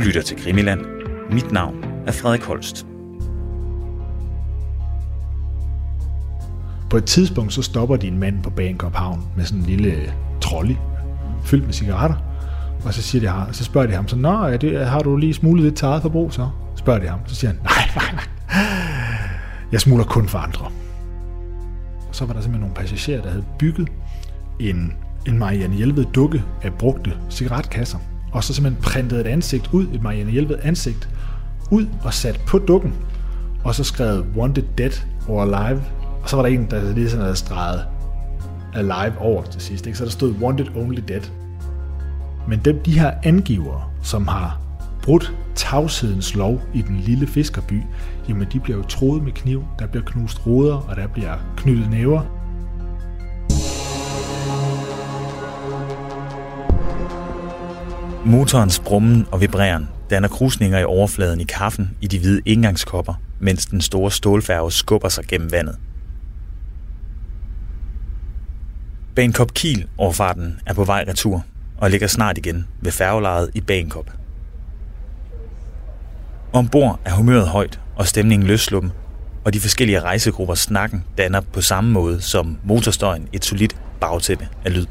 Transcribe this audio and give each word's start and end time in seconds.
lytter 0.00 0.22
til 0.22 0.36
Krimiland. 0.36 0.80
Mit 1.32 1.52
navn 1.52 1.84
er 2.06 2.12
Frederik 2.12 2.42
Holst. 2.42 2.86
På 6.90 6.96
et 6.96 7.04
tidspunkt 7.04 7.52
så 7.52 7.62
stopper 7.62 7.96
din 7.96 8.18
mand 8.18 8.42
på 8.42 8.50
Bangkok 8.50 8.94
Havn 8.94 9.22
med 9.36 9.44
sådan 9.44 9.58
en 9.58 9.66
lille 9.66 10.14
trolley 10.40 10.74
fyldt 11.44 11.64
med 11.64 11.72
cigaretter. 11.72 12.16
Og 12.84 12.94
så, 12.94 13.02
siger 13.02 13.44
de, 13.46 13.54
så 13.54 13.64
spørger 13.64 13.86
de 13.86 13.94
ham 13.94 14.08
så, 14.08 14.16
Nå, 14.16 14.32
er 14.32 14.56
det, 14.56 14.86
har 14.86 15.00
du 15.00 15.16
lige 15.16 15.34
smuglet 15.34 15.64
lidt 15.64 15.76
til 15.76 15.86
eget 15.86 16.02
forbrug 16.02 16.32
så? 16.32 16.48
Spørger 16.76 17.00
de 17.00 17.08
ham. 17.08 17.18
Så 17.26 17.34
siger 17.34 17.50
han, 17.50 17.60
nej, 17.62 17.90
nej, 17.96 18.12
nej. 18.12 18.24
Jeg 19.72 19.80
smuler 19.80 20.04
kun 20.04 20.28
for 20.28 20.38
andre. 20.38 20.64
Og 22.08 22.14
så 22.14 22.24
var 22.24 22.32
der 22.32 22.40
simpelthen 22.40 22.60
nogle 22.60 22.74
passagerer, 22.74 23.22
der 23.22 23.30
havde 23.30 23.44
bygget 23.58 23.88
en, 24.60 24.92
en 25.26 25.38
Marianne 25.38 25.76
Hjelved 25.76 26.04
dukke 26.04 26.42
af 26.62 26.72
brugte 26.74 27.12
cigaretkasser. 27.30 27.98
Og 28.32 28.44
så 28.44 28.54
simpelthen 28.54 28.82
printet 28.82 29.20
et 29.20 29.26
ansigt 29.26 29.70
ud, 29.72 29.86
et 29.92 30.02
Marianne 30.02 30.32
Hjelved 30.32 30.58
ansigt, 30.62 31.08
ud 31.70 31.86
og 32.02 32.14
sat 32.14 32.40
på 32.46 32.58
dukken. 32.58 32.94
Og 33.64 33.74
så 33.74 33.84
skrevet 33.84 34.26
Wanted 34.36 34.64
Dead 34.78 34.92
or 35.28 35.42
Alive. 35.42 35.82
Og 36.22 36.28
så 36.28 36.36
var 36.36 36.42
der 36.42 36.50
en, 36.50 36.70
der 36.70 36.94
lige 36.94 37.10
sådan 37.10 37.22
havde 37.22 37.36
streget 37.36 37.84
Alive 38.74 39.18
over 39.18 39.42
til 39.42 39.60
sidst. 39.60 39.86
Ikke? 39.86 39.98
Så 39.98 40.04
der 40.04 40.10
stod 40.10 40.34
Wanted 40.42 40.76
Only 40.76 41.00
Dead. 41.08 41.22
Men 42.48 42.60
dem, 42.64 42.82
de 42.82 42.98
her 42.98 43.12
angivere, 43.22 43.82
som 44.02 44.28
har 44.28 44.60
brudt 45.02 45.34
tavshedens 45.54 46.34
lov 46.34 46.60
i 46.74 46.82
den 46.82 46.96
lille 46.96 47.26
fiskerby, 47.26 47.82
jamen 48.28 48.46
de 48.52 48.60
bliver 48.60 48.76
jo 48.76 48.84
troet 48.84 49.22
med 49.22 49.32
kniv, 49.32 49.64
der 49.78 49.86
bliver 49.86 50.04
knust 50.04 50.46
ruder, 50.46 50.74
og 50.74 50.96
der 50.96 51.06
bliver 51.06 51.36
knyttet 51.56 51.90
næver. 51.90 52.39
Motorens 58.24 58.80
brummen 58.80 59.26
og 59.30 59.40
vibreren 59.40 59.88
danner 60.10 60.28
krusninger 60.28 60.78
i 60.78 60.84
overfladen 60.84 61.40
i 61.40 61.44
kaffen 61.44 61.96
i 62.00 62.06
de 62.06 62.18
hvide 62.18 62.40
indgangskopper, 62.46 63.14
mens 63.38 63.66
den 63.66 63.80
store 63.80 64.10
stålfærge 64.10 64.72
skubber 64.72 65.08
sig 65.08 65.24
gennem 65.24 65.52
vandet. 65.52 65.78
Bankop 69.14 69.54
Kiel 69.54 69.86
overfarten 69.98 70.60
er 70.66 70.74
på 70.74 70.84
vej 70.84 71.04
retur 71.08 71.44
og 71.78 71.90
ligger 71.90 72.06
snart 72.06 72.38
igen 72.38 72.66
ved 72.80 72.92
færgelejet 72.92 73.50
i 73.54 73.60
Bankop. 73.60 74.10
Ombord 76.52 77.00
er 77.04 77.12
humøret 77.12 77.48
højt 77.48 77.80
og 77.96 78.06
stemningen 78.06 78.48
løsluppen, 78.48 78.92
og 79.44 79.54
de 79.54 79.60
forskellige 79.60 80.00
rejsegrupper 80.00 80.54
snakken 80.54 81.04
danner 81.18 81.40
på 81.40 81.60
samme 81.60 81.90
måde 81.90 82.20
som 82.20 82.58
motorstøjen 82.64 83.28
et 83.32 83.44
solidt 83.44 83.76
bagtæppe 84.00 84.48
af 84.64 84.74
lyd. 84.74 84.86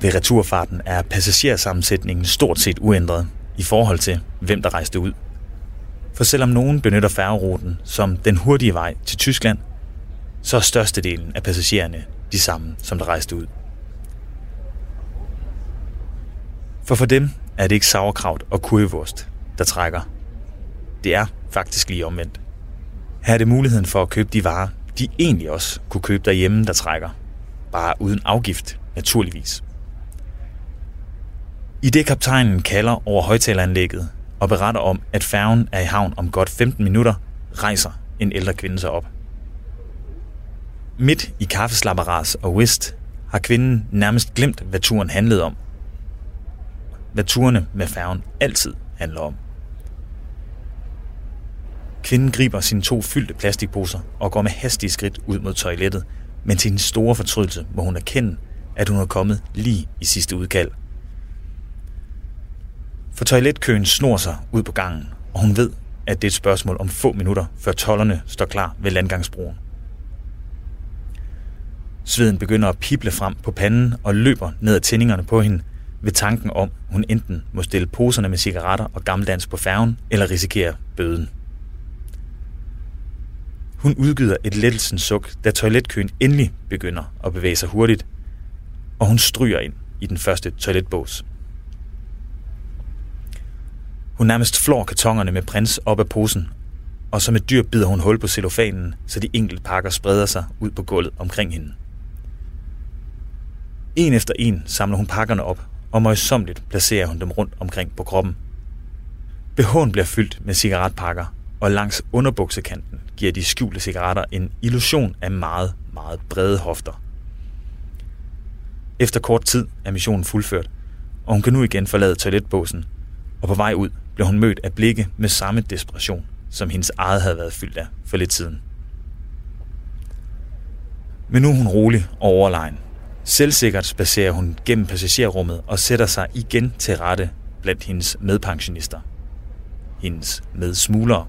Ved 0.00 0.14
returfarten 0.14 0.80
er 0.86 1.02
passagersammensætningen 1.02 2.24
stort 2.24 2.60
set 2.60 2.78
uændret 2.78 3.28
i 3.56 3.62
forhold 3.62 3.98
til, 3.98 4.20
hvem 4.40 4.62
der 4.62 4.74
rejste 4.74 5.00
ud. 5.00 5.12
For 6.14 6.24
selvom 6.24 6.48
nogen 6.48 6.80
benytter 6.80 7.08
færgeruten 7.08 7.78
som 7.84 8.16
den 8.16 8.36
hurtige 8.36 8.74
vej 8.74 8.94
til 9.06 9.18
Tyskland, 9.18 9.58
så 10.42 10.56
er 10.56 10.60
størstedelen 10.60 11.32
af 11.34 11.42
passagererne 11.42 12.04
de 12.32 12.38
samme, 12.38 12.76
som 12.82 12.98
der 12.98 13.08
rejste 13.08 13.36
ud. 13.36 13.46
For 16.84 16.94
for 16.94 17.06
dem 17.06 17.30
er 17.58 17.66
det 17.66 17.74
ikke 17.74 17.86
sauerkraut 17.86 18.44
og 18.50 18.62
kurvevurst, 18.62 19.28
der 19.58 19.64
trækker. 19.64 20.00
Det 21.04 21.14
er 21.14 21.26
faktisk 21.50 21.88
lige 21.88 22.06
omvendt. 22.06 22.40
Her 23.22 23.34
er 23.34 23.38
det 23.38 23.48
muligheden 23.48 23.86
for 23.86 24.02
at 24.02 24.10
købe 24.10 24.28
de 24.32 24.44
varer, 24.44 24.68
de 24.98 25.08
egentlig 25.18 25.50
også 25.50 25.80
kunne 25.88 26.02
købe 26.02 26.22
derhjemme, 26.24 26.64
der 26.64 26.72
trækker. 26.72 27.08
Bare 27.72 27.94
uden 27.98 28.20
afgift, 28.24 28.80
naturligvis. 28.96 29.62
I 31.82 31.90
det 31.90 32.06
kaptajnen 32.06 32.62
kalder 32.62 33.08
over 33.08 33.22
højtaleranlægget 33.22 34.08
og 34.40 34.48
beretter 34.48 34.80
om, 34.80 35.00
at 35.12 35.24
færgen 35.24 35.68
er 35.72 35.80
i 35.80 35.84
havn 35.84 36.14
om 36.16 36.30
godt 36.30 36.50
15 36.50 36.84
minutter, 36.84 37.14
rejser 37.54 37.90
en 38.18 38.32
ældre 38.32 38.54
kvinde 38.54 38.78
sig 38.78 38.90
op. 38.90 39.06
Midt 40.98 41.32
i 41.38 41.44
kaffeslapperas 41.44 42.34
og 42.34 42.54
whist 42.54 42.96
har 43.30 43.38
kvinden 43.38 43.86
nærmest 43.92 44.34
glemt, 44.34 44.60
hvad 44.60 44.80
turen 44.80 45.10
handlede 45.10 45.42
om. 45.42 45.56
Hvad 47.12 47.24
turene 47.24 47.66
med 47.74 47.86
færgen 47.86 48.22
altid 48.40 48.74
handler 48.96 49.20
om. 49.20 49.34
Kvinden 52.02 52.30
griber 52.30 52.60
sine 52.60 52.82
to 52.82 53.02
fyldte 53.02 53.34
plastikposer 53.34 53.98
og 54.18 54.32
går 54.32 54.42
med 54.42 54.50
hastige 54.50 54.90
skridt 54.90 55.18
ud 55.26 55.38
mod 55.38 55.54
toilettet, 55.54 56.04
men 56.44 56.56
til 56.56 56.72
en 56.72 56.78
store 56.78 57.14
fortrydelse 57.14 57.66
må 57.74 57.82
hun 57.82 57.96
erkende, 57.96 58.36
at 58.76 58.88
hun 58.88 58.98
er 58.98 59.06
kommet 59.06 59.42
lige 59.54 59.88
i 60.00 60.04
sidste 60.04 60.36
udkald. 60.36 60.70
For 63.20 63.24
toiletkøen 63.24 63.84
snor 63.84 64.16
sig 64.16 64.36
ud 64.52 64.62
på 64.62 64.72
gangen, 64.72 65.08
og 65.34 65.40
hun 65.40 65.56
ved, 65.56 65.70
at 66.06 66.22
det 66.22 66.28
er 66.28 66.30
et 66.30 66.34
spørgsmål 66.34 66.76
om 66.80 66.88
få 66.88 67.12
minutter, 67.12 67.44
før 67.58 67.72
tollerne 67.72 68.22
står 68.26 68.44
klar 68.44 68.76
ved 68.78 68.90
landgangsbroen. 68.90 69.54
Sveden 72.04 72.38
begynder 72.38 72.68
at 72.68 72.78
pible 72.78 73.10
frem 73.10 73.34
på 73.34 73.50
panden 73.50 73.94
og 74.02 74.14
løber 74.14 74.50
ned 74.60 74.74
ad 74.74 74.80
tændingerne 74.80 75.24
på 75.24 75.40
hende 75.40 75.62
ved 76.02 76.12
tanken 76.12 76.50
om, 76.50 76.70
hun 76.90 77.04
enten 77.08 77.42
må 77.52 77.62
stille 77.62 77.86
poserne 77.86 78.28
med 78.28 78.38
cigaretter 78.38 78.86
og 78.94 79.04
gammeldans 79.04 79.46
på 79.46 79.56
færgen, 79.56 79.98
eller 80.10 80.30
risikere 80.30 80.74
bøden. 80.96 81.30
Hun 83.76 83.94
udgiver 83.94 84.36
et 84.44 84.56
lettelsens 84.56 85.02
suk, 85.02 85.30
da 85.44 85.50
toiletkøen 85.50 86.10
endelig 86.20 86.52
begynder 86.68 87.14
at 87.24 87.32
bevæge 87.32 87.56
sig 87.56 87.68
hurtigt, 87.68 88.06
og 88.98 89.06
hun 89.06 89.18
stryger 89.18 89.58
ind 89.58 89.72
i 90.00 90.06
den 90.06 90.18
første 90.18 90.50
toiletbås. 90.50 91.24
Hun 94.20 94.26
nærmest 94.26 94.64
flår 94.64 94.84
kartongerne 94.84 95.32
med 95.32 95.42
prins 95.42 95.78
op 95.78 96.00
af 96.00 96.08
posen, 96.08 96.48
og 97.10 97.22
som 97.22 97.36
et 97.36 97.50
dyr 97.50 97.62
bider 97.62 97.86
hun 97.86 98.00
hul 98.00 98.18
på 98.18 98.28
cellofanen, 98.28 98.94
så 99.06 99.20
de 99.20 99.28
enkelte 99.32 99.62
pakker 99.62 99.90
spreder 99.90 100.26
sig 100.26 100.44
ud 100.58 100.70
på 100.70 100.82
gulvet 100.82 101.12
omkring 101.18 101.52
hende. 101.52 101.72
En 103.96 104.12
efter 104.12 104.34
en 104.38 104.62
samler 104.66 104.96
hun 104.96 105.06
pakkerne 105.06 105.42
op, 105.42 105.66
og 105.92 106.02
møjsomligt 106.02 106.62
placerer 106.68 107.06
hun 107.06 107.20
dem 107.20 107.30
rundt 107.30 107.54
omkring 107.60 107.96
på 107.96 108.04
kroppen. 108.04 108.36
BH'en 109.60 109.90
bliver 109.90 110.04
fyldt 110.04 110.46
med 110.46 110.54
cigaretpakker, 110.54 111.34
og 111.60 111.70
langs 111.70 112.02
underbuksekanten 112.12 113.00
giver 113.16 113.32
de 113.32 113.44
skjulte 113.44 113.80
cigaretter 113.80 114.24
en 114.32 114.52
illusion 114.62 115.16
af 115.22 115.30
meget, 115.30 115.74
meget 115.92 116.20
brede 116.28 116.58
hofter. 116.58 117.02
Efter 118.98 119.20
kort 119.20 119.44
tid 119.44 119.66
er 119.84 119.90
missionen 119.90 120.24
fuldført, 120.24 120.70
og 121.26 121.32
hun 121.32 121.42
kan 121.42 121.52
nu 121.52 121.62
igen 121.62 121.86
forlade 121.86 122.14
toiletbåsen, 122.14 122.84
og 123.42 123.48
på 123.48 123.54
vej 123.54 123.74
ud 123.74 123.90
blev 124.20 124.26
hun 124.26 124.38
mødt 124.38 124.60
af 124.64 124.72
blikke 124.72 125.08
med 125.16 125.28
samme 125.28 125.60
desperation, 125.60 126.26
som 126.50 126.70
hendes 126.70 126.92
eget 126.98 127.22
havde 127.22 127.36
været 127.36 127.52
fyldt 127.52 127.76
af 127.76 127.86
for 128.06 128.16
lidt 128.16 128.32
siden. 128.32 128.62
Men 131.28 131.42
nu 131.42 131.48
er 131.48 131.54
hun 131.54 131.68
rolig 131.68 132.06
og 132.12 132.28
overlegen, 132.28 132.78
Selvsikkert 133.24 133.86
spacerer 133.86 134.32
hun 134.32 134.58
gennem 134.64 134.86
passagerrummet 134.86 135.60
og 135.66 135.78
sætter 135.78 136.06
sig 136.06 136.26
igen 136.34 136.74
til 136.78 136.96
rette 136.96 137.30
blandt 137.62 137.84
hendes 137.84 138.16
medpensionister. 138.20 139.00
Hendes 140.02 140.42
medsmuglere, 140.54 141.26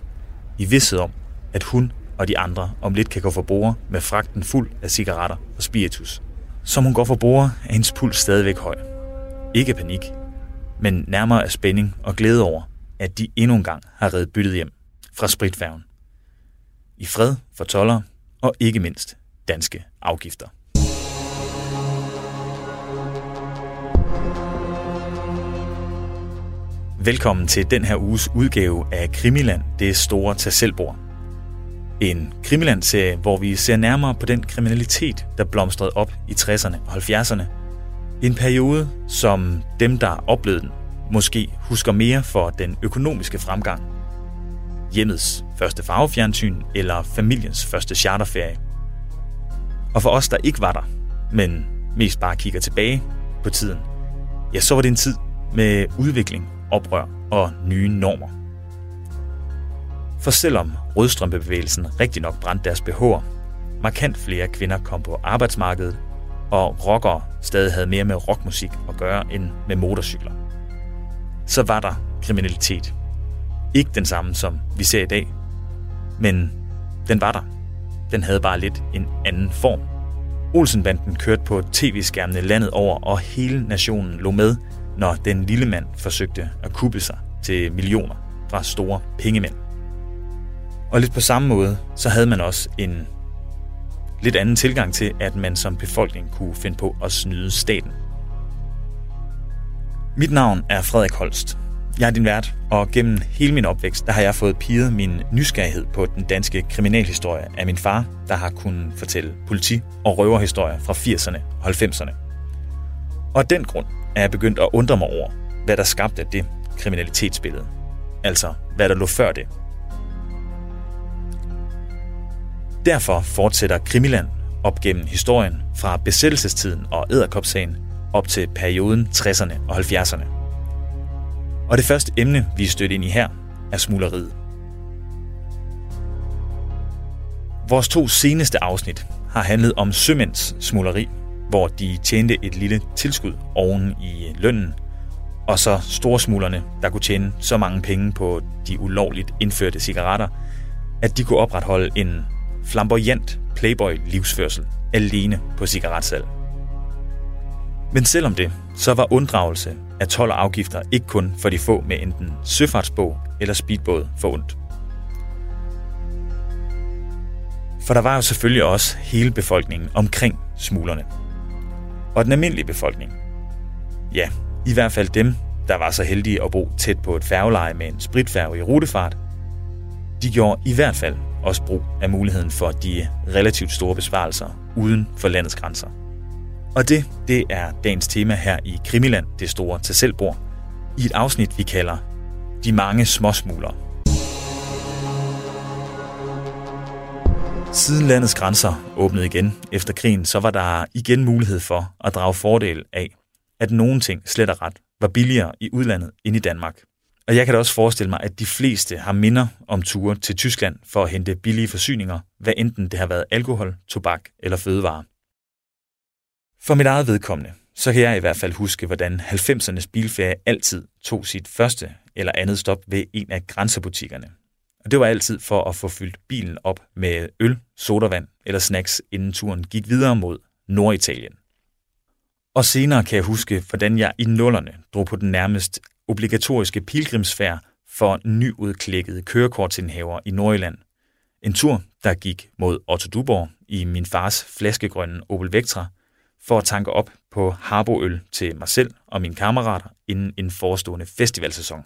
i 0.58 0.66
vidsthed 0.66 1.00
om, 1.00 1.12
at 1.54 1.64
hun 1.64 1.92
og 2.18 2.28
de 2.28 2.38
andre 2.38 2.72
om 2.82 2.94
lidt 2.94 3.10
kan 3.10 3.22
gå 3.22 3.32
for 3.32 3.42
bord 3.42 3.76
med 3.90 4.02
fragten 4.02 4.44
fuld 4.44 4.72
af 4.82 4.92
cigaretter 4.92 5.36
og 5.58 5.64
spiritus. 5.64 6.22
Som 6.64 6.84
hun 6.84 6.94
går 6.94 7.04
for 7.04 7.16
bord, 7.16 7.44
er 7.68 7.74
hendes 7.74 7.92
puls 7.92 8.18
stadigvæk 8.18 8.58
høj. 8.58 8.76
Ikke 9.54 9.74
panik, 9.74 10.02
men 10.82 11.06
nærmere 11.08 11.44
af 11.44 11.52
spænding 11.52 11.96
og 12.04 12.16
glæde 12.16 12.44
over, 12.44 12.71
at 13.02 13.18
de 13.18 13.28
endnu 13.36 13.56
en 13.56 13.64
gang 13.64 13.84
har 13.96 14.14
reddet 14.14 14.34
byttet 14.34 14.54
hjem 14.54 14.70
fra 15.14 15.28
spritfærgen. 15.28 15.84
I 16.98 17.06
fred 17.06 17.36
for 17.54 17.64
toller 17.64 18.02
og 18.42 18.54
ikke 18.60 18.80
mindst 18.80 19.18
danske 19.48 19.84
afgifter. 20.02 20.48
Velkommen 27.04 27.48
til 27.48 27.72
den 27.72 27.86
her 27.86 27.96
uges 27.96 28.30
udgave 28.36 28.86
af 28.94 29.12
Krimiland, 29.12 29.62
det 29.80 29.98
store 29.98 30.36
tasselbord. 30.36 30.96
En 32.02 32.34
Krimiland-serie, 32.44 33.16
hvor 33.16 33.38
vi 33.38 33.56
ser 33.56 33.78
nærmere 33.78 34.16
på 34.16 34.26
den 34.26 34.44
kriminalitet, 34.44 35.28
der 35.38 35.44
blomstrede 35.44 35.92
op 35.96 36.12
i 36.28 36.32
60'erne 36.32 36.76
og 36.88 36.98
70'erne. 36.98 37.44
En 38.22 38.36
periode, 38.36 38.90
som 39.08 39.64
dem, 39.80 39.98
der 39.98 40.24
oplevede 40.28 40.62
den, 40.62 40.70
måske 41.12 41.54
husker 41.62 41.92
mere 41.92 42.24
for 42.24 42.50
den 42.50 42.78
økonomiske 42.82 43.40
fremgang. 43.40 43.84
Hjemmets 44.94 45.46
første 45.58 45.84
farvefjernsyn 45.84 46.62
eller 46.76 47.04
familiens 47.04 47.66
første 47.66 47.96
charterferie. 47.96 48.58
Og 49.96 50.02
for 50.02 50.10
os, 50.10 50.30
der 50.30 50.38
ikke 50.44 50.62
var 50.62 50.72
der, 50.72 50.90
men 51.32 51.66
mest 51.98 52.20
bare 52.20 52.36
kigger 52.36 52.60
tilbage 52.60 53.04
på 53.44 53.50
tiden, 53.50 53.80
ja, 54.54 54.60
så 54.60 54.76
var 54.76 54.82
det 54.82 54.90
en 54.90 54.96
tid 54.96 55.16
med 55.54 55.86
udvikling 56.00 56.50
oprør 56.72 57.06
og 57.32 57.52
nye 57.66 57.88
normer. 57.88 58.28
For 60.20 60.32
selvom 60.32 60.72
rødstrømpebevægelsen 60.96 62.00
rigtig 62.00 62.22
nok 62.22 62.40
brændte 62.42 62.64
deres 62.64 62.82
behov, 62.82 63.24
markant 63.82 64.18
flere 64.18 64.48
kvinder 64.48 64.78
kom 64.78 65.04
på 65.04 65.20
arbejdsmarkedet, 65.24 65.98
og 66.52 66.88
rockere 66.88 67.22
stadig 67.42 67.74
havde 67.74 67.88
mere 67.88 68.04
med 68.04 68.28
rockmusik 68.28 68.72
at 68.90 68.98
gøre 68.98 69.34
end 69.34 69.50
med 69.68 69.76
motorcykler. 69.76 70.41
Så 71.52 71.64
var 71.64 71.80
der 71.80 71.94
kriminalitet. 72.24 72.94
Ikke 73.74 73.92
den 73.96 74.06
samme, 74.06 74.34
som 74.34 74.60
vi 74.78 74.84
ser 74.84 75.02
i 75.02 75.06
dag, 75.06 75.28
men 76.20 76.52
den 77.08 77.22
var 77.22 77.32
der. 77.32 77.42
Den 78.12 78.24
havde 78.24 78.40
bare 78.40 78.60
lidt 78.60 78.84
en 78.94 79.06
anden 79.26 79.50
form. 79.50 79.80
Olsenbanden 80.54 81.16
kørte 81.16 81.44
på 81.44 81.62
tv-skærmene 81.72 82.42
landet 82.42 82.70
over, 82.70 83.04
og 83.04 83.20
hele 83.20 83.68
nationen 83.68 84.20
lå 84.20 84.32
med, 84.32 84.56
når 84.98 85.14
den 85.14 85.46
lille 85.46 85.66
mand 85.66 85.86
forsøgte 85.98 86.50
at 86.64 86.74
kuppe 86.74 87.00
sig 87.00 87.18
til 87.44 87.74
millioner 87.74 88.16
fra 88.50 88.64
store 88.64 89.00
pengemænd. 89.20 89.54
Og 90.92 91.02
lidt 91.02 91.14
på 91.14 91.22
samme 91.22 91.48
måde, 91.48 91.78
så 91.96 92.10
havde 92.10 92.28
man 92.28 92.42
også 92.42 92.70
en 92.78 93.08
lidt 94.22 94.36
anden 94.36 94.56
tilgang 94.56 94.94
til, 94.94 95.12
at 95.20 95.36
man 95.36 95.56
som 95.56 95.76
befolkning 95.76 96.32
kunne 96.32 96.56
finde 96.56 96.78
på 96.78 96.96
at 97.04 97.12
snyde 97.12 97.52
staten. 97.52 97.92
Mit 100.18 100.32
navn 100.32 100.64
er 100.70 100.82
Frederik 100.82 101.14
Holst. 101.14 101.58
Jeg 102.00 102.08
er 102.08 102.12
din 102.12 102.26
vært, 102.26 102.54
og 102.72 102.92
gennem 102.92 103.18
hele 103.30 103.54
min 103.54 103.66
opvækst, 103.66 104.06
der 104.06 104.12
har 104.12 104.22
jeg 104.22 104.36
fået 104.36 104.58
piget 104.58 104.94
min 104.94 105.22
nysgerrighed 105.32 105.86
på 105.94 106.06
den 106.06 106.24
danske 106.24 106.66
kriminalhistorie 106.70 107.48
af 107.58 107.66
min 107.66 107.78
far, 107.78 108.06
der 108.28 108.36
har 108.36 108.50
kunnet 108.50 108.94
fortælle 108.98 109.34
politi- 109.48 109.82
og 110.06 110.18
røverhistorier 110.18 110.80
fra 110.80 110.94
80'erne 110.94 111.38
og 111.64 111.70
90'erne. 111.70 112.12
Og 113.34 113.40
af 113.40 113.48
den 113.48 113.64
grund 113.64 113.86
er 114.16 114.22
jeg 114.22 114.32
begyndt 114.32 114.60
at 114.60 114.70
undre 114.74 114.98
mig 114.98 115.08
over, 115.08 115.30
hvad 115.66 115.78
der 115.78 115.84
skabte 115.84 116.26
det 116.32 116.46
kriminalitetsbillede. 116.78 117.66
Altså, 118.24 118.54
hvad 118.76 118.90
der 118.90 118.96
lå 118.96 119.06
før 119.06 119.32
det. 119.32 119.48
Derfor 122.86 123.22
fortsætter 123.22 123.78
Krimiland 123.78 124.28
op 124.64 124.82
gennem 124.82 125.06
historien 125.06 125.62
fra 125.76 125.98
besættelsestiden 125.98 126.86
og 126.92 127.06
æderkopsagen 127.12 127.78
op 128.14 128.28
til 128.28 128.48
perioden 128.56 129.08
60'erne 129.16 129.54
og 129.68 129.78
70'erne. 129.78 130.26
Og 131.70 131.78
det 131.78 131.86
første 131.86 132.12
emne, 132.18 132.48
vi 132.58 132.64
er 132.64 132.68
stødt 132.68 132.92
ind 132.92 133.06
i 133.06 133.10
her, 133.10 133.30
er 133.72 133.78
smugleriet. 133.78 134.32
Vores 137.70 137.88
to 137.88 138.08
seneste 138.08 138.64
afsnit 138.64 139.06
har 139.30 139.44
handlet 139.44 139.74
om 139.78 139.92
sømænds 139.92 140.56
smugleri, 140.60 141.10
hvor 141.50 141.68
de 141.68 141.98
tjente 142.04 142.38
et 142.42 142.56
lille 142.56 142.82
tilskud 142.96 143.34
oven 143.56 143.96
i 144.02 144.36
lønnen, 144.38 144.74
og 145.48 145.60
så 145.60 145.80
storsmuglerne, 145.82 146.64
der 146.82 146.90
kunne 146.90 147.02
tjene 147.02 147.34
så 147.40 147.58
mange 147.58 147.82
penge 147.82 148.12
på 148.12 148.42
de 148.68 148.80
ulovligt 148.80 149.34
indførte 149.40 149.80
cigaretter, 149.80 150.28
at 151.02 151.18
de 151.18 151.24
kunne 151.24 151.40
opretholde 151.40 151.90
en 151.96 152.26
flamboyant 152.66 153.40
playboy-livsførsel 153.56 154.66
alene 154.94 155.40
på 155.58 155.66
cigaretsalg. 155.66 156.26
Men 157.94 158.06
selvom 158.06 158.36
det, 158.36 158.52
så 158.76 158.94
var 158.94 159.14
unddragelse 159.14 159.76
af 160.00 160.08
12 160.08 160.32
og 160.32 160.42
afgifter 160.42 160.82
ikke 160.92 161.08
kun 161.08 161.34
for 161.42 161.50
de 161.50 161.60
få 161.60 161.84
med 161.88 161.98
enten 162.02 162.34
søfartsbog 162.44 163.18
eller 163.42 163.54
speedbåd 163.54 164.08
for 164.18 164.34
ondt. 164.34 164.58
For 167.82 167.94
der 167.94 168.02
var 168.02 168.16
jo 168.16 168.22
selvfølgelig 168.22 168.64
også 168.64 168.98
hele 168.98 169.32
befolkningen 169.32 169.90
omkring 169.94 170.40
smuglerne. 170.58 171.04
Og 172.16 172.24
den 172.24 172.32
almindelige 172.32 172.66
befolkning. 172.66 173.14
Ja, 174.14 174.30
i 174.66 174.74
hvert 174.74 174.92
fald 174.92 175.10
dem, 175.10 175.36
der 175.68 175.76
var 175.76 175.92
så 175.92 176.04
heldige 176.04 176.44
at 176.44 176.52
bo 176.52 176.70
tæt 176.78 177.00
på 177.00 177.16
et 177.16 177.24
færgeleje 177.24 177.74
med 177.74 177.88
en 177.88 178.00
spritfærge 178.00 178.58
i 178.58 178.62
rutefart, 178.62 179.18
de 180.22 180.32
gjorde 180.32 180.62
i 180.66 180.74
hvert 180.74 180.96
fald 180.96 181.16
også 181.44 181.64
brug 181.64 181.84
af 182.02 182.10
muligheden 182.10 182.52
for 182.52 182.72
de 182.72 183.08
relativt 183.28 183.72
store 183.72 183.96
besparelser 183.96 184.72
uden 184.76 185.08
for 185.18 185.28
landets 185.28 185.56
grænser. 185.56 185.88
Og 186.76 186.90
det, 186.90 187.06
det 187.28 187.44
er 187.50 187.72
dagens 187.84 188.08
tema 188.08 188.36
her 188.36 188.60
i 188.66 188.80
Krimiland, 188.86 189.26
det 189.40 189.50
store 189.50 189.80
til 189.80 189.96
selvbord, 189.96 190.38
i 190.98 191.06
et 191.06 191.12
afsnit, 191.12 191.58
vi 191.58 191.64
kalder 191.64 191.98
De 192.64 192.72
mange 192.74 193.06
småsmuglere. 193.06 193.76
Siden 197.74 198.08
landets 198.08 198.36
grænser 198.36 198.94
åbnede 198.98 199.26
igen 199.26 199.54
efter 199.72 199.94
krigen, 199.94 200.26
så 200.26 200.40
var 200.40 200.52
der 200.52 200.86
igen 200.94 201.26
mulighed 201.26 201.60
for 201.60 201.96
at 202.04 202.16
drage 202.16 202.34
fordel 202.34 202.84
af, 202.94 203.16
at 203.60 203.72
nogle 203.72 204.00
ting 204.00 204.22
slet 204.30 204.50
og 204.50 204.62
ret 204.62 204.80
var 205.02 205.08
billigere 205.08 205.52
i 205.60 205.70
udlandet 205.74 206.12
end 206.26 206.36
i 206.36 206.40
Danmark. 206.40 206.82
Og 207.28 207.36
jeg 207.36 207.46
kan 207.46 207.54
da 207.54 207.60
også 207.60 207.74
forestille 207.74 208.10
mig, 208.10 208.20
at 208.24 208.40
de 208.40 208.46
fleste 208.46 208.98
har 208.98 209.12
minder 209.12 209.48
om 209.68 209.82
ture 209.82 210.16
til 210.16 210.36
Tyskland 210.36 210.76
for 210.86 211.04
at 211.04 211.10
hente 211.10 211.36
billige 211.36 211.68
forsyninger, 211.68 212.20
hvad 212.40 212.54
enten 212.58 212.88
det 212.88 213.00
har 213.00 213.08
været 213.08 213.26
alkohol, 213.32 213.76
tobak 213.88 214.22
eller 214.44 214.58
fødevarer. 214.58 215.04
For 216.64 216.76
mit 216.76 216.88
eget 216.88 217.08
vedkommende, 217.08 217.54
så 217.76 217.94
kan 217.94 218.02
jeg 218.02 218.18
i 218.18 218.20
hvert 218.20 218.38
fald 218.38 218.54
huske, 218.54 218.86
hvordan 218.86 219.20
90'ernes 219.20 219.86
bilferie 219.94 220.36
altid 220.46 220.88
tog 221.04 221.26
sit 221.26 221.48
første 221.48 221.94
eller 222.16 222.32
andet 222.36 222.60
stop 222.60 222.78
ved 222.88 223.04
en 223.14 223.32
af 223.32 223.48
grænsebutikkerne. 223.48 224.32
Og 224.86 224.92
det 224.92 225.00
var 225.00 225.06
altid 225.06 225.40
for 225.40 225.64
at 225.64 225.76
få 225.76 225.88
fyldt 225.88 226.18
bilen 226.28 226.58
op 226.64 226.80
med 226.96 227.30
øl, 227.40 227.58
sodavand 227.78 228.28
eller 228.46 228.60
snacks, 228.60 229.02
inden 229.12 229.34
turen 229.34 229.64
gik 229.64 229.90
videre 229.90 230.16
mod 230.16 230.40
Norditalien. 230.68 231.34
Og 232.56 232.66
senere 232.66 233.04
kan 233.04 233.16
jeg 233.16 233.24
huske, 233.24 233.64
hvordan 233.70 233.98
jeg 233.98 234.14
i 234.18 234.24
nullerne 234.24 234.74
drog 234.94 235.06
på 235.06 235.16
den 235.16 235.32
nærmest 235.32 235.80
obligatoriske 236.08 236.82
pilgrimsfærd 236.82 237.60
for 237.90 238.20
nyudklækkede 238.26 239.22
kørekortindhaver 239.22 240.20
i 240.26 240.32
Nordjylland. 240.32 240.78
En 241.42 241.54
tur, 241.54 241.84
der 242.04 242.14
gik 242.14 242.50
mod 242.60 242.80
Otto 242.88 243.10
Duborg 243.14 243.50
i 243.68 243.86
min 243.86 244.06
fars 244.06 244.44
flaskegrønne 244.44 245.22
Opel 245.30 245.54
Vectra– 245.54 245.88
for 246.44 246.58
at 246.58 246.64
tanke 246.64 246.92
op 246.92 247.10
på 247.32 247.52
Harboøl 247.52 248.22
til 248.32 248.56
mig 248.56 248.68
selv 248.68 248.92
og 249.08 249.22
mine 249.22 249.36
kammerater 249.36 249.90
inden 250.08 250.34
en 250.38 250.52
forestående 250.52 251.06
festivalsæson. 251.06 251.86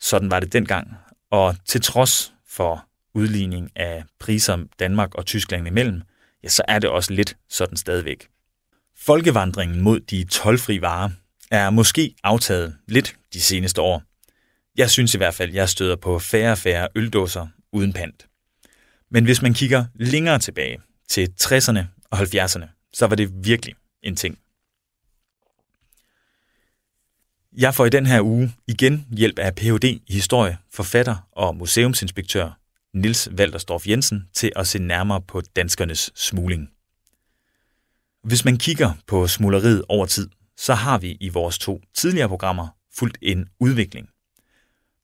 Sådan 0.00 0.30
var 0.30 0.40
det 0.40 0.52
dengang, 0.52 0.94
og 1.30 1.56
til 1.64 1.80
trods 1.80 2.32
for 2.48 2.86
udligning 3.14 3.70
af 3.76 4.04
priser 4.20 4.58
Danmark 4.78 5.14
og 5.14 5.26
Tyskland 5.26 5.66
imellem, 5.66 6.02
ja, 6.42 6.48
så 6.48 6.62
er 6.68 6.78
det 6.78 6.90
også 6.90 7.12
lidt 7.12 7.36
sådan 7.48 7.76
stadigvæk. 7.76 8.28
Folkevandringen 8.96 9.80
mod 9.80 10.00
de 10.00 10.24
tolvfri 10.24 10.80
varer 10.80 11.10
er 11.50 11.70
måske 11.70 12.14
aftaget 12.22 12.76
lidt 12.88 13.16
de 13.32 13.40
seneste 13.40 13.80
år. 13.80 14.02
Jeg 14.76 14.90
synes 14.90 15.14
i 15.14 15.16
hvert 15.16 15.34
fald, 15.34 15.52
jeg 15.52 15.68
støder 15.68 15.96
på 15.96 16.18
færre 16.18 16.52
og 16.52 16.58
færre 16.58 16.88
øldåser 16.94 17.46
uden 17.72 17.92
pant. 17.92 18.26
Men 19.10 19.24
hvis 19.24 19.42
man 19.42 19.54
kigger 19.54 19.84
længere 19.94 20.38
tilbage 20.38 20.78
til 21.08 21.32
60'erne 21.42 21.80
og 22.10 22.18
70'erne, 22.18 22.75
så 22.96 23.06
var 23.06 23.16
det 23.16 23.44
virkelig 23.44 23.74
en 24.02 24.16
ting. 24.16 24.38
Jeg 27.56 27.74
får 27.74 27.86
i 27.86 27.90
den 27.90 28.06
her 28.06 28.20
uge 28.20 28.54
igen 28.66 29.06
hjælp 29.10 29.38
af 29.38 29.54
Ph.D. 29.54 29.84
i 29.84 30.02
historie, 30.08 30.58
forfatter 30.72 31.28
og 31.32 31.56
museumsinspektør 31.56 32.58
Nils 32.94 33.28
Waltersdorf 33.30 33.88
Jensen 33.88 34.28
til 34.34 34.52
at 34.56 34.66
se 34.66 34.78
nærmere 34.78 35.22
på 35.22 35.40
danskernes 35.40 36.10
smugling. 36.14 36.70
Hvis 38.22 38.44
man 38.44 38.56
kigger 38.56 38.92
på 39.06 39.26
smugleriet 39.26 39.84
over 39.88 40.06
tid, 40.06 40.30
så 40.56 40.74
har 40.74 40.98
vi 40.98 41.16
i 41.20 41.28
vores 41.28 41.58
to 41.58 41.82
tidligere 41.94 42.28
programmer 42.28 42.68
fulgt 42.94 43.18
en 43.22 43.48
udvikling. 43.60 44.08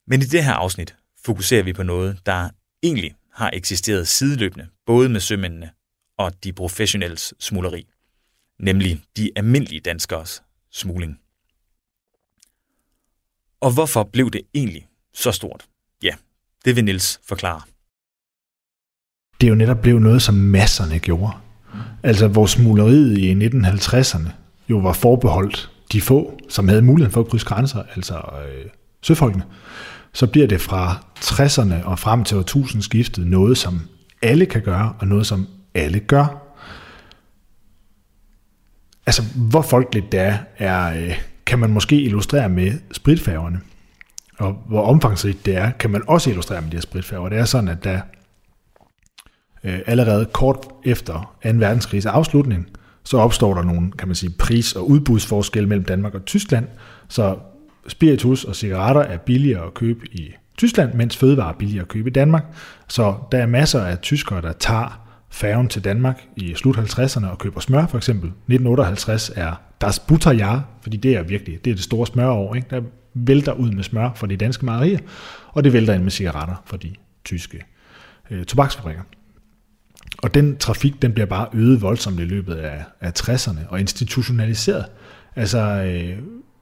Men 0.07 0.21
i 0.21 0.25
det 0.25 0.45
her 0.45 0.55
afsnit 0.55 0.95
fokuserer 1.25 1.63
vi 1.63 1.73
på 1.73 1.83
noget, 1.83 2.27
der 2.27 2.51
egentlig 2.83 3.15
har 3.33 3.51
eksisteret 3.53 4.09
sideløbende, 4.09 4.69
både 4.87 5.09
med 5.09 5.21
sømændene 5.21 5.71
og 6.19 6.45
de 6.45 6.53
professionelles 6.53 7.35
smugleri, 7.41 7.87
nemlig 8.59 9.03
de 9.17 9.31
almindelige 9.37 9.81
danskers 9.81 10.43
smugling. 10.71 11.19
Og 13.61 13.73
hvorfor 13.73 14.03
blev 14.03 14.31
det 14.31 14.41
egentlig 14.55 14.89
så 15.15 15.33
stort? 15.33 15.67
Ja, 16.03 16.15
det 16.65 16.77
vil 16.77 16.85
Nils 16.85 17.21
forklare. 17.29 17.61
Det 19.41 19.47
er 19.47 19.51
jo 19.51 19.55
netop 19.55 19.83
blevet 19.83 20.03
noget, 20.03 20.23
som 20.23 20.35
masserne 20.35 20.99
gjorde. 20.99 21.33
Altså, 22.03 22.29
hvor 22.29 22.47
smugleriet 22.47 23.19
i 23.19 23.35
1950'erne 23.35 24.31
jo 24.69 24.79
var 24.79 24.93
forbeholdt 24.93 25.71
de 25.93 26.01
få, 26.01 26.39
som 26.49 26.69
havde 26.69 26.83
muligheden 26.83 27.13
for 27.13 27.21
at 27.21 27.29
krydse 27.29 27.47
grænser, 27.47 27.83
altså 27.97 28.15
øh, 28.15 28.71
søfolkene, 29.03 29.45
så 30.13 30.27
bliver 30.27 30.47
det 30.47 30.61
fra 30.61 31.05
60'erne 31.19 31.85
og 31.85 31.99
frem 31.99 32.25
til 32.25 32.37
årtusindskiftet 32.37 33.27
noget, 33.27 33.59
som 33.59 33.81
alle 34.23 34.47
kan 34.47 34.63
gøre, 34.63 34.95
og 34.99 35.07
noget, 35.07 35.27
som 35.27 35.47
alle 35.75 36.01
gør. 36.01 36.43
Altså, 39.07 39.23
hvor 39.37 39.63
folkeligt 39.63 40.13
det 40.13 40.21
er, 40.21 40.39
er 40.59 41.05
øh, 41.05 41.19
kan 41.47 41.59
man 41.59 41.71
måske 41.71 42.03
illustrere 42.03 42.49
med 42.49 42.73
spritfærgerne. 42.93 43.61
Og 44.39 44.53
hvor 44.69 44.83
omfangsrigt 44.83 45.47
det 45.47 45.57
er, 45.57 45.71
kan 45.71 45.91
man 45.91 46.03
også 46.07 46.31
illustrere 46.31 46.61
med 46.61 46.71
de 46.71 46.77
her 46.77 46.83
spritfærger. 46.83 47.29
Det 47.29 47.39
er 47.39 47.45
sådan, 47.45 47.69
at 47.69 47.85
der 47.85 48.01
øh, 49.65 49.79
allerede 49.87 50.25
kort 50.33 50.69
efter 50.85 51.37
2. 51.45 51.49
verdenskrigs 51.55 52.07
afslutning, 52.07 52.67
så 53.05 53.19
opstår 53.19 53.55
der 53.55 53.63
nogle, 53.63 53.93
kan 53.93 54.09
man 54.09 54.15
sige, 54.15 54.31
pris- 54.39 54.77
og 54.77 54.91
udbudsforskelle 54.91 55.69
mellem 55.69 55.85
Danmark 55.85 56.15
og 56.15 56.25
Tyskland. 56.25 56.67
Så 57.09 57.39
spiritus 57.89 58.45
og 58.45 58.57
cigaretter 58.57 59.03
er 59.03 59.17
billigere 59.17 59.67
at 59.67 59.75
købe 59.75 60.07
i 60.07 60.33
Tyskland, 60.59 60.95
mens 60.95 61.17
fødevarer 61.17 61.53
er 61.53 61.59
billigere 61.59 61.83
at 61.83 61.89
købe 61.89 62.11
i 62.11 62.13
Danmark. 62.13 62.45
Så 62.89 63.15
der 63.33 63.39
er 63.39 63.47
masser 63.47 63.85
af 63.85 63.99
tyskere, 63.99 64.43
der 64.43 64.53
tager 64.53 65.02
færgen 65.33 65.69
til 65.69 65.85
Danmark 65.85 66.25
i 66.37 66.55
slut 66.55 66.77
50'erne 66.77 67.27
og 67.27 67.39
køber 67.39 67.61
smør 67.61 67.87
for 67.87 67.97
eksempel. 67.97 68.29
1958 68.29 69.31
er 69.37 69.61
Das 69.81 69.99
Butterjahr, 69.99 70.65
fordi 70.83 70.97
det 70.97 71.17
er 71.17 71.23
virkelig 71.23 71.65
det, 71.65 71.71
er 71.71 71.75
det 71.75 71.85
store 71.85 72.07
smørår. 72.07 72.55
Ikke? 72.55 72.67
Der 72.71 72.83
vælter 73.15 73.53
ud 73.53 73.71
med 73.71 73.85
smør 73.85 74.11
for 74.15 74.27
de 74.27 74.37
danske 74.37 74.65
mejerier, 74.65 74.99
og 75.49 75.65
det 75.65 75.73
vælter 75.73 75.95
ind 75.95 76.03
med 76.03 76.11
cigaretter 76.11 76.63
for 76.67 76.77
de 76.77 76.95
tyske 77.25 77.65
øh, 78.31 78.45
tobaksfabrikker. 78.45 79.03
Og 80.23 80.35
den 80.35 80.57
trafik, 80.57 81.03
den 81.03 81.13
bliver 81.13 81.27
bare 81.27 81.49
øget 81.53 81.83
voldsomt 81.83 82.21
i 82.21 82.25
løbet 82.25 82.55
af, 82.55 82.85
af 83.01 83.13
60'erne 83.19 83.69
og 83.69 83.81
institutionaliseret. 83.81 84.85
Altså 85.37 85.59
øh, 85.59 86.19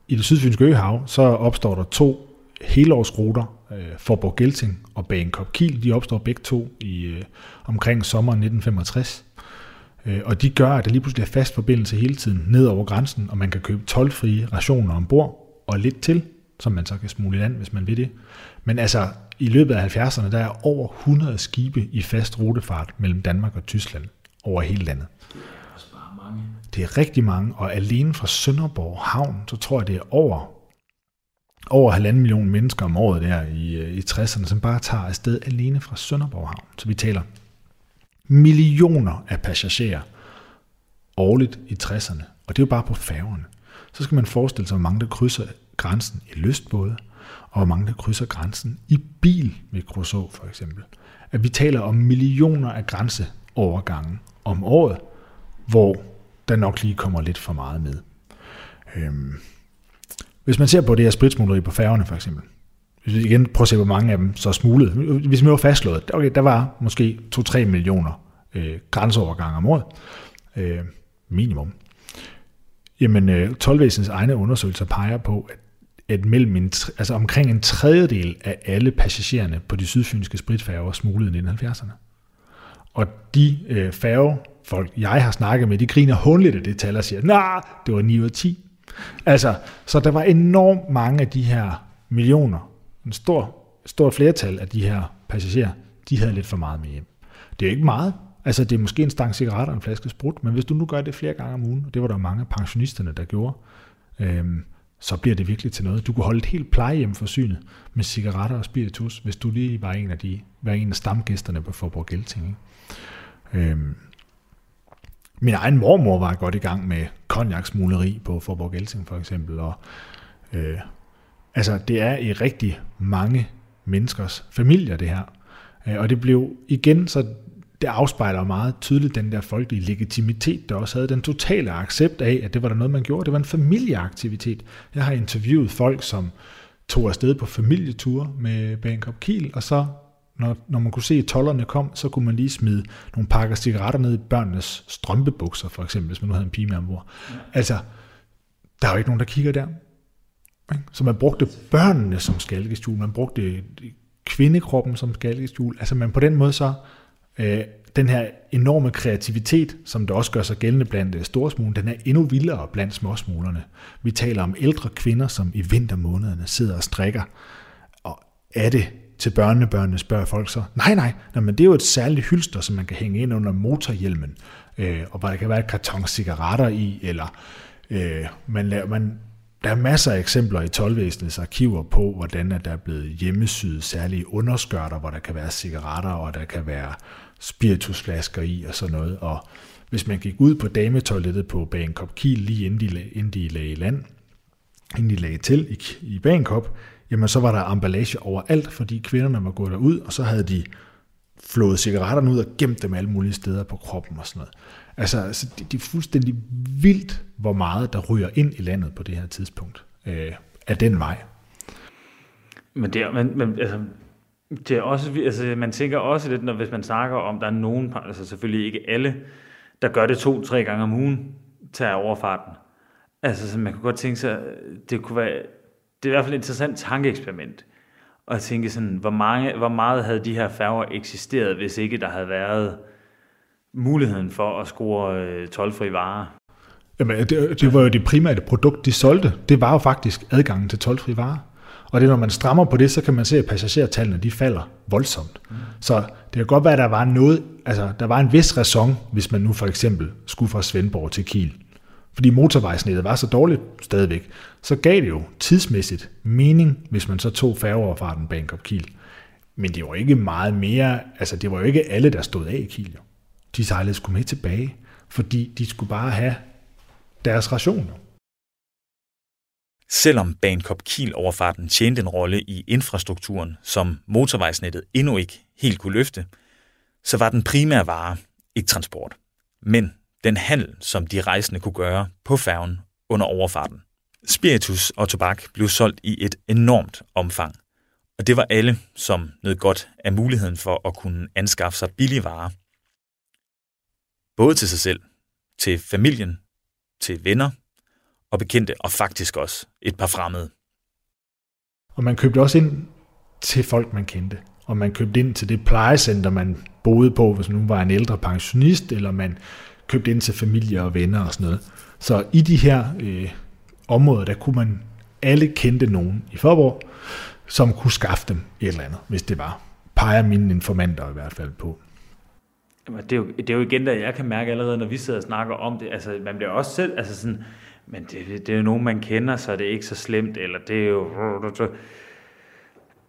i 0.09 0.17
det 0.17 0.25
sydfynske 0.25 0.65
øhav, 0.65 1.03
så 1.07 1.23
opstår 1.23 1.75
der 1.75 1.85
to 1.85 2.30
helårsruter, 2.61 3.57
øh, 3.73 3.99
Forborg 3.99 4.37
Gelting 4.37 4.79
og 4.95 5.07
Bagenkop 5.07 5.53
Kiel, 5.53 5.85
de 5.85 5.93
opstår 5.93 6.19
begge 6.19 6.43
to 6.43 6.69
i 6.81 7.05
øh, 7.05 7.23
omkring 7.65 8.05
sommeren 8.05 8.39
1965. 8.39 9.25
Øh, 10.07 10.21
og 10.25 10.43
de 10.43 10.51
gør, 10.51 10.71
at 10.71 10.85
der 10.85 10.91
lige 10.91 11.01
pludselig 11.01 11.23
er 11.23 11.27
fast 11.27 11.55
forbindelse 11.55 11.97
hele 11.97 12.15
tiden 12.15 12.45
ned 12.49 12.67
over 12.67 12.85
grænsen, 12.85 13.31
og 13.31 13.39
man 13.39 13.51
kan 13.51 13.61
købe 13.61 13.83
tolvfrie 13.87 14.47
rationer 14.53 14.95
ombord 14.95 15.63
og 15.67 15.79
lidt 15.79 16.01
til, 16.01 16.23
som 16.61 16.73
man 16.73 16.87
så 16.87 16.99
kan 16.99 17.09
smule 17.09 17.39
i 17.39 17.41
land, 17.41 17.57
hvis 17.57 17.73
man 17.73 17.87
vil 17.87 17.97
det. 17.97 18.11
Men 18.65 18.79
altså, 18.79 19.09
i 19.39 19.47
løbet 19.47 19.75
af 19.75 19.97
70'erne, 19.97 20.31
der 20.31 20.39
er 20.39 20.67
over 20.67 20.89
100 20.99 21.39
skibe 21.39 21.89
i 21.93 22.03
fast 22.03 22.39
rutefart 22.39 22.95
mellem 22.99 23.23
Danmark 23.23 23.57
og 23.57 23.67
Tyskland 23.67 24.05
over 24.45 24.63
hele 24.63 24.85
landet. 24.85 25.07
Det 26.75 26.83
er 26.83 26.99
rigtig 26.99 27.25
mange, 27.25 27.55
og 27.55 27.75
alene 27.75 28.15
fra 28.15 28.27
Sønderborg 28.27 28.99
Havn, 29.01 29.37
så 29.47 29.57
tror 29.57 29.81
jeg, 29.81 29.87
det 29.87 29.97
er 29.97 30.15
over 30.15 30.60
over 31.71 31.93
halvanden 31.93 32.23
million 32.23 32.51
mennesker 32.51 32.85
om 32.85 32.97
året 32.97 33.23
der 33.23 33.43
i, 33.43 33.75
øh, 33.75 33.95
i 33.95 34.01
60'erne, 34.11 34.47
som 34.47 34.61
bare 34.61 34.79
tager 34.79 35.05
afsted 35.05 35.41
alene 35.47 35.81
fra 35.81 35.97
Sønderborg 35.97 36.49
Havn. 36.49 36.65
Så 36.79 36.89
vi 36.89 36.95
taler 36.95 37.23
millioner 38.29 39.25
af 39.29 39.41
passagerer 39.41 40.01
årligt 41.17 41.59
i 41.69 41.77
60'erne, 41.83 42.23
og 42.47 42.57
det 42.57 42.63
er 42.63 42.67
jo 42.67 42.71
bare 42.71 42.83
på 42.83 42.95
færgerne. 42.95 43.45
Så 43.93 44.03
skal 44.03 44.15
man 44.15 44.27
forestille 44.27 44.69
sig, 44.69 44.77
hvor 44.77 44.83
mange 44.83 45.01
der 45.01 45.07
krydser 45.07 45.47
grænsen 45.77 46.23
i 46.33 46.39
lystbåde, 46.39 46.97
og 47.51 47.59
hvor 47.59 47.65
mange 47.65 47.87
der 47.87 47.93
krydser 47.93 48.27
grænsen 48.27 48.79
i 48.89 48.97
bil 49.21 49.55
med 49.71 49.83
Crusoe 49.83 50.29
for 50.31 50.47
eksempel. 50.47 50.85
At 51.31 51.43
vi 51.43 51.49
taler 51.49 51.81
om 51.81 51.95
millioner 51.95 52.73
af 52.73 52.87
grænseovergange 52.87 54.19
om 54.45 54.65
året, 54.65 54.99
hvor 55.67 56.03
der 56.49 56.57
nok 56.57 56.83
lige 56.83 56.95
kommer 56.95 57.21
lidt 57.21 57.39
for 57.39 57.53
meget 57.53 57.81
med. 57.81 57.95
Øhm, 58.97 59.35
hvis 60.45 60.59
man 60.59 60.69
ser 60.69 60.81
på 60.81 60.95
det 60.95 61.05
her 61.05 61.11
spritsmugleri 61.11 61.61
på 61.61 61.71
færgerne 61.71 62.07
for 62.07 62.15
eksempel, 62.15 62.43
hvis 63.05 63.15
vi 63.15 63.21
igen 63.21 63.47
prøver 63.47 63.63
at 63.63 63.69
se, 63.69 63.77
hvor 63.77 63.85
mange 63.85 64.13
af 64.13 64.19
dem 64.19 64.37
så 64.37 64.49
er 64.49 64.53
smuglet. 64.53 64.91
Hvis 65.27 65.43
man 65.43 65.51
var 65.51 65.57
fastslået, 65.57 66.11
okay, 66.15 66.31
der 66.35 66.41
var 66.41 66.77
måske 66.81 67.19
2-3 67.39 67.65
millioner 67.65 68.21
øh, 68.55 68.79
grænseovergange 68.91 69.57
om 69.57 69.67
året, 69.67 69.83
øh, 70.57 70.79
minimum. 71.29 71.73
Jamen, 73.01 73.29
øh, 73.29 73.55
12 73.55 73.91
egne 74.11 74.37
undersøgelser 74.37 74.85
peger 74.85 75.19
på, 75.19 75.51
at, 75.51 75.59
at 76.15 76.25
mellem 76.25 76.57
en, 76.57 76.73
altså 76.99 77.15
omkring 77.15 77.51
en 77.51 77.61
tredjedel 77.61 78.37
af 78.45 78.59
alle 78.67 78.91
passagererne 78.91 79.61
på 79.69 79.77
de 79.77 79.87
sydfynske 79.87 80.39
spritfærger 80.39 80.93
smuglede 80.93 81.39
i 81.39 81.41
1970'erne. 81.41 81.91
Og 82.95 83.07
de 83.35 83.59
øh, 83.69 83.93
færgefolk, 83.93 84.91
jeg 84.97 85.23
har 85.25 85.31
snakket 85.31 85.69
med, 85.69 85.79
de 85.79 85.87
griner 85.87 86.15
hundligt 86.15 86.57
af 86.57 86.63
det 86.63 86.79
tal 86.79 86.97
og 86.97 87.05
siger, 87.05 87.23
nej, 87.23 87.61
det 87.87 87.95
var 87.95 88.03
9 88.03 88.19
ud 88.19 88.25
af 88.25 88.31
10. 88.31 88.70
Altså, 89.27 89.55
så 89.87 90.01
der 90.01 90.11
var 90.11 90.23
enormt 90.23 90.91
mange 90.91 91.21
af 91.21 91.29
de 91.29 91.43
her 91.43 91.85
millioner, 92.09 92.71
en 93.07 93.13
stor, 93.13 93.57
stor 93.87 94.11
flertal 94.11 94.59
af 94.59 94.69
de 94.69 94.83
her 94.83 95.15
passagerer, 95.29 95.71
de 96.09 96.19
havde 96.19 96.33
lidt 96.33 96.47
for 96.47 96.57
meget 96.57 96.81
med 96.81 96.89
hjem. 96.89 97.07
Det 97.61 97.67
er 97.67 97.71
ikke 97.71 97.85
meget. 97.85 98.15
Altså, 98.45 98.65
det 98.65 98.77
er 98.77 98.81
måske 98.81 99.03
en 99.03 99.11
stang 99.11 99.35
cigaretter 99.35 99.73
og 99.73 99.77
en 99.77 99.83
flaske 99.83 100.09
sprut, 100.09 100.45
men 100.45 100.53
hvis 100.53 100.65
du 100.65 100.75
nu 100.75 100.87
gør 100.87 101.01
det 101.01 101.15
flere 101.15 101.35
gange 101.35 101.55
om 101.55 101.65
ugen, 101.65 101.85
og 101.87 101.95
det 101.95 102.03
var 102.03 102.09
der 102.09 102.17
mange 102.17 102.41
af 102.41 102.49
pensionisterne, 102.49 103.13
der 103.13 103.25
gjorde, 103.25 103.57
øhm, 104.19 104.65
så 105.01 105.17
bliver 105.17 105.35
det 105.35 105.49
virkelig 105.49 105.73
til 105.73 105.85
noget. 105.85 106.07
Du 106.07 106.13
kunne 106.13 106.25
holde 106.25 106.39
et 106.39 106.47
helt 106.47 106.71
plejehjem 106.71 107.15
forsynet 107.15 107.59
med 107.95 108.05
cigaretter 108.05 108.57
og 108.57 108.65
spiritus, 108.65 109.19
hvis 109.19 109.37
du 109.37 109.51
lige 109.51 109.83
var 109.83 109.93
en 109.93 110.11
af, 110.11 110.19
de, 110.19 110.41
var 110.63 110.73
en 110.73 110.89
af 110.89 110.97
stamgæsterne 110.97 111.63
på 111.63 111.73
Forborg 111.73 112.07
Gelting. 112.07 112.47
Ikke? 113.55 113.71
Øhm, 113.71 113.95
min 115.41 115.55
egen 115.55 115.79
mormor 115.79 116.19
var 116.19 116.35
godt 116.35 116.55
i 116.55 116.59
gang 116.59 116.89
med 116.89 117.07
konjaksmuleri 117.29 118.21
på 118.25 118.41
Forborg 118.41 118.73
Gelting 118.73 119.09
for 119.09 119.17
eksempel. 119.17 119.61
Og, 119.61 119.73
øh, 120.53 120.79
altså, 121.55 121.79
det 121.89 122.01
er 122.01 122.17
i 122.17 122.33
rigtig 122.33 122.81
mange 122.99 123.49
menneskers 123.85 124.45
familier, 124.51 124.97
det 124.97 125.09
her. 125.09 125.23
Øh, 125.87 125.99
og 125.99 126.11
det 126.11 126.21
blev 126.21 126.51
igen, 126.69 127.09
så 127.09 127.27
det 127.81 127.89
afspejler 127.89 128.45
meget 128.45 128.75
tydeligt 128.81 129.15
den 129.15 129.33
der 129.33 129.41
folkelige 129.41 129.83
legitimitet, 129.83 130.69
der 130.69 130.75
også 130.75 130.99
havde 130.99 131.09
den 131.09 131.23
totale 131.23 131.73
accept 131.73 132.21
af, 132.21 132.41
at 132.43 132.55
det 132.55 132.63
var 132.63 132.69
der 132.69 132.77
noget, 132.77 132.91
man 132.91 133.03
gjorde. 133.03 133.25
Det 133.25 133.33
var 133.33 133.39
en 133.39 133.45
familieaktivitet. 133.45 134.63
Jeg 134.95 135.05
har 135.05 135.13
interviewet 135.13 135.71
folk, 135.71 136.03
som 136.03 136.31
tog 136.89 137.09
afsted 137.09 137.35
på 137.35 137.47
familieture 137.47 138.31
med 138.39 138.77
Bangkok 138.77 139.15
Kiel, 139.21 139.51
og 139.55 139.63
så 139.63 139.87
når, 140.39 140.57
når 140.69 140.79
man 140.79 140.93
kunne 140.93 141.03
se, 141.03 141.15
at 141.15 141.25
tollerne 141.25 141.65
kom, 141.65 141.91
så 141.95 142.09
kunne 142.09 142.25
man 142.25 142.37
lige 142.37 142.51
smide 142.51 142.85
nogle 143.17 143.29
pakker 143.29 143.57
cigaretter 143.57 144.01
ned 144.01 144.15
i 144.15 144.19
børnenes 144.31 144.85
strømpebukser, 144.89 145.69
for 145.69 145.83
eksempel, 145.83 146.07
hvis 146.07 146.23
man 146.23 146.29
nu 146.29 146.35
havde 146.35 146.45
en 146.45 146.51
pige 146.51 146.67
med 146.67 146.77
ombord. 146.77 147.07
Ja. 147.31 147.35
Altså, 147.53 147.79
der 148.83 148.89
er 148.89 148.93
jo 148.93 148.99
ikke 148.99 149.11
nogen, 149.11 149.21
der 149.21 149.27
kigger 149.27 149.53
der. 149.53 149.67
Så 150.93 151.05
man 151.05 151.15
brugte 151.15 151.49
børnene 151.71 152.21
som 152.21 152.39
skalkeskjul, 152.39 152.99
man 152.99 153.13
brugte 153.13 153.43
øh, 153.43 153.63
kvindekroppen 154.25 154.97
som 154.97 155.15
skalkeskjul. 155.15 155.77
Altså 155.81 155.95
man 155.95 156.13
på 156.13 156.21
den 156.21 156.37
måde 156.37 156.53
så, 156.53 156.75
øh, 157.39 157.65
den 157.97 158.09
her 158.09 158.27
enorme 158.53 158.91
kreativitet, 158.91 159.77
som 159.85 160.07
der 160.07 160.15
også 160.15 160.31
gør 160.31 160.43
sig 160.43 160.57
gældende 160.57 160.85
blandt 160.85 161.15
øh, 161.15 161.25
storsmuglerne, 161.25 161.81
den 161.81 161.89
er 161.89 162.03
endnu 162.05 162.23
vildere 162.23 162.69
blandt 162.73 162.95
småsmuglerne. 162.95 163.65
Vi 164.03 164.11
taler 164.11 164.43
om 164.43 164.55
ældre 164.59 164.91
kvinder, 164.91 165.29
som 165.29 165.51
i 165.55 165.63
vintermånederne 165.63 166.47
sidder 166.47 166.77
og 166.77 166.83
strikker. 166.83 167.23
Og 168.05 168.23
er 168.55 168.71
det 168.71 168.89
til 169.21 169.31
børnebørnene, 169.31 169.99
spørger 169.99 170.25
folk 170.25 170.51
så. 170.51 170.63
Nej, 170.75 170.95
nej, 170.95 171.13
nej 171.35 171.45
men 171.45 171.55
det 171.55 171.65
er 171.65 171.69
jo 171.69 171.75
et 171.75 171.83
særligt 171.83 172.27
hylster, 172.27 172.61
som 172.61 172.77
man 172.77 172.87
kan 172.87 172.97
hænge 172.97 173.19
ind 173.19 173.35
under 173.35 173.53
motorhjelmen, 173.53 174.37
øh, 174.79 175.03
og 175.11 175.19
hvor 175.19 175.29
der 175.29 175.37
kan 175.37 175.49
være 175.49 175.59
et 175.59 175.67
karton 175.67 176.07
cigaretter 176.07 176.69
i, 176.69 177.01
eller 177.03 177.37
øh, 177.91 178.27
man, 178.47 178.69
laver, 178.69 178.87
man, 178.87 179.19
der 179.65 179.71
er 179.71 179.75
masser 179.75 180.13
af 180.13 180.19
eksempler 180.19 180.61
i 180.61 180.69
12 180.69 181.13
arkiver 181.39 181.83
på, 181.83 182.13
hvordan 182.17 182.53
at 182.53 182.65
der 182.65 182.71
er 182.71 182.77
blevet 182.77 183.11
hjemmesyet 183.11 183.85
særlige 183.85 184.35
underskørter, 184.35 184.99
hvor 184.99 185.11
der 185.11 185.19
kan 185.19 185.35
være 185.35 185.51
cigaretter, 185.51 186.11
og 186.11 186.35
der 186.35 186.45
kan 186.45 186.67
være 186.67 186.95
spiritusflasker 187.41 188.43
i 188.43 188.65
og 188.69 188.75
sådan 188.75 188.97
noget. 188.97 189.19
Og 189.19 189.49
hvis 189.91 190.07
man 190.07 190.19
gik 190.19 190.35
ud 190.39 190.55
på 190.55 190.69
dametoilettet 190.69 191.49
på 191.49 191.65
Bangkok 191.65 192.13
Kiel, 192.17 192.39
lige 192.39 192.67
inden 192.67 192.81
de, 192.81 193.03
inden 193.13 193.33
de 193.33 193.49
lagde 193.49 193.75
land, 193.75 194.05
inden 194.99 195.11
de 195.11 195.17
lagde 195.17 195.39
til 195.39 195.67
i, 195.71 195.79
i 196.03 196.19
Bangkok, 196.19 196.77
jamen 197.11 197.29
så 197.29 197.41
var 197.41 197.53
der 197.53 197.73
emballage 197.73 198.23
overalt, 198.23 198.73
fordi 198.73 198.99
kvinderne 199.05 199.45
var 199.45 199.51
gået 199.51 199.71
derud, 199.71 199.99
og 199.99 200.13
så 200.13 200.23
havde 200.23 200.43
de 200.43 200.65
flået 201.45 201.79
cigaretterne 201.79 202.31
ud 202.31 202.39
og 202.39 202.47
gemt 202.59 202.83
dem 202.83 202.95
alle 202.95 203.11
mulige 203.11 203.33
steder 203.33 203.65
på 203.65 203.77
kroppen 203.77 204.19
og 204.19 204.27
sådan 204.27 204.39
noget. 204.39 204.55
Altså, 204.97 205.21
altså 205.21 205.55
det, 205.59 205.73
det 205.73 205.79
er 205.79 205.83
fuldstændig 205.83 206.35
vildt, 206.83 207.25
hvor 207.39 207.53
meget 207.53 207.93
der 207.93 207.99
ryger 208.11 208.29
ind 208.35 208.55
i 208.59 208.63
landet 208.63 208.95
på 208.95 209.03
det 209.03 209.17
her 209.17 209.27
tidspunkt 209.27 209.85
øh, 210.07 210.33
af 210.67 210.77
den 210.77 210.99
vej. 210.99 211.17
Men 212.75 212.93
det 212.93 213.03
er, 213.03 213.13
men, 213.13 213.39
men, 213.39 213.59
altså, 213.59 213.81
det 214.51 214.71
er 214.71 214.83
også, 214.83 215.13
altså, 215.25 215.55
man 215.57 215.73
tænker 215.73 215.99
også 215.99 216.31
lidt, 216.31 216.43
når, 216.43 216.53
hvis 216.53 216.71
man 216.71 216.83
snakker 216.83 217.17
om, 217.17 217.41
der 217.41 217.47
er 217.47 217.51
nogen, 217.51 217.93
altså 218.07 218.27
selvfølgelig 218.27 218.67
ikke 218.67 218.81
alle, 218.89 219.17
der 219.83 219.89
gør 219.89 220.07
det 220.07 220.19
to-tre 220.19 220.65
gange 220.65 220.83
om 220.83 220.93
ugen, 220.93 221.35
tager 221.73 221.93
overfarten. 221.93 222.53
Altså, 223.23 223.51
så 223.53 223.59
man 223.59 223.73
kunne 223.73 223.83
godt 223.83 223.97
tænke 223.97 224.17
sig, 224.17 224.39
øh, 224.39 224.77
det 224.91 225.03
kunne 225.03 225.17
være 225.17 225.43
det 226.03 226.09
er 226.09 226.13
i 226.13 226.15
hvert 226.15 226.25
fald 226.25 226.35
et 226.35 226.39
interessant 226.39 226.79
tankeeksperiment. 226.79 227.65
At 228.29 228.41
tænke 228.41 228.71
sådan, 228.71 228.97
hvor, 229.01 229.11
mange, 229.11 229.57
hvor 229.59 229.69
meget 229.69 230.05
havde 230.05 230.25
de 230.25 230.35
her 230.35 230.49
færger 230.49 230.85
eksisteret, 230.91 231.57
hvis 231.57 231.79
ikke 231.79 231.97
der 231.97 232.09
havde 232.09 232.29
været 232.29 232.77
muligheden 233.75 234.31
for 234.31 234.61
at 234.61 234.67
score 234.67 235.17
øh, 235.17 235.49
tolvfri 235.49 235.93
varer? 235.93 236.27
Jamen, 236.99 237.17
det, 237.17 237.61
det 237.61 237.75
var 237.75 237.81
jo 237.81 237.89
det 237.89 238.05
primære 238.05 238.37
produkt, 238.47 238.87
de 238.87 238.93
solgte. 238.93 239.33
Det 239.49 239.61
var 239.61 239.73
jo 239.73 239.79
faktisk 239.79 240.25
adgangen 240.31 240.69
til 240.69 240.79
tolvfri 240.79 241.17
varer. 241.17 241.39
Og 241.93 242.01
det 242.01 242.09
når 242.09 242.17
man 242.17 242.31
strammer 242.31 242.65
på 242.65 242.77
det, 242.77 242.91
så 242.91 243.03
kan 243.03 243.15
man 243.15 243.25
se, 243.25 243.39
at 243.39 243.47
passagertallene 243.47 244.19
de 244.19 244.31
falder 244.31 244.69
voldsomt. 244.87 245.41
Mm. 245.51 245.57
Så 245.81 246.01
det 246.01 246.35
kan 246.35 246.47
godt 246.47 246.65
være, 246.65 246.73
at 246.73 246.79
der 246.79 246.85
var 246.85 247.05
noget, 247.05 247.43
altså 247.67 247.93
der 248.01 248.07
var 248.07 248.21
en 248.21 248.33
vis 248.33 248.59
ræson, 248.59 248.97
hvis 249.13 249.33
man 249.33 249.41
nu 249.41 249.53
for 249.53 249.67
eksempel 249.67 250.11
skulle 250.27 250.51
fra 250.51 250.63
Svendborg 250.63 251.11
til 251.11 251.25
Kiel 251.25 251.53
fordi 252.15 252.31
motorvejsnettet 252.31 253.05
var 253.05 253.17
så 253.17 253.27
dårligt 253.27 253.61
stadigvæk, 253.83 254.31
så 254.63 254.77
gav 254.77 255.01
det 255.01 255.09
jo 255.09 255.23
tidsmæssigt 255.39 256.11
mening, 256.23 256.87
hvis 256.91 257.09
man 257.09 257.19
så 257.19 257.31
tog 257.31 257.59
færgeoverfarten 257.59 258.29
Bangkok 258.29 258.61
Kiel. 258.65 258.89
Men 259.57 259.75
det 259.75 259.85
var 259.85 259.95
ikke 259.95 260.15
meget 260.15 260.55
mere, 260.55 261.01
altså 261.19 261.37
det 261.37 261.51
var 261.51 261.59
jo 261.59 261.65
ikke 261.65 261.91
alle, 261.91 262.11
der 262.11 262.23
stod 262.23 262.47
af 262.47 262.55
i 262.55 262.65
Kiel. 262.65 262.93
Jo. 262.95 263.01
De 263.57 263.65
sejlede 263.65 263.95
skulle 263.95 264.17
med 264.17 264.25
tilbage, 264.25 264.77
fordi 265.09 265.53
de 265.59 265.67
skulle 265.67 265.89
bare 265.89 266.11
have 266.11 266.35
deres 267.25 267.53
rationer. 267.53 267.93
Selvom 269.91 270.35
Bangkok 270.35 270.83
Kiel-overfarten 270.85 271.69
tjente 271.69 272.01
en 272.01 272.09
rolle 272.09 272.41
i 272.41 272.65
infrastrukturen, 272.67 273.57
som 273.63 273.99
motorvejsnettet 274.07 274.83
endnu 274.95 275.17
ikke 275.17 275.45
helt 275.59 275.79
kunne 275.79 275.93
løfte, 275.93 276.27
så 277.05 277.17
var 277.17 277.31
den 277.31 277.43
primære 277.43 277.87
vare 277.87 278.17
ikke 278.57 278.67
transport, 278.67 279.17
men 279.63 279.95
den 280.25 280.37
handel, 280.37 280.77
som 280.81 281.07
de 281.07 281.21
rejsende 281.21 281.61
kunne 281.61 281.75
gøre 281.75 282.09
på 282.25 282.37
færgen 282.37 282.81
under 283.09 283.27
overfarten. 283.27 283.83
Spiritus 284.29 284.91
og 284.91 285.09
tobak 285.09 285.43
blev 285.55 285.69
solgt 285.69 286.01
i 286.03 286.25
et 286.25 286.37
enormt 286.49 287.03
omfang, 287.15 287.55
og 288.19 288.27
det 288.27 288.37
var 288.37 288.47
alle, 288.51 288.79
som 288.97 289.31
nød 289.43 289.57
godt 289.57 289.89
af 290.05 290.13
muligheden 290.13 290.57
for 290.57 290.89
at 290.89 290.97
kunne 290.97 291.29
anskaffe 291.35 291.79
sig 291.79 291.91
billige 291.97 292.25
varer. 292.25 292.51
Både 294.37 294.55
til 294.55 294.69
sig 294.69 294.79
selv, 294.79 295.01
til 295.59 295.79
familien, 295.79 296.39
til 297.01 297.25
venner 297.25 297.51
og 298.31 298.39
bekendte, 298.39 298.75
og 298.81 298.91
faktisk 298.91 299.37
også 299.37 299.67
et 299.83 299.97
par 299.97 300.07
fremmede. 300.07 300.51
Og 301.95 302.05
man 302.05 302.17
købte 302.17 302.41
også 302.41 302.59
ind 302.59 302.87
til 303.41 303.65
folk, 303.65 303.93
man 303.93 304.07
kendte. 304.07 304.39
Og 304.65 304.77
man 304.77 304.93
købte 304.93 305.21
ind 305.21 305.35
til 305.35 305.49
det 305.49 305.65
plejecenter, 305.65 306.31
man 306.31 306.67
boede 306.85 307.11
på, 307.11 307.35
hvis 307.35 307.49
man 307.49 307.59
nu 307.59 307.67
var 307.67 307.83
en 307.83 307.91
ældre 307.91 308.19
pensionist, 308.19 308.93
eller 308.93 309.11
man 309.11 309.39
købt 309.91 310.09
ind 310.09 310.21
til 310.21 310.35
familie 310.35 310.83
og 310.83 310.95
venner 310.95 311.25
og 311.25 311.33
sådan 311.33 311.45
noget. 311.45 311.61
Så 311.99 312.25
i 312.33 312.41
de 312.41 312.57
her 312.57 312.85
øh, 313.01 313.33
områder, 313.89 314.25
der 314.25 314.35
kunne 314.35 314.57
man 314.57 314.83
alle 315.23 315.49
kendte 315.49 315.87
nogen 315.87 316.25
i 316.33 316.37
Forborg, 316.37 316.81
som 317.47 317.73
kunne 317.73 317.93
skaffe 317.93 318.25
dem 318.29 318.41
et 318.61 318.69
eller 318.69 318.85
andet, 318.85 318.99
hvis 319.09 319.23
det 319.23 319.39
var. 319.39 319.61
Peger 319.95 320.23
mine 320.23 320.51
informanter 320.51 321.11
i 321.11 321.13
hvert 321.13 321.33
fald 321.33 321.51
på. 321.51 321.79
Jamen, 322.89 323.03
det, 323.03 323.13
er 323.13 323.17
jo, 323.17 323.27
det 323.39 323.51
er 323.51 323.55
jo 323.55 323.61
igen, 323.61 323.87
der 323.87 323.93
jeg 323.93 324.15
kan 324.15 324.25
mærke 324.25 324.51
allerede, 324.51 324.79
når 324.79 324.87
vi 324.87 324.97
sidder 324.97 325.19
og 325.19 325.23
snakker 325.23 325.55
om 325.55 325.79
det. 325.79 325.89
Altså, 325.93 326.19
man 326.25 326.37
bliver 326.37 326.51
også 326.51 326.75
selv, 326.75 326.93
altså 326.99 327.17
sådan, 327.17 327.45
men 327.87 328.05
det, 328.05 328.47
det 328.47 328.49
er 328.49 328.57
jo 328.57 328.63
nogen, 328.63 328.85
man 328.85 329.01
kender, 329.01 329.37
så 329.37 329.57
det 329.57 329.67
er 329.67 329.71
ikke 329.71 329.87
så 329.87 329.95
slemt, 329.95 330.37
eller 330.37 330.59
det 330.69 330.85
er 330.85 330.89
jo... 330.89 331.07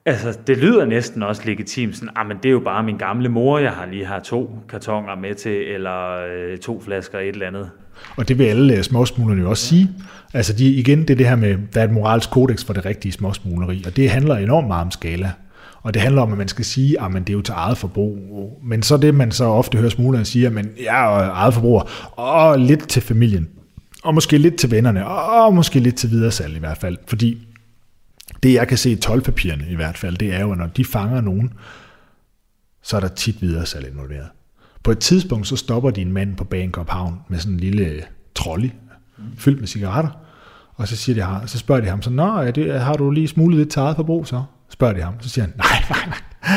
Altså, 0.05 0.37
det 0.47 0.57
lyder 0.57 0.85
næsten 0.85 1.23
også 1.23 1.41
legitimt, 1.45 1.95
sådan, 1.95 2.09
ah, 2.15 2.27
men 2.27 2.37
det 2.37 2.45
er 2.45 2.53
jo 2.53 2.59
bare 2.59 2.83
min 2.83 2.97
gamle 2.97 3.29
mor, 3.29 3.59
jeg 3.59 3.71
har 3.71 3.85
lige 3.85 4.05
har 4.05 4.19
to 4.19 4.55
kartonger 4.69 5.15
med 5.15 5.35
til, 5.35 5.51
eller 5.51 6.25
øh, 6.25 6.57
to 6.57 6.81
flasker 6.85 7.19
et 7.19 7.27
eller 7.27 7.47
andet. 7.47 7.69
Og 8.15 8.27
det 8.27 8.37
vil 8.37 8.45
alle 8.45 8.77
øh, 8.77 8.83
småsmuglerne 8.83 9.41
jo 9.41 9.49
også 9.49 9.65
sige. 9.65 9.89
Altså 10.33 10.53
de, 10.53 10.73
igen, 10.73 11.01
det 11.01 11.09
er 11.09 11.15
det 11.15 11.27
her 11.27 11.35
med, 11.35 11.57
der 11.73 11.79
er 11.79 11.85
et 11.85 11.91
moralsk 11.91 12.29
kodex 12.29 12.65
for 12.65 12.73
det 12.73 12.85
rigtige 12.85 13.11
småsmugleri, 13.11 13.83
og 13.85 13.95
det 13.95 14.09
handler 14.09 14.35
enormt 14.35 14.67
meget 14.67 14.85
om 14.85 14.91
skala. 14.91 15.31
Og 15.81 15.93
det 15.93 16.01
handler 16.01 16.21
om, 16.21 16.31
at 16.31 16.37
man 16.37 16.47
skal 16.47 16.65
sige, 16.65 17.01
ah, 17.01 17.15
at 17.15 17.21
det 17.21 17.29
er 17.29 17.33
jo 17.33 17.41
til 17.41 17.53
eget 17.57 17.77
forbrug. 17.77 18.17
Men 18.63 18.83
så 18.83 18.97
det, 18.97 19.15
man 19.15 19.31
så 19.31 19.45
ofte 19.45 19.77
hører 19.77 19.89
smuglerne 19.89 20.25
sige, 20.25 20.47
ah, 20.47 20.57
at 20.57 20.65
jeg 20.83 21.25
er 21.25 21.31
eget 21.31 21.53
forbruger, 21.53 22.11
og 22.19 22.59
lidt 22.59 22.87
til 22.87 23.01
familien, 23.01 23.49
og 24.03 24.13
måske 24.13 24.37
lidt 24.37 24.55
til 24.55 24.71
vennerne, 24.71 25.07
og 25.07 25.53
måske 25.53 25.79
lidt 25.79 25.95
til 25.95 26.11
videre 26.11 26.31
salg 26.31 26.55
i 26.55 26.59
hvert 26.59 26.77
fald. 26.77 26.97
Fordi 27.07 27.47
det, 28.43 28.53
jeg 28.53 28.67
kan 28.67 28.77
se 28.77 28.91
i 28.91 28.99
12-papirerne 29.05 29.65
i 29.69 29.75
hvert 29.75 29.97
fald, 29.97 30.17
det 30.17 30.33
er 30.33 30.41
jo, 30.41 30.51
at 30.51 30.57
når 30.57 30.67
de 30.67 30.85
fanger 30.85 31.21
nogen, 31.21 31.53
så 32.81 32.95
er 32.95 32.99
der 32.99 33.07
tit 33.07 33.41
videre 33.41 33.65
salg 33.65 33.87
involveret. 33.87 34.27
På 34.83 34.91
et 34.91 34.99
tidspunkt, 34.99 35.47
så 35.47 35.55
stopper 35.55 35.91
de 35.91 36.01
en 36.01 36.11
mand 36.11 36.35
på 36.35 36.43
Bangkok 36.43 36.89
Havn 36.89 37.19
med 37.27 37.39
sådan 37.39 37.53
en 37.53 37.59
lille 37.59 38.03
trolley, 38.35 38.69
fyldt 39.37 39.59
med 39.59 39.67
cigaretter, 39.67 40.11
og 40.75 40.87
så, 40.87 40.95
siger 40.95 41.39
de, 41.39 41.47
så 41.47 41.57
spørger 41.57 41.81
de 41.81 41.87
ham 41.87 42.01
så, 42.01 42.09
Nå, 42.09 42.27
er 42.27 42.51
det, 42.51 42.81
har 42.81 42.93
du 42.93 43.11
lige 43.11 43.27
smuglet 43.27 43.57
lidt 43.57 43.71
taget 43.71 43.95
på 43.95 44.03
brug 44.03 44.27
så? 44.27 44.43
Spørger 44.69 44.93
de 44.93 45.01
ham. 45.01 45.13
Så 45.19 45.29
siger 45.29 45.45
han, 45.45 45.53
nej, 45.57 45.83
nej, 45.89 46.05
nej. 46.07 46.51